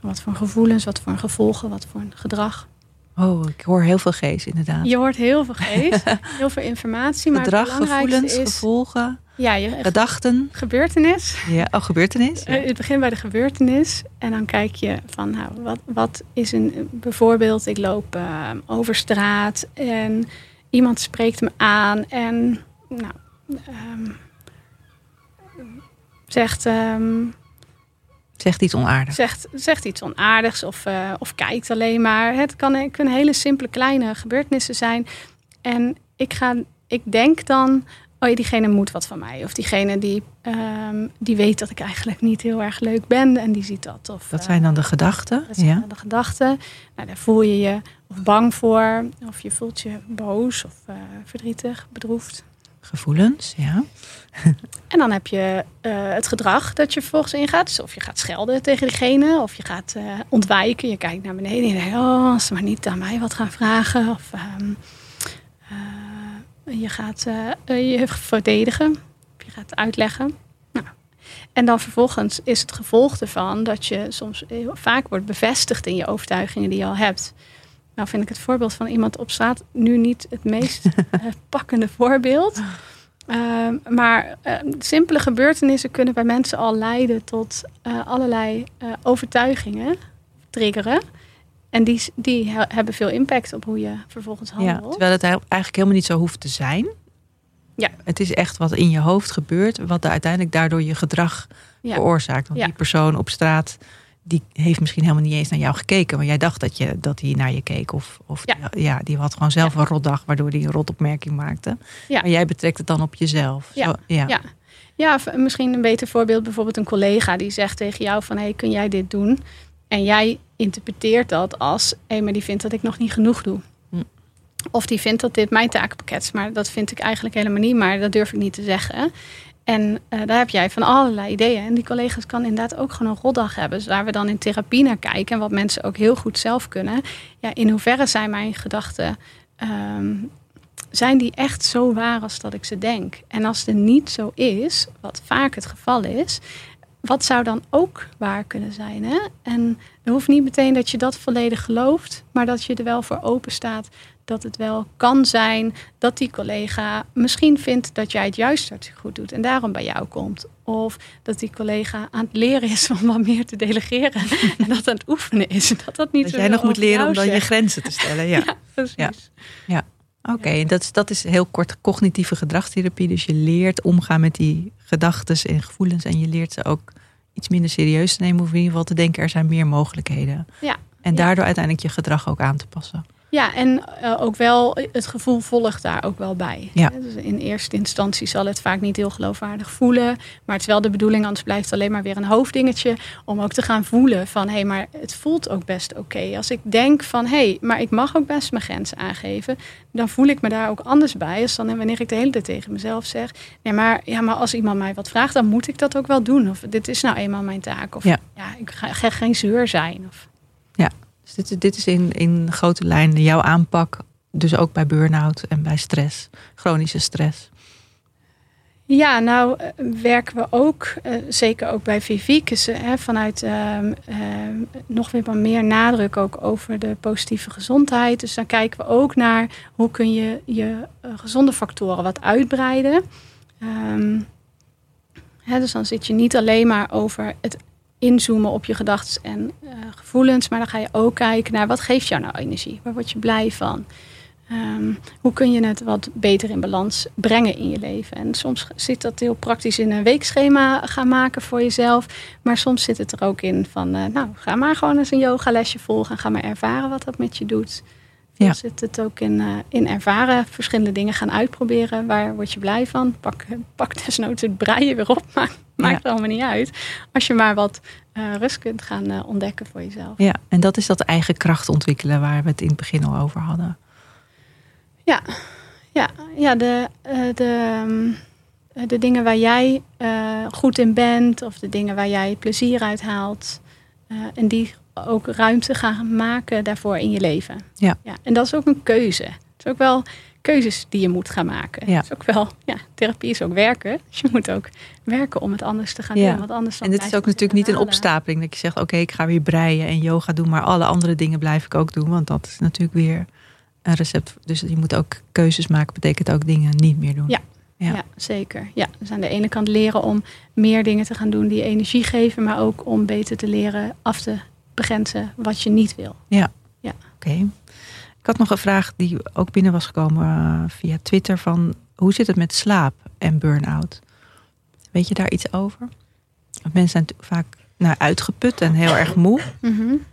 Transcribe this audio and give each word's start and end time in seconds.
Wat 0.00 0.20
voor 0.20 0.34
gevoelens, 0.34 0.84
wat 0.84 1.00
voor 1.00 1.18
gevolgen, 1.18 1.68
wat 1.68 1.86
voor 1.90 2.02
gedrag. 2.14 2.68
Oh, 3.16 3.48
ik 3.48 3.60
hoor 3.60 3.82
heel 3.82 3.98
veel 3.98 4.12
geest 4.12 4.46
inderdaad. 4.46 4.86
Je 4.86 4.96
hoort 4.96 5.16
heel 5.16 5.44
veel 5.44 5.54
G's, 5.54 6.02
heel 6.38 6.50
veel 6.50 6.62
informatie. 6.62 7.32
Maar 7.32 7.44
Gedrag, 7.44 7.76
gevoelens, 7.76 8.36
is 8.36 8.52
gevolgen, 8.52 9.18
ja, 9.38 9.54
je 9.54 9.70
gedachten. 9.82 10.48
gebeurtenis. 10.52 11.44
Ja, 11.48 11.68
oh, 11.70 11.82
gebeurtenis. 11.82 12.42
Ja. 12.42 12.56
Eh, 12.56 12.66
Het 12.66 12.76
begint 12.76 13.00
bij 13.00 13.10
de 13.10 13.16
gebeurtenis 13.16 14.02
en 14.18 14.30
dan 14.30 14.44
kijk 14.44 14.74
je 14.74 14.96
van, 15.06 15.30
nou, 15.30 15.50
wat, 15.62 15.78
wat 15.84 16.22
is 16.32 16.52
een 16.52 16.88
bijvoorbeeld, 16.90 17.66
ik 17.66 17.78
loop 17.78 18.14
eh, 18.14 18.50
over 18.66 18.94
straat 18.94 19.66
en 19.74 20.28
iemand 20.70 21.00
spreekt 21.00 21.40
me 21.40 21.50
aan 21.56 22.04
en 22.08 22.60
nou, 22.88 23.12
ehm, 23.66 24.10
zegt, 26.26 26.66
ehm, 26.66 27.24
Zegt 28.36 28.62
iets 28.62 28.74
onaardigs. 28.74 29.16
zegt, 29.16 29.46
zegt 29.52 29.84
iets 29.84 30.02
onaardigs 30.02 30.62
of, 30.62 30.86
eh, 30.86 31.12
of 31.18 31.34
kijkt 31.34 31.70
alleen 31.70 32.00
maar. 32.00 32.34
Het 32.34 32.56
kan, 32.56 32.90
kunnen 32.90 33.14
hele 33.14 33.32
simpele 33.32 33.68
kleine 33.68 34.14
gebeurtenissen 34.14 34.74
zijn. 34.74 35.06
En 35.60 35.96
ik, 36.16 36.34
ga, 36.34 36.54
ik 36.86 37.02
denk 37.04 37.46
dan, 37.46 37.84
oh 38.20 38.28
ja, 38.28 38.34
diegene 38.34 38.68
moet 38.68 38.90
wat 38.90 39.06
van 39.06 39.18
mij. 39.18 39.44
Of 39.44 39.52
diegene 39.52 39.98
die, 39.98 40.22
ehm, 40.42 41.08
die 41.18 41.36
weet 41.36 41.58
dat 41.58 41.70
ik 41.70 41.80
eigenlijk 41.80 42.20
niet 42.20 42.40
heel 42.42 42.62
erg 42.62 42.80
leuk 42.80 43.06
ben 43.06 43.36
en 43.36 43.52
die 43.52 43.64
ziet 43.64 43.82
dat. 43.82 44.08
Of, 44.08 44.28
Dat 44.30 44.40
eh, 44.40 44.46
zijn 44.46 44.62
dan 44.62 44.74
de 44.74 44.82
gedachten. 44.82 45.44
dat 45.46 45.56
zijn 45.56 45.68
Ja. 45.68 45.78
dan 45.80 45.88
de 45.88 45.94
gedachten. 45.96 46.58
Nou, 46.96 47.06
daar 47.08 47.16
voel 47.16 47.42
je 47.42 47.58
je 47.58 47.80
of 48.06 48.22
bang 48.22 48.54
voor, 48.54 49.04
of 49.26 49.40
je 49.40 49.50
voelt 49.50 49.80
je 49.80 49.98
boos 50.06 50.64
of 50.64 50.74
eh, 50.86 50.94
verdrietig, 51.24 51.86
bedroefd. 51.92 52.44
Gevoelens, 52.80 53.54
ja. 53.56 53.82
En 54.88 54.98
dan 54.98 55.10
heb 55.10 55.26
je 55.26 55.64
eh, 55.80 55.92
het 56.12 56.28
gedrag 56.28 56.72
dat 56.72 56.94
je 56.94 57.00
vervolgens 57.00 57.32
ingaat. 57.34 57.66
Dus 57.66 57.80
of 57.80 57.94
je 57.94 58.00
gaat 58.00 58.18
schelden 58.18 58.62
tegen 58.62 58.86
diegene, 58.86 59.38
of 59.40 59.54
je 59.54 59.62
gaat 59.64 59.92
eh, 59.96 60.02
ontwijken. 60.28 60.88
Je 60.88 60.96
kijkt 60.96 61.24
naar 61.24 61.34
beneden 61.34 61.62
en 61.62 61.66
je 61.68 61.74
denkt, 61.74 61.96
oh, 61.96 62.32
als 62.32 62.46
ze 62.46 62.52
maar 62.52 62.62
niet 62.62 62.86
aan 62.86 62.98
mij 62.98 63.18
wat 63.20 63.34
gaan 63.34 63.50
vragen. 63.50 64.08
Of 64.08 64.30
ehm, 64.32 64.70
eh, 65.68 65.76
je 66.70 66.88
gaat 66.88 67.24
eh, 67.26 67.50
eh, 67.64 67.90
je 67.90 68.08
verdedigen, 68.08 68.96
je 69.44 69.50
gaat 69.50 69.76
uitleggen. 69.76 70.34
Nou. 70.72 70.86
En 71.52 71.64
dan 71.64 71.80
vervolgens 71.80 72.40
is 72.44 72.60
het 72.60 72.72
gevolg 72.72 73.20
ervan 73.20 73.64
dat 73.64 73.86
je 73.86 74.06
soms 74.08 74.44
heel 74.48 74.76
vaak 74.76 75.08
wordt 75.08 75.26
bevestigd 75.26 75.86
in 75.86 75.96
je 75.96 76.06
overtuigingen 76.06 76.70
die 76.70 76.78
je 76.78 76.84
al 76.84 76.96
hebt. 76.96 77.34
Nou 77.94 78.08
vind 78.08 78.22
ik 78.22 78.28
het 78.28 78.38
voorbeeld 78.38 78.74
van 78.74 78.86
iemand 78.86 79.18
op 79.18 79.30
straat 79.30 79.64
nu 79.72 79.96
niet 79.96 80.26
het 80.30 80.44
meest 80.44 80.84
eh, 81.10 81.20
pakkende 81.48 81.88
voorbeeld. 81.88 82.62
Ehm, 83.28 83.76
maar 83.88 84.36
eh, 84.42 84.54
simpele 84.78 85.18
gebeurtenissen 85.18 85.90
kunnen 85.90 86.14
bij 86.14 86.24
mensen 86.24 86.58
al 86.58 86.76
leiden 86.76 87.24
tot 87.24 87.62
eh, 87.82 88.06
allerlei 88.06 88.64
eh, 88.78 88.92
overtuigingen, 89.02 89.96
triggeren. 90.50 91.00
En 91.70 91.84
die, 91.84 92.02
die 92.14 92.50
he- 92.50 92.64
hebben 92.68 92.94
veel 92.94 93.08
impact 93.08 93.52
op 93.52 93.64
hoe 93.64 93.78
je 93.80 93.94
vervolgens 94.08 94.50
ja. 94.50 94.56
handelt. 94.64 94.90
Terwijl 94.90 95.12
het 95.12 95.22
eigenlijk 95.22 95.74
helemaal 95.76 95.94
niet 95.94 96.04
zo 96.04 96.18
hoeft 96.18 96.40
te 96.40 96.48
zijn. 96.48 96.86
Ja. 97.76 97.88
Het 98.04 98.20
is 98.20 98.32
echt 98.34 98.56
wat 98.56 98.72
in 98.74 98.90
je 98.90 98.98
hoofd 99.00 99.30
gebeurt, 99.30 99.78
wat 99.86 100.06
uiteindelijk 100.06 100.52
daardoor 100.52 100.82
je 100.82 100.94
gedrag 100.94 101.46
Ja. 101.82 101.94
veroorzaakt. 101.94 102.48
Want 102.48 102.60
Ja. 102.60 102.66
die 102.66 102.74
persoon 102.74 103.16
op 103.16 103.28
straat, 103.28 103.78
die 104.22 104.42
heeft 104.52 104.80
misschien 104.80 105.02
helemaal 105.02 105.22
niet 105.22 105.32
eens 105.32 105.48
naar 105.48 105.58
jou 105.58 105.74
gekeken. 105.76 106.16
Maar 106.16 106.26
jij 106.26 106.38
dacht 106.38 106.60
dat, 106.60 106.76
je, 106.78 106.96
dat 107.00 107.20
hij 107.20 107.30
naar 107.30 107.52
je 107.52 107.62
keek. 107.62 107.92
Of, 107.92 108.18
of 108.26 108.42
Ja. 108.44 108.68
die, 108.70 108.82
ja, 108.82 109.00
die 109.02 109.16
had 109.16 109.32
gewoon 109.34 109.50
zelf 109.50 109.74
Ja. 109.74 109.80
een 109.80 109.86
rotdag, 109.86 110.22
waardoor 110.26 110.48
hij 110.50 110.60
een 110.62 110.70
rotopmerking 110.70 111.36
maakte. 111.36 111.76
Ja. 112.08 112.20
Maar 112.20 112.30
jij 112.30 112.44
betrekt 112.46 112.78
het 112.78 112.86
dan 112.86 113.02
op 113.02 113.14
jezelf. 113.14 113.70
Ja. 113.74 113.84
Zo, 113.84 113.92
ja. 114.06 114.26
Ja. 114.28 114.40
Ja, 114.94 115.14
of 115.14 115.34
misschien 115.36 115.74
een 115.74 115.80
beter 115.82 116.06
voorbeeld, 116.08 116.42
bijvoorbeeld 116.42 116.76
een 116.76 116.84
collega 116.84 117.36
die 117.36 117.50
zegt 117.50 117.76
tegen 117.76 118.04
jou 118.04 118.22
van, 118.22 118.36
hey, 118.38 118.52
kun 118.52 118.70
jij 118.70 118.88
dit 118.88 119.10
doen? 119.10 119.38
En 119.88 120.04
jij 120.04 120.38
interpreteert 120.58 121.28
dat 121.28 121.58
als, 121.58 121.94
hé, 122.06 122.20
maar 122.20 122.32
die 122.32 122.44
vindt 122.44 122.62
dat 122.62 122.72
ik 122.72 122.82
nog 122.82 122.98
niet 122.98 123.12
genoeg 123.12 123.42
doe. 123.42 123.60
Hm. 123.90 124.02
Of 124.70 124.86
die 124.86 125.00
vindt 125.00 125.20
dat 125.20 125.34
dit 125.34 125.50
mijn 125.50 125.68
takenpakket 125.68 126.22
is, 126.22 126.32
maar 126.32 126.52
dat 126.52 126.70
vind 126.70 126.90
ik 126.90 126.98
eigenlijk 126.98 127.34
helemaal 127.34 127.60
niet, 127.60 127.76
maar 127.76 127.98
dat 127.98 128.12
durf 128.12 128.32
ik 128.32 128.38
niet 128.38 128.52
te 128.52 128.62
zeggen. 128.62 129.12
En 129.64 129.98
eh, 130.08 130.20
daar 130.26 130.38
heb 130.38 130.48
jij 130.48 130.70
van 130.70 130.82
allerlei 130.82 131.32
ideeën. 131.32 131.64
En 131.64 131.74
die 131.74 131.84
collega's 131.84 132.26
kan 132.26 132.44
inderdaad 132.44 132.76
ook 132.76 132.92
gewoon 132.92 133.12
een 133.12 133.22
rotdag 133.22 133.54
hebben. 133.54 133.78
Dus 133.78 133.86
waar 133.86 134.04
we 134.04 134.12
dan 134.12 134.28
in 134.28 134.38
therapie 134.38 134.82
naar 134.82 134.96
kijken 134.96 135.34
en 135.34 135.40
wat 135.40 135.50
mensen 135.50 135.84
ook 135.84 135.96
heel 135.96 136.16
goed 136.16 136.38
zelf 136.38 136.68
kunnen. 136.68 137.00
Ja, 137.38 137.54
in 137.54 137.70
hoeverre 137.70 138.06
zijn 138.06 138.30
mijn 138.30 138.54
gedachten 138.54 139.16
ehm, 139.56 140.14
zijn 140.90 141.18
die 141.18 141.32
echt 141.34 141.64
zo 141.64 141.92
waar 141.92 142.20
als 142.20 142.38
dat 142.38 142.54
ik 142.54 142.64
ze 142.64 142.78
denk? 142.78 143.20
En 143.28 143.44
als 143.44 143.64
het 143.66 143.76
niet 143.76 144.10
zo 144.10 144.30
is, 144.34 144.86
wat 145.00 145.22
vaak 145.24 145.54
het 145.54 145.66
geval 145.66 146.04
is, 146.04 146.40
wat 147.00 147.24
zou 147.24 147.44
dan 147.44 147.62
ook 147.70 148.08
waar 148.16 148.44
kunnen 148.44 148.72
zijn? 148.72 149.04
Hè? 149.04 149.18
En 149.42 149.78
het 150.02 150.12
hoeft 150.12 150.28
niet 150.28 150.42
meteen 150.42 150.74
dat 150.74 150.90
je 150.90 150.98
dat 150.98 151.16
volledig 151.16 151.64
gelooft, 151.64 152.24
maar 152.32 152.46
dat 152.46 152.64
je 152.64 152.74
er 152.74 152.84
wel 152.84 153.02
voor 153.02 153.18
open 153.22 153.52
staat 153.52 153.88
dat 154.28 154.42
het 154.42 154.56
wel 154.56 154.86
kan 154.96 155.24
zijn 155.24 155.74
dat 155.98 156.18
die 156.18 156.30
collega 156.30 157.06
misschien 157.12 157.58
vindt 157.58 157.94
dat 157.94 158.12
jij 158.12 158.24
het 158.24 158.36
juist 158.36 158.68
hartstikke 158.68 159.00
goed 159.00 159.14
doet 159.14 159.32
en 159.32 159.40
daarom 159.40 159.72
bij 159.72 159.84
jou 159.84 160.06
komt. 160.06 160.46
Of 160.62 160.96
dat 161.22 161.38
die 161.38 161.50
collega 161.50 162.08
aan 162.10 162.24
het 162.24 162.36
leren 162.36 162.68
is 162.68 162.90
om 163.00 163.06
wat 163.06 163.26
meer 163.26 163.44
te 163.44 163.56
delegeren 163.56 164.22
en 164.58 164.68
dat 164.68 164.88
aan 164.88 164.94
het 164.94 165.08
oefenen 165.08 165.48
is. 165.48 165.68
Dat 165.84 165.96
dat 165.96 166.12
niet 166.12 166.22
Dat 166.22 166.32
zo 166.32 166.38
jij 166.38 166.48
nog 166.48 166.62
moet 166.62 166.76
leren 166.76 167.06
om 167.06 167.14
dan 167.14 167.26
je 167.26 167.40
grenzen 167.40 167.82
te 167.82 167.90
stellen. 167.90 168.26
Ja. 168.26 168.42
Ja, 168.76 168.84
precies. 168.84 169.30
Oké, 170.22 170.48
en 170.48 170.66
dat, 170.66 170.82
is, 170.82 170.92
dat 170.92 171.10
is 171.10 171.22
heel 171.22 171.46
kort 171.46 171.80
cognitieve 171.80 172.36
gedragstherapie. 172.36 173.08
Dus 173.08 173.24
je 173.24 173.34
leert 173.34 173.82
omgaan 173.82 174.20
met 174.20 174.34
die 174.34 174.72
gedachten 174.88 175.50
en 175.54 175.62
gevoelens. 175.62 176.04
En 176.04 176.18
je 176.18 176.28
leert 176.28 176.52
ze 176.52 176.64
ook 176.64 176.92
iets 177.32 177.48
minder 177.48 177.70
serieus 177.70 178.16
te 178.16 178.22
nemen. 178.22 178.40
Of 178.40 178.48
in 178.48 178.54
ieder 178.54 178.70
geval 178.70 178.84
te 178.84 178.94
denken, 178.94 179.22
er 179.22 179.28
zijn 179.28 179.46
meer 179.46 179.66
mogelijkheden. 179.66 180.46
Ja. 180.60 180.76
En 181.00 181.14
daardoor 181.14 181.44
uiteindelijk 181.44 181.84
je 181.84 181.92
gedrag 181.92 182.28
ook 182.28 182.40
aan 182.40 182.56
te 182.56 182.66
passen. 182.66 183.04
Ja, 183.30 183.54
en 183.54 183.84
eh, 184.00 184.20
ook 184.20 184.36
wel, 184.36 184.76
het 184.92 185.06
gevoel 185.06 185.40
volgt 185.40 185.82
daar 185.82 186.04
ook 186.04 186.18
wel 186.18 186.36
bij. 186.36 186.70
Ja. 186.74 186.90
Dus 187.00 187.14
in 187.14 187.38
eerste 187.38 187.76
instantie 187.76 188.26
zal 188.26 188.46
het 188.46 188.60
vaak 188.60 188.80
niet 188.80 188.96
heel 188.96 189.10
geloofwaardig 189.10 189.70
voelen. 189.70 190.06
Maar 190.44 190.54
het 190.56 190.60
is 190.60 190.66
wel 190.66 190.80
de 190.80 190.90
bedoeling, 190.90 191.24
anders 191.24 191.42
blijft 191.44 191.64
het 191.64 191.72
alleen 191.72 191.90
maar 191.92 192.02
weer 192.02 192.16
een 192.16 192.24
hoofddingetje. 192.24 192.96
Om 193.24 193.40
ook 193.40 193.52
te 193.52 193.62
gaan 193.62 193.84
voelen 193.84 194.26
van, 194.26 194.48
hé, 194.48 194.54
hey, 194.54 194.64
maar 194.64 194.86
het 195.00 195.14
voelt 195.14 195.48
ook 195.48 195.64
best 195.64 195.94
oké. 195.94 196.36
Als 196.36 196.50
ik 196.50 196.60
denk 196.62 197.02
van, 197.02 197.26
hé, 197.26 197.36
hey, 197.36 197.58
maar 197.60 197.80
ik 197.80 197.90
mag 197.90 198.16
ook 198.16 198.26
best 198.26 198.50
mijn 198.50 198.62
grenzen 198.64 198.98
aangeven. 198.98 199.58
Dan 199.92 200.08
voel 200.08 200.26
ik 200.26 200.40
me 200.40 200.48
daar 200.48 200.70
ook 200.70 200.80
anders 200.80 201.14
bij. 201.14 201.42
Als 201.42 201.56
dan 201.56 201.76
wanneer 201.76 202.00
ik 202.00 202.08
de 202.08 202.14
hele 202.14 202.30
tijd 202.30 202.44
tegen 202.44 202.72
mezelf 202.72 203.04
zeg. 203.04 203.30
Nee, 203.62 203.72
maar, 203.72 204.00
ja, 204.04 204.20
maar 204.20 204.34
als 204.34 204.54
iemand 204.54 204.78
mij 204.78 204.94
wat 204.94 205.08
vraagt, 205.08 205.34
dan 205.34 205.46
moet 205.46 205.68
ik 205.68 205.78
dat 205.78 205.96
ook 205.96 206.06
wel 206.06 206.22
doen. 206.22 206.50
Of 206.50 206.60
dit 206.68 206.88
is 206.88 207.00
nou 207.02 207.16
eenmaal 207.16 207.42
mijn 207.42 207.60
taak. 207.60 207.94
Of 207.94 208.04
Ja. 208.04 208.18
ja, 208.36 208.54
ik 208.58 208.70
ga, 208.70 208.92
ga 208.92 209.10
geen 209.10 209.34
zeur 209.34 209.68
zijn. 209.68 210.04
Of, 210.08 210.28
Dus 211.28 211.36
dit, 211.36 211.50
is- 211.50 211.58
dit 211.58 211.76
is 211.76 211.86
in, 211.86 212.12
in 212.12 212.52
grote 212.52 212.84
lijnen 212.84 213.22
jouw 213.22 213.40
aanpak 213.40 213.98
dus 214.30 214.56
ook 214.56 214.72
bij 214.72 214.86
burn-out 214.86 215.42
en 215.48 215.62
bij 215.62 215.76
stress, 215.76 216.30
chronische 216.54 216.98
stress. 216.98 217.50
Ja, 218.84 219.18
nou 219.18 219.58
eh, 219.58 219.68
werken 220.02 220.36
we 220.36 220.46
ook, 220.50 220.94
uh, 221.06 221.12
zeker 221.28 221.70
ook 221.70 221.82
bij 221.82 222.00
Viviek, 222.00 222.50
uh, 222.68 222.92
vanuit 222.96 223.42
uh, 223.42 223.78
nog 224.86 225.10
weer 225.10 225.22
wat 225.22 225.34
meer 225.34 225.64
nadruk 225.64 226.16
ook 226.16 226.38
over 226.42 226.78
de 226.78 226.96
positieve 227.00 227.50
gezondheid. 227.50 228.20
Dus 228.20 228.34
dan 228.34 228.46
kijken 228.46 228.78
we 228.78 228.86
ook 228.86 229.14
naar 229.16 229.50
hoe 229.74 229.90
kun 229.90 230.12
je 230.12 230.40
je 230.44 230.86
gezonde 231.16 231.52
factoren 231.52 232.02
wat 232.04 232.20
uitbreiden. 232.20 233.02
Um, 233.62 234.26
hè, 235.42 235.60
dus 235.60 235.72
dan 235.72 235.86
zit 235.86 236.06
je 236.06 236.12
niet 236.12 236.36
alleen 236.36 236.66
maar 236.66 236.90
over 236.90 237.34
het 237.40 237.56
inzoomen 237.98 238.50
op 238.50 238.64
je 238.64 238.74
gedachten 238.74 239.22
en 239.22 239.50
gevoelens, 239.96 240.48
maar 240.48 240.58
dan 240.58 240.68
ga 240.68 240.78
je 240.78 240.88
ook 240.92 241.14
kijken 241.14 241.52
naar 241.52 241.66
wat 241.66 241.80
geeft 241.80 242.06
jou 242.06 242.22
nou 242.22 242.34
energie? 242.38 242.80
Waar 242.82 242.92
word 242.92 243.10
je 243.10 243.18
blij 243.18 243.50
van? 243.50 243.84
Um, 244.52 244.98
hoe 245.20 245.32
kun 245.32 245.52
je 245.52 245.66
het 245.66 245.82
wat 245.82 246.08
beter 246.12 246.50
in 246.50 246.60
balans 246.60 247.06
brengen 247.14 247.56
in 247.56 247.70
je 247.70 247.78
leven? 247.78 248.16
En 248.16 248.34
soms 248.34 248.66
zit 248.74 249.02
dat 249.02 249.18
heel 249.18 249.34
praktisch 249.34 249.78
in 249.78 249.90
een 249.90 250.02
weekschema 250.02 250.80
gaan 250.86 251.08
maken 251.08 251.42
voor 251.42 251.62
jezelf. 251.62 252.06
Maar 252.42 252.56
soms 252.56 252.82
zit 252.82 252.98
het 252.98 253.12
er 253.12 253.26
ook 253.26 253.40
in 253.40 253.66
van, 253.70 253.96
uh, 253.96 254.04
nou, 254.06 254.28
ga 254.34 254.56
maar 254.56 254.76
gewoon 254.76 254.98
eens 254.98 255.10
een 255.10 255.18
yogalesje 255.18 255.78
volgen. 255.78 256.10
En 256.10 256.18
ga 256.18 256.28
maar 256.28 256.42
ervaren 256.42 256.90
wat 256.90 257.04
dat 257.04 257.18
met 257.18 257.36
je 257.36 257.46
doet. 257.46 257.82
Ja. 258.34 258.52
zit 258.52 258.80
het 258.80 259.00
ook 259.00 259.20
in, 259.20 259.40
uh, 259.40 259.56
in 259.68 259.88
ervaren, 259.88 260.46
verschillende 260.46 260.92
dingen 260.92 261.14
gaan 261.14 261.30
uitproberen. 261.30 262.06
Waar 262.06 262.34
word 262.34 262.52
je 262.52 262.60
blij 262.60 262.86
van? 262.86 263.14
Pak, 263.20 263.46
pak 263.74 264.04
desnoods 264.04 264.42
het 264.42 264.56
breien 264.56 264.96
weer 264.96 265.08
op. 265.08 265.22
Maar 265.34 265.50
maakt 265.82 266.02
het 266.02 266.12
allemaal 266.12 266.28
niet 266.28 266.42
uit. 266.42 266.70
Als 267.12 267.26
je 267.26 267.34
maar 267.34 267.54
wat 267.54 267.80
uh, 268.14 268.34
rust 268.34 268.58
kunt 268.58 268.82
gaan 268.82 269.24
ontdekken 269.24 269.66
voor 269.66 269.82
jezelf. 269.82 270.14
Ja, 270.16 270.34
en 270.48 270.60
dat 270.60 270.76
is 270.76 270.86
dat 270.86 271.00
eigen 271.00 271.36
kracht 271.36 271.68
ontwikkelen 271.68 272.20
waar 272.20 272.42
we 272.42 272.48
het 272.48 272.60
in 272.60 272.68
het 272.68 272.76
begin 272.76 273.04
al 273.04 273.20
over 273.20 273.40
hadden. 273.40 273.78
Ja, 275.04 275.22
ja, 275.92 276.08
ja 276.36 276.54
de, 276.54 276.88
eh, 277.02 277.20
de, 277.34 277.80
ehm, 278.74 278.88
de 278.88 278.98
dingen 278.98 279.24
waar 279.24 279.36
jij 279.36 279.82
eh, 279.96 280.46
goed 280.50 280.78
in 280.78 280.94
bent 280.94 281.42
of 281.42 281.58
de 281.58 281.68
dingen 281.68 281.94
waar 281.94 282.08
jij 282.08 282.36
plezier 282.38 282.80
uit 282.80 283.02
haalt. 283.02 283.60
Eh, 284.06 284.16
en 284.34 284.48
die 284.48 284.74
ook 284.94 285.26
ruimte 285.26 285.74
gaan 285.74 286.16
maken 286.16 286.64
daarvoor 286.64 286.98
in 286.98 287.10
je 287.10 287.20
leven. 287.20 287.60
Ja. 287.74 287.98
ja. 288.02 288.14
En 288.22 288.34
dat 288.34 288.46
is 288.46 288.54
ook 288.54 288.66
een 288.66 288.82
keuze. 288.82 289.22
Het 289.22 289.66
is 289.66 289.66
ook 289.66 289.78
wel 289.78 290.02
keuzes 290.52 290.86
die 290.88 291.00
je 291.00 291.08
moet 291.08 291.30
gaan 291.30 291.46
maken. 291.46 291.90
Ja. 291.90 292.02
Is 292.02 292.12
ook 292.12 292.24
wel, 292.24 292.48
ja, 292.64 292.76
therapie 292.94 293.30
is 293.30 293.42
ook 293.42 293.52
werken. 293.52 294.00
Dus 294.08 294.20
je 294.20 294.28
moet 294.32 294.50
ook 294.50 294.68
werken 295.04 295.40
om 295.40 295.52
het 295.52 295.62
anders 295.62 295.94
te 295.94 296.02
gaan 296.02 296.16
ja. 296.16 296.30
doen. 296.30 296.38
Want 296.38 296.50
anders 296.50 296.80
en 296.80 296.90
dit 296.90 297.04
is 297.04 297.14
ook 297.14 297.26
natuurlijk 297.26 297.52
niet 297.52 297.68
een 297.68 297.76
opstapeling. 297.76 298.40
Dat 298.40 298.52
je 298.52 298.58
zegt, 298.58 298.80
oké, 298.80 298.96
ik 298.96 299.12
ga 299.12 299.26
weer 299.26 299.40
breien 299.40 299.86
en 299.86 299.98
yoga 299.98 300.32
doen. 300.32 300.48
Maar 300.48 300.62
alle 300.62 300.84
andere 300.84 301.14
dingen 301.14 301.38
blijf 301.38 301.64
ik 301.64 301.74
ook 301.74 301.92
doen. 301.92 302.08
Want 302.08 302.26
dat 302.26 302.46
is 302.46 302.58
natuurlijk 302.58 302.98
weer 302.98 303.26
een 303.82 303.94
recept. 303.94 304.36
Dus 304.44 304.60
je 304.60 304.76
moet 304.76 304.94
ook 304.94 305.20
keuzes 305.32 305.66
maken, 305.66 305.94
betekent 305.94 306.30
ook 306.30 306.46
dingen 306.46 306.70
niet 306.76 306.98
meer 306.98 307.14
doen. 307.14 307.28
Ja, 307.28 307.40
ja. 307.76 308.04
zeker. 308.16 308.70
Ja, 308.74 308.86
dus 308.98 309.10
aan 309.10 309.20
de 309.20 309.28
ene 309.28 309.48
kant 309.48 309.68
leren 309.68 310.02
om 310.02 310.22
meer 310.52 310.82
dingen 310.82 311.04
te 311.04 311.14
gaan 311.14 311.30
doen 311.30 311.48
die 311.48 311.62
energie 311.62 312.04
geven, 312.04 312.42
maar 312.42 312.60
ook 312.60 312.86
om 312.86 313.06
beter 313.06 313.36
te 313.36 313.48
leren 313.48 313.96
af 314.02 314.20
te 314.20 314.38
begrenzen 314.74 315.32
wat 315.36 315.62
je 315.62 315.70
niet 315.70 315.94
wil. 315.94 316.16
Ja, 316.28 316.52
ja. 316.80 316.92
oké. 317.14 317.46
Had 318.28 318.38
nog 318.38 318.50
een 318.50 318.58
vraag 318.58 318.92
die 318.96 319.16
ook 319.32 319.50
binnen 319.50 319.72
was 319.72 319.86
gekomen 319.86 320.26
uh, 320.26 320.64
via 320.68 320.98
Twitter 321.02 321.38
van 321.38 321.74
hoe 321.94 322.12
zit 322.12 322.26
het 322.26 322.36
met 322.36 322.54
slaap 322.54 322.94
en 323.18 323.38
burn-out? 323.38 324.00
Weet 324.90 325.08
je 325.08 325.14
daar 325.14 325.30
iets 325.30 325.52
over? 325.52 325.88
Mensen 326.72 326.88
zijn 326.88 327.06
vaak 327.20 327.46
nou, 327.76 327.94
uitgeput 327.98 328.60
en 328.60 328.72
heel 328.72 328.96
erg 328.96 329.14
moe. 329.14 329.40
Mm 329.60 330.04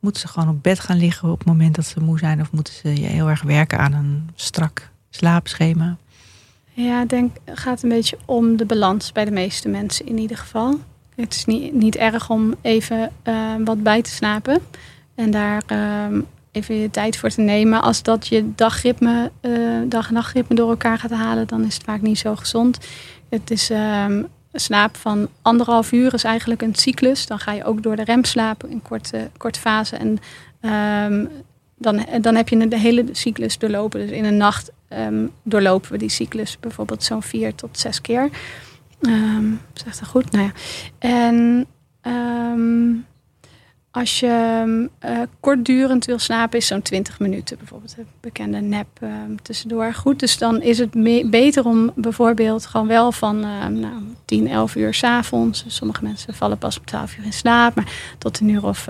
Moeten 0.00 0.20
ze 0.20 0.28
gewoon 0.28 0.48
op 0.48 0.62
bed 0.62 0.80
gaan 0.80 0.96
liggen 0.96 1.30
op 1.30 1.38
het 1.38 1.46
moment 1.46 1.74
dat 1.74 1.84
ze 1.84 2.00
moe 2.00 2.18
zijn? 2.18 2.40
Of 2.40 2.52
moeten 2.52 2.74
ze 2.74 2.88
heel 2.88 3.28
erg 3.28 3.42
werken 3.42 3.78
aan 3.78 3.92
een 3.92 4.30
strak 4.34 4.90
slaapschema? 5.10 5.96
Ja, 6.72 7.02
ik 7.02 7.08
denk 7.08 7.36
het 7.44 7.58
gaat 7.58 7.82
een 7.82 7.88
beetje 7.88 8.18
om 8.24 8.56
de 8.56 8.64
balans 8.64 9.12
bij 9.12 9.24
de 9.24 9.30
meeste 9.30 9.68
mensen 9.68 10.06
in 10.06 10.18
ieder 10.18 10.36
geval. 10.36 10.80
Het 11.14 11.34
is 11.34 11.44
niet, 11.44 11.74
niet 11.74 11.96
erg 11.96 12.30
om 12.30 12.54
even 12.60 13.12
uh, 13.24 13.54
wat 13.64 13.82
bij 13.82 14.02
te 14.02 14.10
slapen. 14.10 14.60
En 15.14 15.30
daar 15.30 15.62
uh, 15.72 16.18
even 16.54 16.74
je 16.74 16.90
tijd 16.90 17.16
voor 17.16 17.28
te 17.28 17.40
nemen. 17.40 17.82
Als 17.82 18.02
dat 18.02 18.26
je 18.26 18.54
dagritme, 18.54 19.30
uh, 19.40 19.80
dag-nachtritme 19.86 20.56
door 20.56 20.70
elkaar 20.70 20.98
gaat 20.98 21.10
halen, 21.10 21.46
dan 21.46 21.64
is 21.64 21.74
het 21.74 21.84
vaak 21.84 22.00
niet 22.00 22.18
zo 22.18 22.36
gezond. 22.36 22.78
Het 23.28 23.50
is 23.50 23.70
ehm, 23.70 24.22
slaap 24.52 24.96
van 24.96 25.28
anderhalf 25.42 25.92
uur 25.92 26.14
is 26.14 26.24
eigenlijk 26.24 26.62
een 26.62 26.74
cyclus. 26.74 27.26
Dan 27.26 27.38
ga 27.38 27.52
je 27.52 27.64
ook 27.64 27.82
door 27.82 27.96
de 27.96 28.04
remslaap 28.04 28.64
in 28.66 28.82
korte, 28.82 29.30
korte 29.36 29.60
fase. 29.60 29.96
En 29.96 30.18
um, 31.10 31.28
dan, 31.78 32.06
dan 32.20 32.34
heb 32.34 32.48
je 32.48 32.68
de 32.68 32.78
hele 32.78 33.04
cyclus 33.12 33.58
doorlopen. 33.58 34.00
Dus 34.00 34.10
in 34.10 34.24
een 34.24 34.36
nacht 34.36 34.70
um, 34.88 35.30
doorlopen 35.42 35.92
we 35.92 35.98
die 35.98 36.08
cyclus 36.08 36.60
bijvoorbeeld 36.60 37.04
zo'n 37.04 37.22
vier 37.22 37.54
tot 37.54 37.78
zes 37.78 38.00
keer. 38.00 38.28
Um, 39.00 39.60
zegt 39.72 40.00
dat 40.00 40.08
goed? 40.08 40.30
Nou 40.30 40.44
ja. 40.44 40.52
En 40.98 41.66
als 43.94 44.20
je 44.20 44.88
uh, 45.04 45.18
kortdurend 45.40 46.04
wil 46.04 46.18
slapen, 46.18 46.58
is 46.58 46.66
zo'n 46.66 46.82
20 46.82 47.18
minuten 47.18 47.58
bijvoorbeeld. 47.58 47.94
Een 47.98 48.06
bekende 48.20 48.60
nap 48.60 48.86
uh, 49.02 49.10
tussendoor. 49.42 49.92
Goed, 49.94 50.20
dus 50.20 50.38
dan 50.38 50.62
is 50.62 50.78
het 50.78 50.90
beter 51.30 51.64
om 51.64 51.92
bijvoorbeeld 51.94 52.66
gewoon 52.66 52.86
wel 52.86 53.12
van 53.12 53.36
uh, 53.44 53.66
nou, 53.66 53.94
10, 54.24 54.48
11 54.48 54.74
uur 54.74 54.94
s'avonds. 54.94 55.64
Sommige 55.66 56.02
mensen 56.02 56.34
vallen 56.34 56.58
pas 56.58 56.78
om 56.78 56.84
12 56.84 57.16
uur 57.16 57.24
in 57.24 57.32
slaap. 57.32 57.74
Maar 57.74 57.92
tot 58.18 58.40
een 58.40 58.48
uur 58.48 58.64
of 58.64 58.88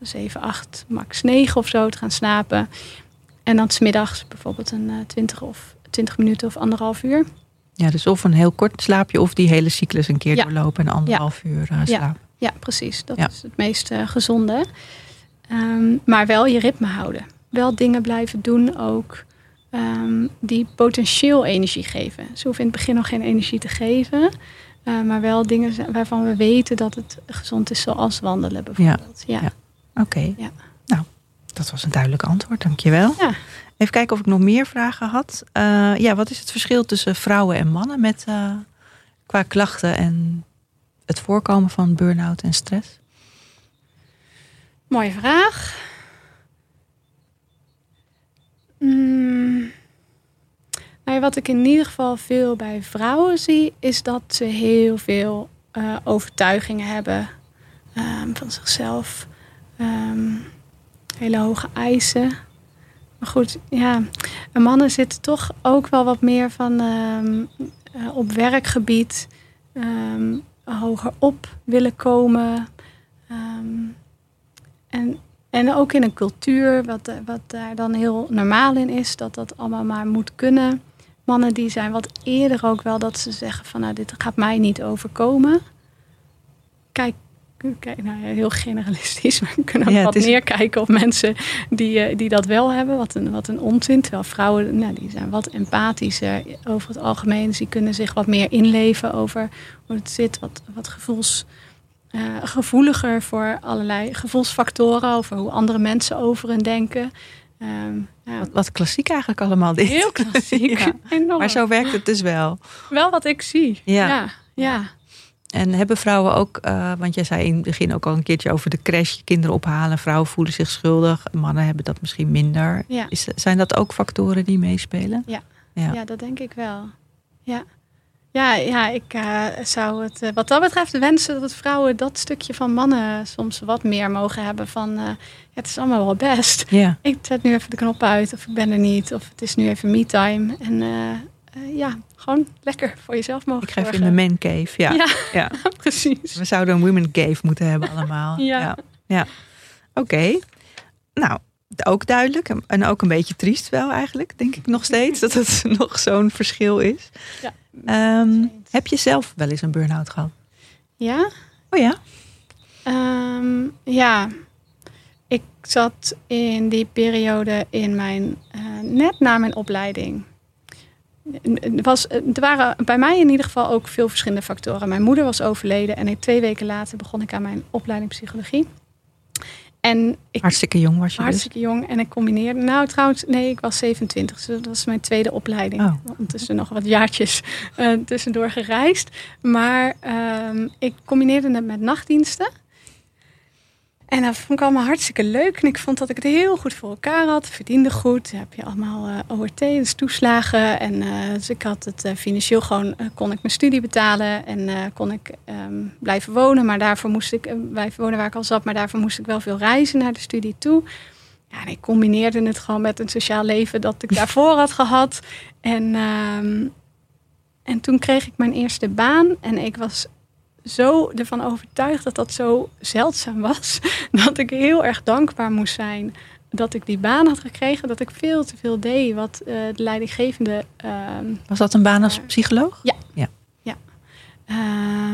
7, 0.00 0.40
8, 0.40 0.84
max 0.88 1.22
9 1.22 1.56
of 1.56 1.68
zo 1.68 1.88
te 1.88 1.98
gaan 1.98 2.10
slapen. 2.10 2.68
En 3.42 3.56
dan 3.56 3.70
smiddags 3.70 4.28
bijvoorbeeld 4.28 4.70
een 4.70 4.90
20 5.06 5.42
of 5.42 5.74
20 5.90 6.18
minuten 6.18 6.48
of 6.48 6.56
anderhalf 6.56 7.02
uur. 7.02 7.24
Ja, 7.74 7.90
dus 7.90 8.06
of 8.06 8.24
een 8.24 8.32
heel 8.32 8.52
kort 8.52 8.82
slaapje 8.82 9.20
of 9.20 9.34
die 9.34 9.48
hele 9.48 9.68
cyclus 9.68 10.08
een 10.08 10.18
keer 10.18 10.36
doorlopen 10.36 10.86
en 10.86 10.92
anderhalf 10.92 11.44
uur 11.44 11.66
slapen. 11.66 11.92
Ja. 11.92 12.16
Ja, 12.36 12.52
precies. 12.58 13.04
Dat 13.04 13.18
is 13.18 13.42
het 13.42 13.56
meest 13.56 13.90
uh, 13.90 14.08
gezonde. 14.08 14.64
Um, 15.52 16.00
maar 16.04 16.26
wel 16.26 16.46
je 16.46 16.58
ritme 16.58 16.86
houden. 16.86 17.26
Wel 17.48 17.74
dingen 17.74 18.02
blijven 18.02 18.40
doen 18.40 18.76
ook 18.76 19.24
um, 19.70 20.28
die 20.40 20.66
potentieel 20.74 21.44
energie 21.44 21.84
geven. 21.84 22.26
Ze 22.34 22.42
hoeven 22.44 22.64
in 22.64 22.70
het 22.70 22.78
begin 22.78 22.94
nog 22.94 23.08
geen 23.08 23.22
energie 23.22 23.58
te 23.58 23.68
geven. 23.68 24.30
Uh, 24.84 25.02
maar 25.02 25.20
wel 25.20 25.46
dingen 25.46 25.92
waarvan 25.92 26.24
we 26.24 26.36
weten 26.36 26.76
dat 26.76 26.94
het 26.94 27.18
gezond 27.26 27.70
is, 27.70 27.80
zoals 27.80 28.20
wandelen 28.20 28.64
bijvoorbeeld. 28.64 29.24
Ja, 29.26 29.40
ja. 29.40 29.52
oké. 30.02 30.34
Ja. 30.36 30.50
Nou, 30.86 31.02
dat 31.52 31.70
was 31.70 31.84
een 31.84 31.90
duidelijk 31.90 32.22
antwoord, 32.22 32.62
dankjewel. 32.62 33.14
Ja. 33.18 33.30
Even 33.76 33.92
kijken 33.92 34.14
of 34.14 34.20
ik 34.20 34.26
nog 34.26 34.38
meer 34.38 34.66
vragen 34.66 35.08
had. 35.08 35.44
Uh, 35.52 35.96
ja, 35.96 36.14
wat 36.14 36.30
is 36.30 36.38
het 36.38 36.50
verschil 36.50 36.84
tussen 36.84 37.14
vrouwen 37.14 37.56
en 37.56 37.68
mannen 37.68 38.00
met, 38.00 38.24
qua 39.26 39.42
klachten 39.42 39.96
en 39.96 40.44
het 41.06 41.20
voorkomen 41.20 41.70
van 41.70 41.94
burn-out 41.94 42.42
en 42.42 42.52
stress? 42.52 42.98
Mooie 44.88 45.10
vraag. 45.12 45.84
Mm. 48.78 49.70
Nou, 51.04 51.20
wat 51.20 51.36
ik 51.36 51.48
in 51.48 51.64
ieder 51.64 51.84
geval 51.84 52.16
veel 52.16 52.56
bij 52.56 52.82
vrouwen 52.82 53.38
zie, 53.38 53.74
is 53.78 54.02
dat 54.02 54.22
ze 54.26 54.44
heel 54.44 54.96
veel 54.96 55.48
uh, 55.72 55.96
overtuigingen 56.04 56.86
hebben 56.86 57.28
um, 57.94 58.36
van 58.36 58.50
zichzelf. 58.50 59.26
Um, 59.80 60.44
hele 61.18 61.38
hoge 61.38 61.68
eisen. 61.72 62.30
Maar 63.18 63.28
goed, 63.28 63.58
ja, 63.68 64.02
mannen 64.52 64.90
zitten 64.90 65.20
toch 65.20 65.50
ook 65.62 65.88
wel 65.88 66.04
wat 66.04 66.20
meer 66.20 66.50
van 66.50 66.80
um, 66.80 67.48
uh, 67.96 68.16
op 68.16 68.32
werkgebied 68.32 69.28
hoger 70.74 71.12
op 71.18 71.48
willen 71.64 71.96
komen. 71.96 72.68
Ehm, 73.28 73.84
en, 74.88 75.18
en 75.50 75.74
ook 75.74 75.92
in 75.92 76.02
een 76.02 76.14
cultuur, 76.14 76.84
wat, 76.84 77.12
wat 77.24 77.40
daar 77.46 77.74
dan 77.74 77.92
heel 77.92 78.26
normaal 78.30 78.76
in 78.76 78.88
is, 78.88 79.16
dat 79.16 79.34
dat 79.34 79.56
allemaal 79.56 79.84
maar 79.84 80.06
moet 80.06 80.34
kunnen. 80.34 80.82
Mannen 81.24 81.54
die 81.54 81.68
zijn 81.68 81.92
wat 81.92 82.20
eerder 82.22 82.64
ook 82.64 82.82
wel 82.82 82.98
dat 82.98 83.18
ze 83.18 83.32
zeggen 83.32 83.64
van 83.64 83.80
nou 83.80 83.92
dit 83.92 84.14
gaat 84.18 84.36
mij 84.36 84.58
niet 84.58 84.82
overkomen. 84.82 85.60
Kijk, 86.92 87.14
kijk 87.78 88.02
nou 88.02 88.20
ja, 88.20 88.26
heel 88.26 88.50
generalistisch, 88.50 89.40
maar 89.40 89.52
we 89.56 89.64
kunnen 89.64 89.88
ook 89.88 90.04
wat 90.04 90.14
is... 90.14 90.24
meer 90.24 90.42
kijken 90.42 90.80
op 90.80 90.88
mensen 90.88 91.34
die, 91.70 92.00
eh, 92.00 92.16
die 92.16 92.28
dat 92.28 92.44
wel 92.44 92.72
hebben. 92.72 92.96
Wat 92.96 93.14
een, 93.14 93.30
wat 93.30 93.48
een 93.48 93.60
onzin. 93.60 94.00
Terwijl 94.00 94.24
vrouwen, 94.24 94.78
nou, 94.78 94.94
die 94.94 95.10
zijn 95.10 95.30
wat 95.30 95.46
empathischer 95.46 96.42
over 96.64 96.88
het 96.88 96.98
algemeen. 96.98 97.46
Dus 97.46 97.58
die 97.58 97.68
kunnen 97.68 97.94
zich 97.94 98.14
wat 98.14 98.26
meer 98.26 98.52
inleven 98.52 99.12
over 99.12 99.48
hoe 99.86 99.96
het 99.96 100.10
zit. 100.10 100.38
Wat, 100.38 100.62
wat 100.74 100.88
gevoels, 100.88 101.44
uh, 102.10 102.20
gevoeliger 102.42 103.22
voor 103.22 103.58
allerlei 103.60 104.14
gevoelsfactoren. 104.14 105.14
Over 105.14 105.36
hoe 105.36 105.50
andere 105.50 105.78
mensen 105.78 106.16
over 106.16 106.48
hen 106.48 106.58
denken. 106.58 107.10
Um, 107.58 108.08
ja. 108.24 108.38
wat, 108.38 108.48
wat, 108.52 108.72
klassiek 108.72 109.08
eigenlijk 109.08 109.40
allemaal 109.40 109.74
dit. 109.74 109.88
Heel 109.88 110.12
klassiek. 110.12 110.78
ja. 111.08 111.36
Maar 111.38 111.50
zo 111.50 111.66
werkt 111.66 111.92
het 111.92 112.04
dus 112.04 112.20
wel. 112.20 112.58
Wel 112.90 113.10
wat 113.10 113.24
ik 113.24 113.42
zie. 113.42 113.80
ja. 113.84 114.28
ja. 114.54 114.94
En 115.56 115.72
hebben 115.72 115.96
vrouwen 115.96 116.34
ook, 116.34 116.58
uh, 116.62 116.92
want 116.98 117.14
jij 117.14 117.24
zei 117.24 117.44
in 117.44 117.54
het 117.54 117.62
begin 117.62 117.94
ook 117.94 118.06
al 118.06 118.12
een 118.12 118.22
keertje 118.22 118.52
over 118.52 118.70
de 118.70 118.82
crash, 118.82 119.18
kinderen 119.24 119.56
ophalen. 119.56 119.98
Vrouwen 119.98 120.26
voelen 120.26 120.52
zich 120.52 120.70
schuldig, 120.70 121.26
mannen 121.32 121.64
hebben 121.64 121.84
dat 121.84 122.00
misschien 122.00 122.30
minder. 122.30 122.84
Ja. 122.88 123.06
Is, 123.08 123.24
zijn 123.34 123.58
dat 123.58 123.76
ook 123.76 123.92
factoren 123.92 124.44
die 124.44 124.58
meespelen? 124.58 125.22
Ja, 125.26 125.42
ja. 125.72 125.92
ja 125.92 126.04
dat 126.04 126.18
denk 126.18 126.38
ik 126.38 126.52
wel. 126.52 126.88
Ja. 127.42 127.64
Ja, 128.30 128.54
ja 128.54 128.88
ik 128.88 129.14
uh, 129.14 129.44
zou 129.62 130.02
het 130.02 130.22
uh, 130.22 130.30
wat 130.34 130.48
dat 130.48 130.60
betreft 130.60 130.98
wensen 130.98 131.40
dat 131.40 131.54
vrouwen 131.54 131.96
dat 131.96 132.18
stukje 132.18 132.54
van 132.54 132.74
mannen 132.74 133.26
soms 133.26 133.60
wat 133.60 133.82
meer 133.82 134.10
mogen 134.10 134.44
hebben. 134.44 134.68
Van 134.68 134.98
het 135.54 135.66
is 135.66 135.78
allemaal 135.78 136.04
wel 136.04 136.16
best. 136.16 136.64
Ja. 136.70 136.98
Ik 137.02 137.18
zet 137.22 137.42
nu 137.42 137.54
even 137.54 137.70
de 137.70 137.76
knop 137.76 138.02
uit 138.02 138.32
of 138.32 138.46
ik 138.46 138.54
ben 138.54 138.70
er 138.70 138.78
niet. 138.78 139.14
Of 139.14 139.28
het 139.28 139.42
is 139.42 139.54
nu 139.54 139.68
even 139.68 139.90
me-time. 139.90 140.56
En 140.60 140.82
ja, 141.74 141.98
gewoon 142.16 142.46
lekker 142.62 142.94
voor 143.04 143.14
jezelf 143.14 143.46
mogen 143.46 143.62
Ik 143.62 143.70
ga 143.70 143.80
even 143.80 143.94
in 143.94 144.04
de 144.04 144.22
man 144.22 144.38
cave. 144.38 144.72
Ja, 144.76 144.92
ja, 144.92 145.08
ja. 145.32 145.50
precies. 145.76 146.34
We 146.34 146.44
zouden 146.44 146.74
een 146.74 146.80
women 146.80 147.10
cave 147.10 147.40
moeten 147.42 147.66
hebben 147.66 147.90
allemaal. 147.90 148.38
ja. 148.52 148.60
ja. 148.60 148.76
ja. 149.06 149.26
Oké. 149.94 150.38
Nou, 151.14 151.38
ook 151.84 152.06
duidelijk 152.06 152.48
en 152.66 152.84
ook 152.84 153.02
een 153.02 153.08
beetje 153.08 153.36
triest 153.36 153.68
wel 153.68 153.92
eigenlijk, 153.92 154.32
denk 154.36 154.56
ik 154.56 154.66
nog 154.66 154.84
steeds, 154.84 155.20
dat 155.26 155.32
het 155.32 155.64
nog 155.78 155.98
zo'n 155.98 156.30
verschil 156.30 156.78
is. 156.78 157.08
Ja. 157.42 158.20
Um, 158.20 158.52
heb 158.70 158.86
je 158.86 158.96
zelf 158.96 159.32
wel 159.36 159.48
eens 159.48 159.62
een 159.62 159.70
burn-out 159.70 160.10
gehad? 160.10 160.30
Ja. 160.96 161.30
Oh 161.70 161.78
ja? 161.78 161.94
Um, 162.84 163.72
ja. 163.84 164.28
Ik 165.28 165.42
zat 165.62 166.16
in 166.26 166.68
die 166.68 166.84
periode 166.84 167.66
in 167.70 167.94
mijn, 167.94 168.36
uh, 168.56 168.80
net 168.82 169.20
na 169.20 169.38
mijn 169.38 169.56
opleiding. 169.56 170.24
Er, 171.42 171.82
was, 171.82 172.08
er 172.08 172.40
waren 172.40 172.84
bij 172.84 172.98
mij 172.98 173.20
in 173.20 173.30
ieder 173.30 173.44
geval 173.44 173.70
ook 173.70 173.88
veel 173.88 174.08
verschillende 174.08 174.44
factoren. 174.44 174.88
Mijn 174.88 175.02
moeder 175.02 175.24
was 175.24 175.42
overleden 175.42 175.96
en 175.96 176.18
twee 176.18 176.40
weken 176.40 176.66
later 176.66 176.96
begon 176.96 177.22
ik 177.22 177.32
aan 177.32 177.42
mijn 177.42 177.64
opleiding 177.70 178.10
psychologie. 178.10 178.66
En 179.80 180.16
ik, 180.30 180.40
hartstikke 180.40 180.80
jong 180.80 180.98
was 180.98 181.10
je 181.10 181.16
dus? 181.16 181.24
Hartstikke 181.24 181.58
dus? 181.58 181.66
jong. 181.66 181.88
En 181.88 181.98
ik 181.98 182.08
combineerde... 182.08 182.60
Nou, 182.60 182.86
trouwens, 182.86 183.24
nee, 183.26 183.50
ik 183.50 183.60
was 183.60 183.78
27. 183.78 184.36
Dus 184.36 184.46
dat 184.46 184.66
was 184.66 184.84
mijn 184.84 185.00
tweede 185.00 185.32
opleiding. 185.32 185.82
Oh. 185.82 185.94
Ondertussen 186.06 186.56
nog 186.56 186.68
wat 186.68 186.84
jaartjes 186.84 187.42
uh, 187.78 187.92
tussendoor 188.04 188.50
gereisd. 188.50 189.10
Maar 189.40 189.94
um, 190.50 190.70
ik 190.78 190.94
combineerde 191.04 191.50
het 191.50 191.64
met 191.64 191.80
nachtdiensten. 191.80 192.48
En 194.06 194.22
dat 194.22 194.36
vond 194.36 194.58
ik 194.58 194.64
allemaal 194.64 194.84
hartstikke 194.84 195.24
leuk. 195.24 195.56
En 195.56 195.68
ik 195.68 195.78
vond 195.78 195.98
dat 195.98 196.10
ik 196.10 196.16
het 196.16 196.24
heel 196.24 196.56
goed 196.56 196.74
voor 196.74 196.90
elkaar 196.90 197.26
had. 197.26 197.48
Verdiende 197.48 197.90
goed. 197.90 198.30
Dan 198.30 198.40
heb 198.40 198.54
je 198.54 198.64
allemaal 198.64 199.08
uh, 199.08 199.40
ORT, 199.40 199.58
dus 199.58 199.94
toeslagen. 199.94 200.80
En 200.80 200.94
uh, 200.94 201.34
dus 201.34 201.50
ik 201.50 201.62
had 201.62 201.84
het 201.84 202.04
uh, 202.04 202.12
financieel 202.14 202.60
gewoon, 202.60 202.96
kon 203.14 203.32
ik 203.32 203.42
mijn 203.42 203.54
studie 203.54 203.80
betalen. 203.80 204.46
En 204.46 204.92
kon 204.92 205.12
ik 205.12 205.30
um, 205.44 205.92
blijven 206.00 206.32
wonen. 206.32 206.64
Maar 206.64 206.78
daarvoor 206.78 207.10
moest 207.10 207.32
ik 207.32 207.70
blijven 207.70 208.02
wonen 208.02 208.18
waar 208.18 208.26
ik 208.26 208.34
al 208.34 208.44
zat. 208.44 208.64
Maar 208.64 208.74
daarvoor 208.74 209.00
moest 209.00 209.18
ik 209.18 209.26
wel 209.26 209.40
veel 209.40 209.58
reizen 209.58 209.98
naar 209.98 210.12
de 210.12 210.20
studie 210.20 210.54
toe. 210.58 210.82
Ja, 211.48 211.60
en 211.60 211.68
ik 211.68 211.80
combineerde 211.80 212.42
het 212.42 212.58
gewoon 212.58 212.80
met 212.80 213.00
een 213.00 213.08
sociaal 213.08 213.44
leven 213.44 213.80
dat 213.80 214.02
ik 214.02 214.14
daarvoor 214.16 214.56
had 214.56 214.72
gehad. 214.72 215.20
En, 215.60 215.94
um, 215.94 216.72
en 217.62 217.80
toen 217.80 217.98
kreeg 217.98 218.26
ik 218.26 218.32
mijn 218.36 218.52
eerste 218.52 218.88
baan. 218.88 219.36
En 219.40 219.58
ik 219.58 219.76
was 219.76 220.06
zo 220.66 221.10
ervan 221.10 221.44
overtuigd 221.44 222.04
dat 222.04 222.14
dat 222.14 222.32
zo 222.32 222.68
zeldzaam 222.80 223.40
was. 223.40 223.78
Dat 224.26 224.38
ik 224.38 224.50
heel 224.50 224.84
erg 224.84 225.02
dankbaar 225.02 225.50
moest 225.50 225.74
zijn 225.74 226.14
dat 226.50 226.74
ik 226.74 226.86
die 226.86 226.98
baan 226.98 227.26
had 227.26 227.38
gekregen. 227.38 227.88
Dat 227.88 228.00
ik 228.00 228.10
veel 228.10 228.44
te 228.44 228.56
veel 228.56 228.80
deed 228.80 229.14
wat 229.14 229.40
uh, 229.40 229.54
de 229.74 229.82
leidinggevende... 229.82 230.64
Uh, 230.84 230.90
was 231.46 231.58
dat 231.58 231.74
een 231.74 231.82
baan 231.82 232.02
als 232.02 232.20
psycholoog? 232.26 232.80
Ja. 232.82 232.94
ja. 233.14 233.28
ja. 233.62 233.76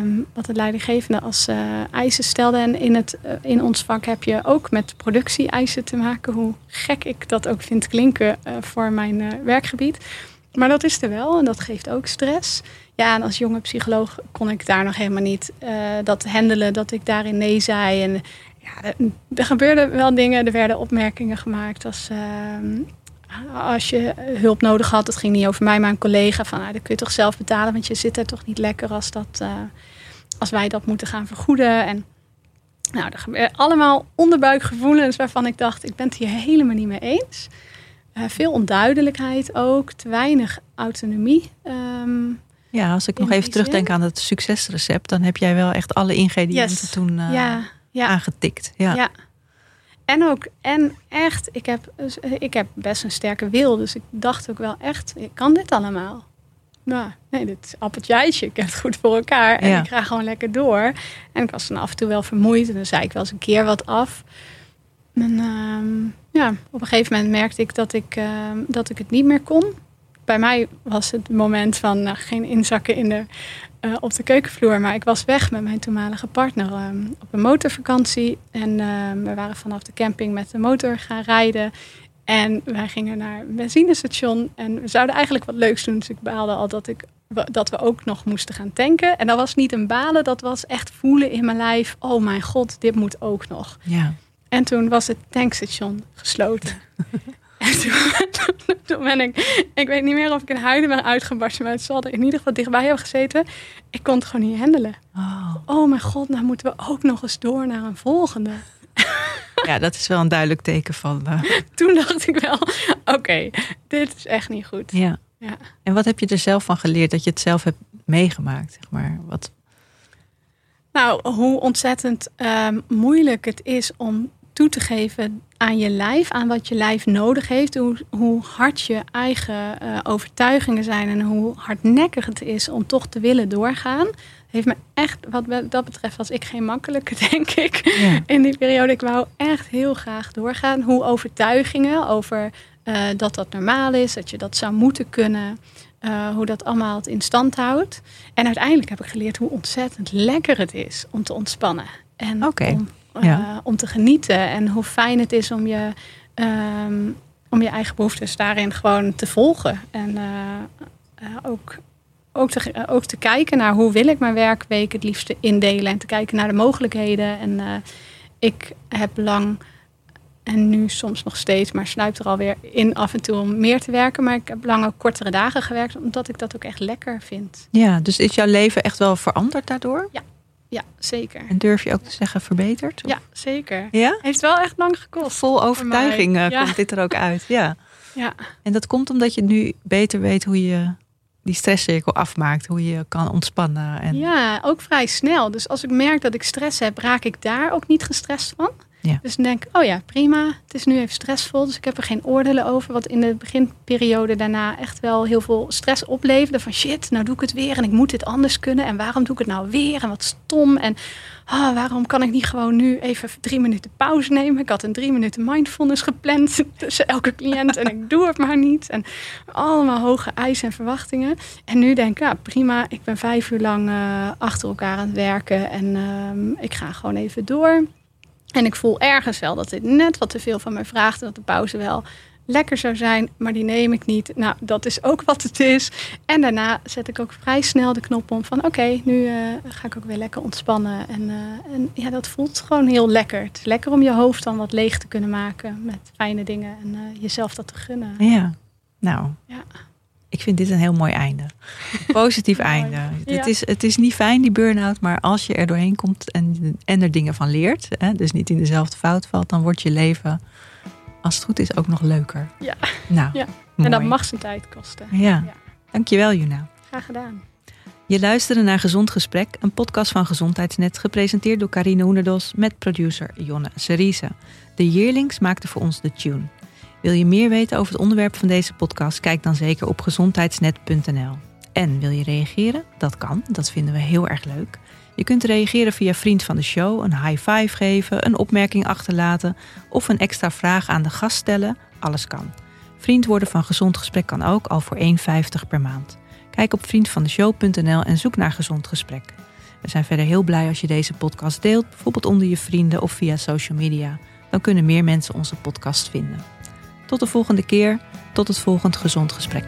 Um, 0.00 0.26
wat 0.34 0.46
de 0.46 0.54
leidinggevende 0.54 1.20
als 1.20 1.48
uh, 1.48 1.94
eisen 1.94 2.24
stelde. 2.24 2.58
En 2.58 2.74
in, 2.74 2.94
het, 2.94 3.18
in 3.42 3.62
ons 3.62 3.82
vak 3.82 4.04
heb 4.04 4.24
je 4.24 4.40
ook 4.44 4.70
met 4.70 4.94
productie-eisen 4.96 5.84
te 5.84 5.96
maken. 5.96 6.32
Hoe 6.32 6.54
gek 6.66 7.04
ik 7.04 7.28
dat 7.28 7.48
ook 7.48 7.62
vind 7.62 7.88
klinken 7.88 8.38
voor 8.60 8.92
mijn 8.92 9.44
werkgebied. 9.44 9.98
Maar 10.52 10.68
dat 10.68 10.84
is 10.84 11.02
er 11.02 11.08
wel 11.08 11.38
en 11.38 11.44
dat 11.44 11.60
geeft 11.60 11.88
ook 11.88 12.06
stress. 12.06 12.62
Ja, 12.94 13.14
en 13.14 13.22
als 13.22 13.38
jonge 13.38 13.60
psycholoog 13.60 14.18
kon 14.32 14.50
ik 14.50 14.66
daar 14.66 14.84
nog 14.84 14.96
helemaal 14.96 15.22
niet 15.22 15.52
uh, 15.62 15.70
dat 16.04 16.24
handelen, 16.24 16.72
dat 16.72 16.92
ik 16.92 17.06
daarin 17.06 17.38
nee 17.38 17.60
zei. 17.60 18.02
En 18.02 18.22
ja, 18.58 18.92
er, 19.34 19.44
gebeurden 19.44 19.90
wel 19.90 20.14
dingen, 20.14 20.46
er 20.46 20.52
werden 20.52 20.78
opmerkingen 20.78 21.36
gemaakt 21.36 21.84
als, 21.84 22.08
uh, 22.12 22.80
als 23.54 23.90
je 23.90 24.14
hulp 24.16 24.60
nodig 24.60 24.90
had. 24.90 25.06
Het 25.06 25.16
ging 25.16 25.32
niet 25.32 25.46
over 25.46 25.64
mij, 25.64 25.80
maar 25.80 25.90
een 25.90 25.98
collega. 25.98 26.44
Van, 26.44 26.60
nou, 26.60 26.72
dat 26.72 26.82
kun 26.82 26.94
je 26.94 27.00
toch 27.00 27.12
zelf 27.12 27.38
betalen, 27.38 27.72
want 27.72 27.86
je 27.86 27.94
zit 27.94 28.16
er 28.16 28.26
toch 28.26 28.46
niet 28.46 28.58
lekker 28.58 28.92
als, 28.92 29.10
dat, 29.10 29.38
uh, 29.42 29.52
als 30.38 30.50
wij 30.50 30.68
dat 30.68 30.86
moeten 30.86 31.06
gaan 31.06 31.26
vergoeden. 31.26 31.86
En 31.86 32.04
nou, 32.92 33.08
er 33.10 33.18
gebeurden 33.18 33.56
allemaal 33.56 34.06
onderbuikgevoelens 34.14 35.16
waarvan 35.16 35.46
ik 35.46 35.58
dacht, 35.58 35.84
ik 35.84 35.94
ben 35.96 36.06
het 36.06 36.16
hier 36.16 36.28
helemaal 36.28 36.74
niet 36.74 36.86
mee 36.86 36.98
eens. 36.98 37.48
Uh, 38.14 38.24
veel 38.28 38.52
onduidelijkheid 38.52 39.54
ook, 39.54 39.92
te 39.92 40.08
weinig 40.08 40.58
autonomie. 40.74 41.50
Um, 41.64 42.40
ja, 42.72 42.92
als 42.92 43.08
ik 43.08 43.18
nog 43.18 43.30
even 43.30 43.50
terugdenk 43.50 43.90
aan 43.90 44.00
het 44.00 44.18
succesrecept, 44.18 45.08
dan 45.08 45.22
heb 45.22 45.36
jij 45.36 45.54
wel 45.54 45.72
echt 45.72 45.94
alle 45.94 46.14
ingrediënten 46.14 46.76
yes. 46.80 46.90
toen 46.90 47.18
uh, 47.18 47.32
ja, 47.32 47.68
ja. 47.90 48.06
aangetikt. 48.06 48.72
Ja. 48.76 48.94
ja. 48.94 49.10
En 50.04 50.24
ook, 50.24 50.46
en 50.60 50.94
echt, 51.08 51.48
ik 51.52 51.66
heb, 51.66 51.92
ik 52.38 52.54
heb 52.54 52.66
best 52.74 53.04
een 53.04 53.10
sterke 53.10 53.50
wil. 53.50 53.76
Dus 53.76 53.94
ik 53.94 54.02
dacht 54.10 54.50
ook 54.50 54.58
wel 54.58 54.74
echt, 54.78 55.12
ik 55.16 55.30
kan 55.34 55.54
dit 55.54 55.70
allemaal. 55.70 56.24
Nou, 56.84 57.10
nee, 57.30 57.46
dit 57.46 57.56
is 57.62 57.74
appeltje 57.78 58.26
Ik 58.26 58.56
heb 58.56 58.66
het 58.66 58.80
goed 58.80 58.96
voor 58.96 59.16
elkaar. 59.16 59.58
En 59.58 59.78
ik 59.78 59.88
ga 59.88 60.02
gewoon 60.02 60.24
lekker 60.24 60.52
door. 60.52 60.92
En 61.32 61.42
ik 61.42 61.50
was 61.50 61.68
dan 61.68 61.76
af 61.76 61.90
en 61.90 61.96
toe 61.96 62.08
wel 62.08 62.22
vermoeid. 62.22 62.68
En 62.68 62.74
dan 62.74 62.86
zei 62.86 63.02
ik 63.02 63.12
wel 63.12 63.22
eens 63.22 63.32
een 63.32 63.38
keer 63.38 63.64
wat 63.64 63.86
af. 63.86 64.24
En 65.14 65.38
ehm, 65.38 66.04
ja, 66.40 66.54
op 66.70 66.80
een 66.80 66.86
gegeven 66.86 67.16
moment 67.16 67.32
merkte 67.32 67.62
ik 67.62 67.74
dat 67.74 67.92
ik, 67.92 68.16
ehm, 68.16 68.58
dat 68.68 68.90
ik 68.90 68.98
het 68.98 69.10
niet 69.10 69.24
meer 69.24 69.40
kon. 69.40 69.72
Bij 70.24 70.38
mij 70.38 70.68
was 70.82 71.10
het 71.10 71.28
moment 71.30 71.76
van 71.76 72.02
nou, 72.02 72.16
geen 72.16 72.44
inzakken 72.44 72.94
in 72.94 73.08
de, 73.08 73.24
eh, 73.80 73.94
op 74.00 74.14
de 74.14 74.22
keukenvloer. 74.22 74.80
Maar 74.80 74.94
ik 74.94 75.04
was 75.04 75.24
weg 75.24 75.50
met 75.50 75.62
mijn 75.62 75.78
toenmalige 75.78 76.26
partner 76.26 76.72
ehm, 76.72 77.06
op 77.20 77.28
een 77.30 77.40
motorvakantie. 77.40 78.38
En 78.50 78.80
ehm, 78.80 79.22
we 79.22 79.34
waren 79.34 79.56
vanaf 79.56 79.82
de 79.82 79.92
camping 79.92 80.32
met 80.32 80.50
de 80.50 80.58
motor 80.58 80.98
gaan 80.98 81.22
rijden. 81.22 81.72
En 82.24 82.60
wij 82.64 82.88
gingen 82.88 83.18
naar 83.18 83.40
een 83.40 83.54
benzinestation. 83.56 84.52
En 84.54 84.80
we 84.80 84.88
zouden 84.88 85.14
eigenlijk 85.14 85.44
wat 85.44 85.54
leuks 85.54 85.84
doen. 85.84 85.98
Dus 85.98 86.08
ik 86.08 86.20
baalde 86.20 86.52
al 86.52 86.68
dat, 86.68 86.86
ik, 86.86 87.04
dat 87.50 87.70
we 87.70 87.78
ook 87.78 88.04
nog 88.04 88.24
moesten 88.24 88.54
gaan 88.54 88.72
tanken. 88.72 89.18
En 89.18 89.26
dat 89.26 89.36
was 89.36 89.54
niet 89.54 89.72
een 89.72 89.86
balen, 89.86 90.24
dat 90.24 90.40
was 90.40 90.66
echt 90.66 90.90
voelen 90.90 91.30
in 91.30 91.44
mijn 91.44 91.56
lijf. 91.56 91.96
Oh 91.98 92.22
mijn 92.22 92.42
god, 92.42 92.80
dit 92.80 92.94
moet 92.94 93.20
ook 93.20 93.48
nog. 93.48 93.78
Ja. 93.82 94.14
En 94.48 94.64
toen 94.64 94.88
was 94.88 95.06
het 95.06 95.16
tankstation 95.28 96.04
gesloten. 96.14 96.76
en 97.62 97.80
toen, 97.80 98.76
toen, 98.86 99.02
ben 99.02 99.20
ik, 99.20 99.64
ik 99.74 99.86
weet 99.86 100.02
niet 100.02 100.14
meer 100.14 100.32
of 100.32 100.42
ik 100.42 100.50
in 100.50 100.56
huilen 100.56 100.88
ben 100.88 101.04
uitgebarsten, 101.04 101.64
maar 101.64 101.72
het 101.72 101.82
zal 101.82 102.02
er 102.02 102.12
in 102.12 102.22
ieder 102.22 102.38
geval 102.38 102.52
dichtbij 102.52 102.80
hebben 102.80 102.98
gezeten. 102.98 103.44
Ik 103.90 104.02
kon 104.02 104.14
het 104.14 104.24
gewoon 104.24 104.50
niet 104.50 104.58
handelen. 104.58 104.94
Oh. 105.16 105.54
Oh 105.66 105.88
mijn 105.88 106.00
god, 106.00 106.28
nou 106.28 106.44
moeten 106.44 106.66
we 106.66 106.90
ook 106.90 107.02
nog 107.02 107.22
eens 107.22 107.38
door 107.38 107.66
naar 107.66 107.82
een 107.82 107.96
volgende. 107.96 108.50
ja, 109.66 109.78
dat 109.78 109.94
is 109.94 110.06
wel 110.06 110.20
een 110.20 110.28
duidelijk 110.28 110.60
teken 110.60 110.94
van. 110.94 111.22
Uh... 111.28 111.42
Toen 111.74 111.94
dacht 111.94 112.28
ik 112.28 112.40
wel, 112.40 112.58
oké, 113.04 113.12
okay, 113.12 113.52
dit 113.88 114.14
is 114.16 114.26
echt 114.26 114.48
niet 114.48 114.66
goed. 114.66 114.92
Ja. 114.92 115.18
ja. 115.38 115.56
En 115.82 115.94
wat 115.94 116.04
heb 116.04 116.18
je 116.18 116.26
er 116.26 116.38
zelf 116.38 116.64
van 116.64 116.76
geleerd 116.76 117.10
dat 117.10 117.24
je 117.24 117.30
het 117.30 117.40
zelf 117.40 117.64
hebt 117.64 117.78
meegemaakt? 118.04 118.72
Zeg 118.72 118.90
maar? 118.90 119.18
wat... 119.26 119.50
Nou, 120.92 121.28
hoe 121.28 121.60
ontzettend 121.60 122.28
um, 122.36 122.82
moeilijk 122.88 123.44
het 123.44 123.60
is 123.64 123.90
om 123.96 124.30
toe 124.52 124.68
te 124.68 124.80
geven 124.80 125.42
aan 125.62 125.78
je 125.78 125.90
lijf, 125.90 126.30
aan 126.30 126.48
wat 126.48 126.68
je 126.68 126.74
lijf 126.74 127.06
nodig 127.06 127.48
heeft, 127.48 127.74
hoe, 127.74 127.96
hoe 128.10 128.42
hard 128.42 128.80
je 128.80 129.00
eigen 129.10 129.78
uh, 129.82 129.98
overtuigingen 130.02 130.84
zijn 130.84 131.08
en 131.08 131.20
hoe 131.20 131.52
hardnekkig 131.56 132.26
het 132.26 132.42
is 132.42 132.68
om 132.68 132.86
toch 132.86 133.06
te 133.06 133.20
willen 133.20 133.48
doorgaan. 133.48 134.06
Heeft 134.50 134.66
me 134.66 134.76
echt, 134.94 135.18
wat 135.30 135.44
dat 135.70 135.84
betreft, 135.84 136.16
was 136.16 136.30
ik 136.30 136.44
geen 136.44 136.64
makkelijke, 136.64 137.14
denk 137.30 137.50
ik. 137.50 137.96
Ja. 137.98 138.20
In 138.26 138.42
die 138.42 138.58
periode, 138.58 138.92
ik 138.92 139.00
wou 139.00 139.26
echt 139.36 139.66
heel 139.66 139.94
graag 139.94 140.32
doorgaan. 140.32 140.82
Hoe 140.82 141.04
overtuigingen 141.04 142.08
over 142.08 142.50
uh, 142.84 143.04
dat 143.16 143.34
dat 143.34 143.52
normaal 143.52 143.94
is, 143.94 144.14
dat 144.14 144.30
je 144.30 144.38
dat 144.38 144.56
zou 144.56 144.72
moeten 144.72 145.10
kunnen, 145.10 145.58
uh, 146.00 146.28
hoe 146.34 146.46
dat 146.46 146.64
allemaal 146.64 146.96
het 146.96 147.06
in 147.06 147.20
stand 147.20 147.56
houdt. 147.56 148.00
En 148.34 148.46
uiteindelijk 148.46 148.88
heb 148.88 149.00
ik 149.00 149.06
geleerd 149.06 149.36
hoe 149.36 149.50
ontzettend 149.50 150.12
lekker 150.12 150.58
het 150.58 150.74
is 150.74 151.04
om 151.10 151.22
te 151.22 151.32
ontspannen. 151.32 151.86
En 152.16 152.46
okay. 152.46 152.72
om 152.72 152.88
Ja. 153.20 153.60
om 153.64 153.76
te 153.76 153.86
genieten. 153.86 154.38
En 154.38 154.68
hoe 154.68 154.84
fijn 154.84 155.18
het 155.18 155.32
is 155.32 155.50
om 155.50 155.66
je, 155.66 155.92
um, 156.34 157.16
om 157.48 157.62
je 157.62 157.68
eigen 157.68 157.96
behoeftes 157.96 158.36
daarin 158.36 158.72
gewoon 158.72 159.14
te 159.14 159.26
volgen. 159.26 159.80
En 159.90 160.10
uh, 160.10 160.22
uh, 161.22 161.36
ook, 161.42 161.76
ook, 162.32 162.50
te, 162.50 162.86
ook 162.88 163.04
te 163.04 163.16
kijken 163.16 163.58
naar 163.58 163.72
hoe 163.72 163.92
wil 163.92 164.06
ik 164.06 164.18
mijn 164.18 164.34
werkweek 164.34 164.92
het 164.92 165.02
liefste 165.02 165.36
indelen. 165.40 165.92
En 165.92 165.98
te 165.98 166.06
kijken 166.06 166.36
naar 166.36 166.48
de 166.48 166.54
mogelijkheden. 166.54 167.38
En 167.38 167.82
ik 168.38 168.72
heb 168.88 169.10
lang, 169.14 169.58
en 170.42 170.68
nu 170.68 170.88
soms 170.88 171.22
nog 171.22 171.36
steeds, 171.36 171.72
maar 171.72 171.86
sluit 171.86 172.18
er 172.18 172.26
alweer 172.26 172.56
in 172.60 172.94
af 172.94 173.14
en 173.14 173.22
toe 173.22 173.36
om 173.36 173.58
meer 173.58 173.80
te 173.80 173.90
werken. 173.90 174.24
Maar 174.24 174.34
ik 174.34 174.48
heb 174.48 174.64
lang 174.64 174.84
ook 174.84 174.94
kortere 174.96 175.30
dagen 175.30 175.62
gewerkt, 175.62 175.96
omdat 175.96 176.28
ik 176.28 176.38
dat 176.38 176.54
ook 176.54 176.64
echt 176.64 176.80
lekker 176.80 177.20
vind. 177.20 177.68
Ja, 177.70 178.00
dus 178.00 178.18
is 178.18 178.34
jouw 178.34 178.46
leven 178.46 178.82
echt 178.82 178.98
wel 178.98 179.16
veranderd 179.16 179.66
daardoor? 179.66 180.08
Ja. 180.12 180.22
Ja, 180.72 180.82
zeker. 180.98 181.42
En 181.48 181.58
durf 181.58 181.84
je 181.84 181.92
ook 181.92 182.02
te 182.02 182.10
zeggen 182.10 182.40
verbeterd? 182.40 183.04
Of- 183.04 183.10
Ja, 183.10 183.18
zeker. 183.32 183.88
Ja? 183.90 184.18
Heeft 184.22 184.40
wel 184.40 184.56
echt 184.56 184.74
lang 184.76 184.98
gekost. 185.00 185.36
Vol 185.36 185.62
overtuiging 185.64 186.36
eh, 186.36 186.50
Ja. 186.50 186.62
komt 186.64 186.76
dit 186.76 186.90
er 186.90 186.98
ook 187.02 187.14
uit. 187.14 187.44
Ja. 187.48 187.76
Ja, 188.14 188.32
En 188.62 188.72
dat 188.72 188.86
komt 188.86 189.10
omdat 189.10 189.34
je 189.34 189.42
nu 189.42 189.72
beter 189.82 190.20
weet 190.20 190.44
hoe 190.44 190.66
je 190.68 190.92
die 191.42 191.54
stresscirkel 191.54 192.14
afmaakt. 192.14 192.66
Hoe 192.66 192.84
je 192.90 193.04
kan 193.08 193.30
ontspannen. 193.30 194.00
En, 194.00 194.16
ja, 194.16 194.60
ook 194.64 194.80
vrij 194.80 195.06
snel. 195.06 195.50
Dus 195.50 195.68
als 195.68 195.84
ik 195.84 195.90
merk 195.90 196.20
dat 196.20 196.34
ik 196.34 196.42
stress 196.42 196.78
heb, 196.78 196.98
raak 196.98 197.24
ik 197.24 197.42
daar 197.42 197.72
ook 197.72 197.86
niet 197.86 198.02
gestrest 198.04 198.52
van. 198.56 198.70
Ja. 199.02 199.18
Dus 199.22 199.36
dan 199.36 199.44
denk 199.44 199.64
oh 199.72 199.84
ja, 199.84 200.02
prima. 200.06 200.46
Het 200.46 200.74
is 200.74 200.84
nu 200.84 200.98
even 200.98 201.14
stressvol, 201.14 201.66
dus 201.66 201.76
ik 201.76 201.84
heb 201.84 201.96
er 201.96 202.02
geen 202.02 202.24
oordelen 202.24 202.66
over. 202.66 202.92
Wat 202.92 203.06
in 203.06 203.20
de 203.20 203.34
beginperiode 203.34 204.36
daarna 204.36 204.78
echt 204.78 205.00
wel 205.00 205.24
heel 205.24 205.40
veel 205.40 205.66
stress 205.68 206.04
opleverde. 206.04 206.60
Van 206.60 206.72
shit, 206.72 207.10
nou 207.10 207.24
doe 207.24 207.34
ik 207.34 207.40
het 207.40 207.52
weer 207.52 207.76
en 207.76 207.84
ik 207.84 207.90
moet 207.90 208.10
dit 208.10 208.24
anders 208.24 208.58
kunnen. 208.58 208.84
En 208.84 208.96
waarom 208.96 209.24
doe 209.24 209.32
ik 209.32 209.38
het 209.38 209.48
nou 209.48 209.70
weer? 209.70 210.02
En 210.02 210.08
wat 210.08 210.22
stom. 210.22 210.76
En 210.76 210.96
ah, 211.44 211.74
waarom 211.74 212.06
kan 212.06 212.22
ik 212.22 212.30
niet 212.30 212.46
gewoon 212.46 212.76
nu 212.76 212.98
even 212.98 213.28
drie 213.40 213.60
minuten 213.60 213.90
pauze 213.96 214.32
nemen? 214.32 214.62
Ik 214.62 214.68
had 214.68 214.82
een 214.82 214.92
drie 214.92 215.12
minuten 215.12 215.44
mindfulness 215.44 216.02
gepland 216.02 216.62
tussen 216.76 217.06
elke 217.06 217.34
cliënt. 217.34 217.76
En 217.76 217.86
ik 217.86 218.10
doe 218.10 218.26
het 218.26 218.38
maar 218.38 218.58
niet. 218.58 218.90
En 218.90 219.04
allemaal 219.52 220.00
hoge 220.00 220.30
eisen 220.34 220.68
en 220.68 220.74
verwachtingen. 220.74 221.36
En 221.64 221.78
nu 221.78 221.94
denk 221.94 222.10
ik, 222.10 222.18
ja, 222.18 222.34
prima. 222.34 222.86
Ik 222.88 223.04
ben 223.04 223.16
vijf 223.16 223.50
uur 223.50 223.60
lang 223.60 223.88
eh, 223.88 224.30
achter 224.38 224.68
elkaar 224.68 224.98
aan 224.98 225.06
het 225.06 225.16
werken. 225.16 225.70
En 225.70 225.96
ehm, 225.96 226.64
ik 226.64 226.74
ga 226.74 226.92
gewoon 226.92 227.16
even 227.16 227.44
door. 227.44 227.84
En 228.52 228.64
ik 228.64 228.76
voel 228.76 229.00
ergens 229.00 229.38
wel 229.38 229.54
dat 229.54 229.70
dit 229.70 229.82
net 229.82 230.18
wat 230.18 230.30
te 230.30 230.40
veel 230.40 230.58
van 230.58 230.72
mij 230.72 230.84
vraagt. 230.84 231.20
En 231.20 231.26
dat 231.26 231.34
de 231.34 231.40
pauze 231.40 231.76
wel 231.76 232.02
lekker 232.46 232.76
zou 232.76 232.96
zijn, 232.96 233.28
maar 233.36 233.52
die 233.52 233.64
neem 233.64 233.92
ik 233.92 234.06
niet. 234.06 234.32
Nou, 234.36 234.54
dat 234.60 234.86
is 234.86 235.02
ook 235.04 235.22
wat 235.22 235.42
het 235.42 235.60
is. 235.60 235.90
En 236.26 236.40
daarna 236.40 236.80
zet 236.84 237.08
ik 237.08 237.18
ook 237.18 237.32
vrij 237.32 237.60
snel 237.60 237.92
de 237.92 238.00
knop 238.00 238.30
om 238.30 238.44
van... 238.44 238.64
oké, 238.64 239.00
nu 239.04 239.26
eh, 239.26 239.34
ga 239.64 239.86
ik 239.86 239.96
ook 239.96 240.04
weer 240.04 240.16
lekker 240.16 240.42
ontspannen. 240.42 241.08
En, 241.08 241.30
eh, 241.30 241.74
en 241.74 241.90
ja, 241.94 242.10
dat 242.10 242.28
voelt 242.28 242.60
gewoon 242.60 242.86
heel 242.86 243.08
lekker. 243.08 243.42
Het 243.42 243.56
is 243.56 243.64
lekker 243.64 243.92
om 243.92 244.02
je 244.02 244.12
hoofd 244.12 244.44
dan 244.44 244.56
wat 244.56 244.72
leeg 244.72 244.98
te 244.98 245.06
kunnen 245.06 245.30
maken... 245.30 245.84
met 245.84 246.10
fijne 246.16 246.44
dingen 246.44 246.76
en 246.82 246.94
eh, 246.94 247.22
jezelf 247.22 247.54
dat 247.54 247.66
te 247.66 247.74
gunnen. 247.74 248.14
Ja. 248.18 248.52
Nou, 248.98 249.26
Ja. 249.46 249.62
Ik 250.32 250.40
vind 250.40 250.56
dit 250.56 250.70
een 250.70 250.78
heel 250.78 250.92
mooi 250.92 251.12
einde. 251.12 251.46
Positief 252.12 252.58
einde. 252.58 252.96
Ja. 252.96 253.10
Het, 253.24 253.46
is, 253.46 253.66
het 253.66 253.82
is 253.82 253.96
niet 253.96 254.14
fijn, 254.14 254.42
die 254.42 254.50
burn-out. 254.50 255.00
Maar 255.00 255.20
als 255.20 255.46
je 255.46 255.54
er 255.54 255.66
doorheen 255.66 255.94
komt 255.94 256.30
en, 256.30 256.76
en 256.84 257.02
er 257.02 257.10
dingen 257.10 257.34
van 257.34 257.50
leert... 257.50 257.88
Hè, 257.98 258.12
dus 258.12 258.32
niet 258.32 258.50
in 258.50 258.58
dezelfde 258.58 258.96
fout 258.96 259.26
valt... 259.26 259.48
dan 259.48 259.62
wordt 259.62 259.82
je 259.82 259.90
leven, 259.90 260.40
als 261.22 261.34
het 261.34 261.44
goed 261.44 261.58
is, 261.58 261.76
ook 261.76 261.86
nog 261.86 262.00
leuker. 262.00 262.48
Ja. 262.60 262.74
Nou, 263.06 263.30
Ja. 263.32 263.46
En 263.76 263.90
dat 263.90 264.02
mag 264.02 264.24
zijn 264.24 264.40
tijd 264.40 264.68
kosten. 264.68 265.06
Ja. 265.10 265.18
Ja. 265.18 265.52
Dankjewel, 265.90 266.32
Juna. 266.32 266.68
Graag 266.88 267.06
gedaan. 267.06 267.42
Je 268.06 268.20
luisterde 268.20 268.62
naar 268.62 268.78
Gezond 268.78 269.10
Gesprek, 269.10 269.48
een 269.60 269.70
podcast 269.70 270.12
van 270.12 270.26
Gezondheidsnet, 270.26 270.98
gepresenteerd 270.98 271.60
door 271.60 271.68
Carine 271.68 272.02
Hoenderdos 272.02 272.52
met 272.56 272.78
producer 272.78 273.30
Jonne 273.34 273.70
Seriese. 273.74 274.28
De 274.74 274.90
Yearlings 274.90 275.38
maakte 275.38 275.68
voor 275.68 275.82
ons 275.82 276.00
de 276.00 276.12
tune. 276.12 276.42
Wil 277.02 277.12
je 277.12 277.26
meer 277.26 277.48
weten 277.48 277.78
over 277.78 277.92
het 277.92 278.02
onderwerp 278.02 278.36
van 278.36 278.48
deze 278.48 278.72
podcast? 278.72 279.20
Kijk 279.20 279.42
dan 279.42 279.54
zeker 279.54 279.88
op 279.88 280.00
gezondheidsnet.nl. 280.00 281.36
En 281.72 282.00
wil 282.00 282.10
je 282.10 282.22
reageren? 282.22 282.84
Dat 282.98 283.18
kan, 283.18 283.44
dat 283.48 283.70
vinden 283.70 283.94
we 283.94 284.00
heel 284.00 284.28
erg 284.28 284.44
leuk. 284.44 284.78
Je 285.16 285.24
kunt 285.24 285.44
reageren 285.44 285.92
via 285.92 286.14
vriend 286.14 286.42
van 286.42 286.56
de 286.56 286.62
show, 286.62 287.04
een 287.04 287.16
high 287.16 287.50
five 287.50 287.76
geven, 287.76 288.26
een 288.26 288.38
opmerking 288.38 288.86
achterlaten 288.86 289.56
of 289.88 290.08
een 290.08 290.18
extra 290.18 290.50
vraag 290.50 290.88
aan 290.88 291.02
de 291.02 291.10
gast 291.10 291.36
stellen. 291.36 291.76
Alles 291.98 292.26
kan. 292.26 292.52
Vriend 292.98 293.26
worden 293.26 293.48
van 293.48 293.64
Gezond 293.64 293.96
Gesprek 293.96 294.26
kan 294.26 294.42
ook 294.42 294.66
al 294.66 294.80
voor 294.80 294.98
1,50 294.98 295.68
per 295.68 295.80
maand. 295.80 296.18
Kijk 296.50 296.72
op 296.72 296.86
vriendvandeshow.nl 296.86 298.02
en 298.02 298.18
zoek 298.18 298.36
naar 298.36 298.52
Gezond 298.52 298.86
Gesprek. 298.86 299.34
We 299.80 299.88
zijn 299.88 300.04
verder 300.04 300.24
heel 300.24 300.42
blij 300.42 300.68
als 300.68 300.80
je 300.80 300.86
deze 300.86 301.12
podcast 301.12 301.62
deelt, 301.62 301.88
bijvoorbeeld 301.88 302.26
onder 302.26 302.48
je 302.48 302.56
vrienden 302.56 303.02
of 303.02 303.12
via 303.12 303.36
social 303.36 303.78
media. 303.78 304.18
Dan 304.50 304.60
kunnen 304.60 304.84
meer 304.84 305.04
mensen 305.04 305.34
onze 305.34 305.54
podcast 305.56 306.10
vinden. 306.10 306.61
Tot 307.12 307.20
de 307.20 307.26
volgende 307.26 307.62
keer, 307.62 307.98
tot 308.32 308.48
het 308.48 308.58
volgend 308.58 308.96
Gezond 308.96 309.32
Gesprek. 309.32 309.64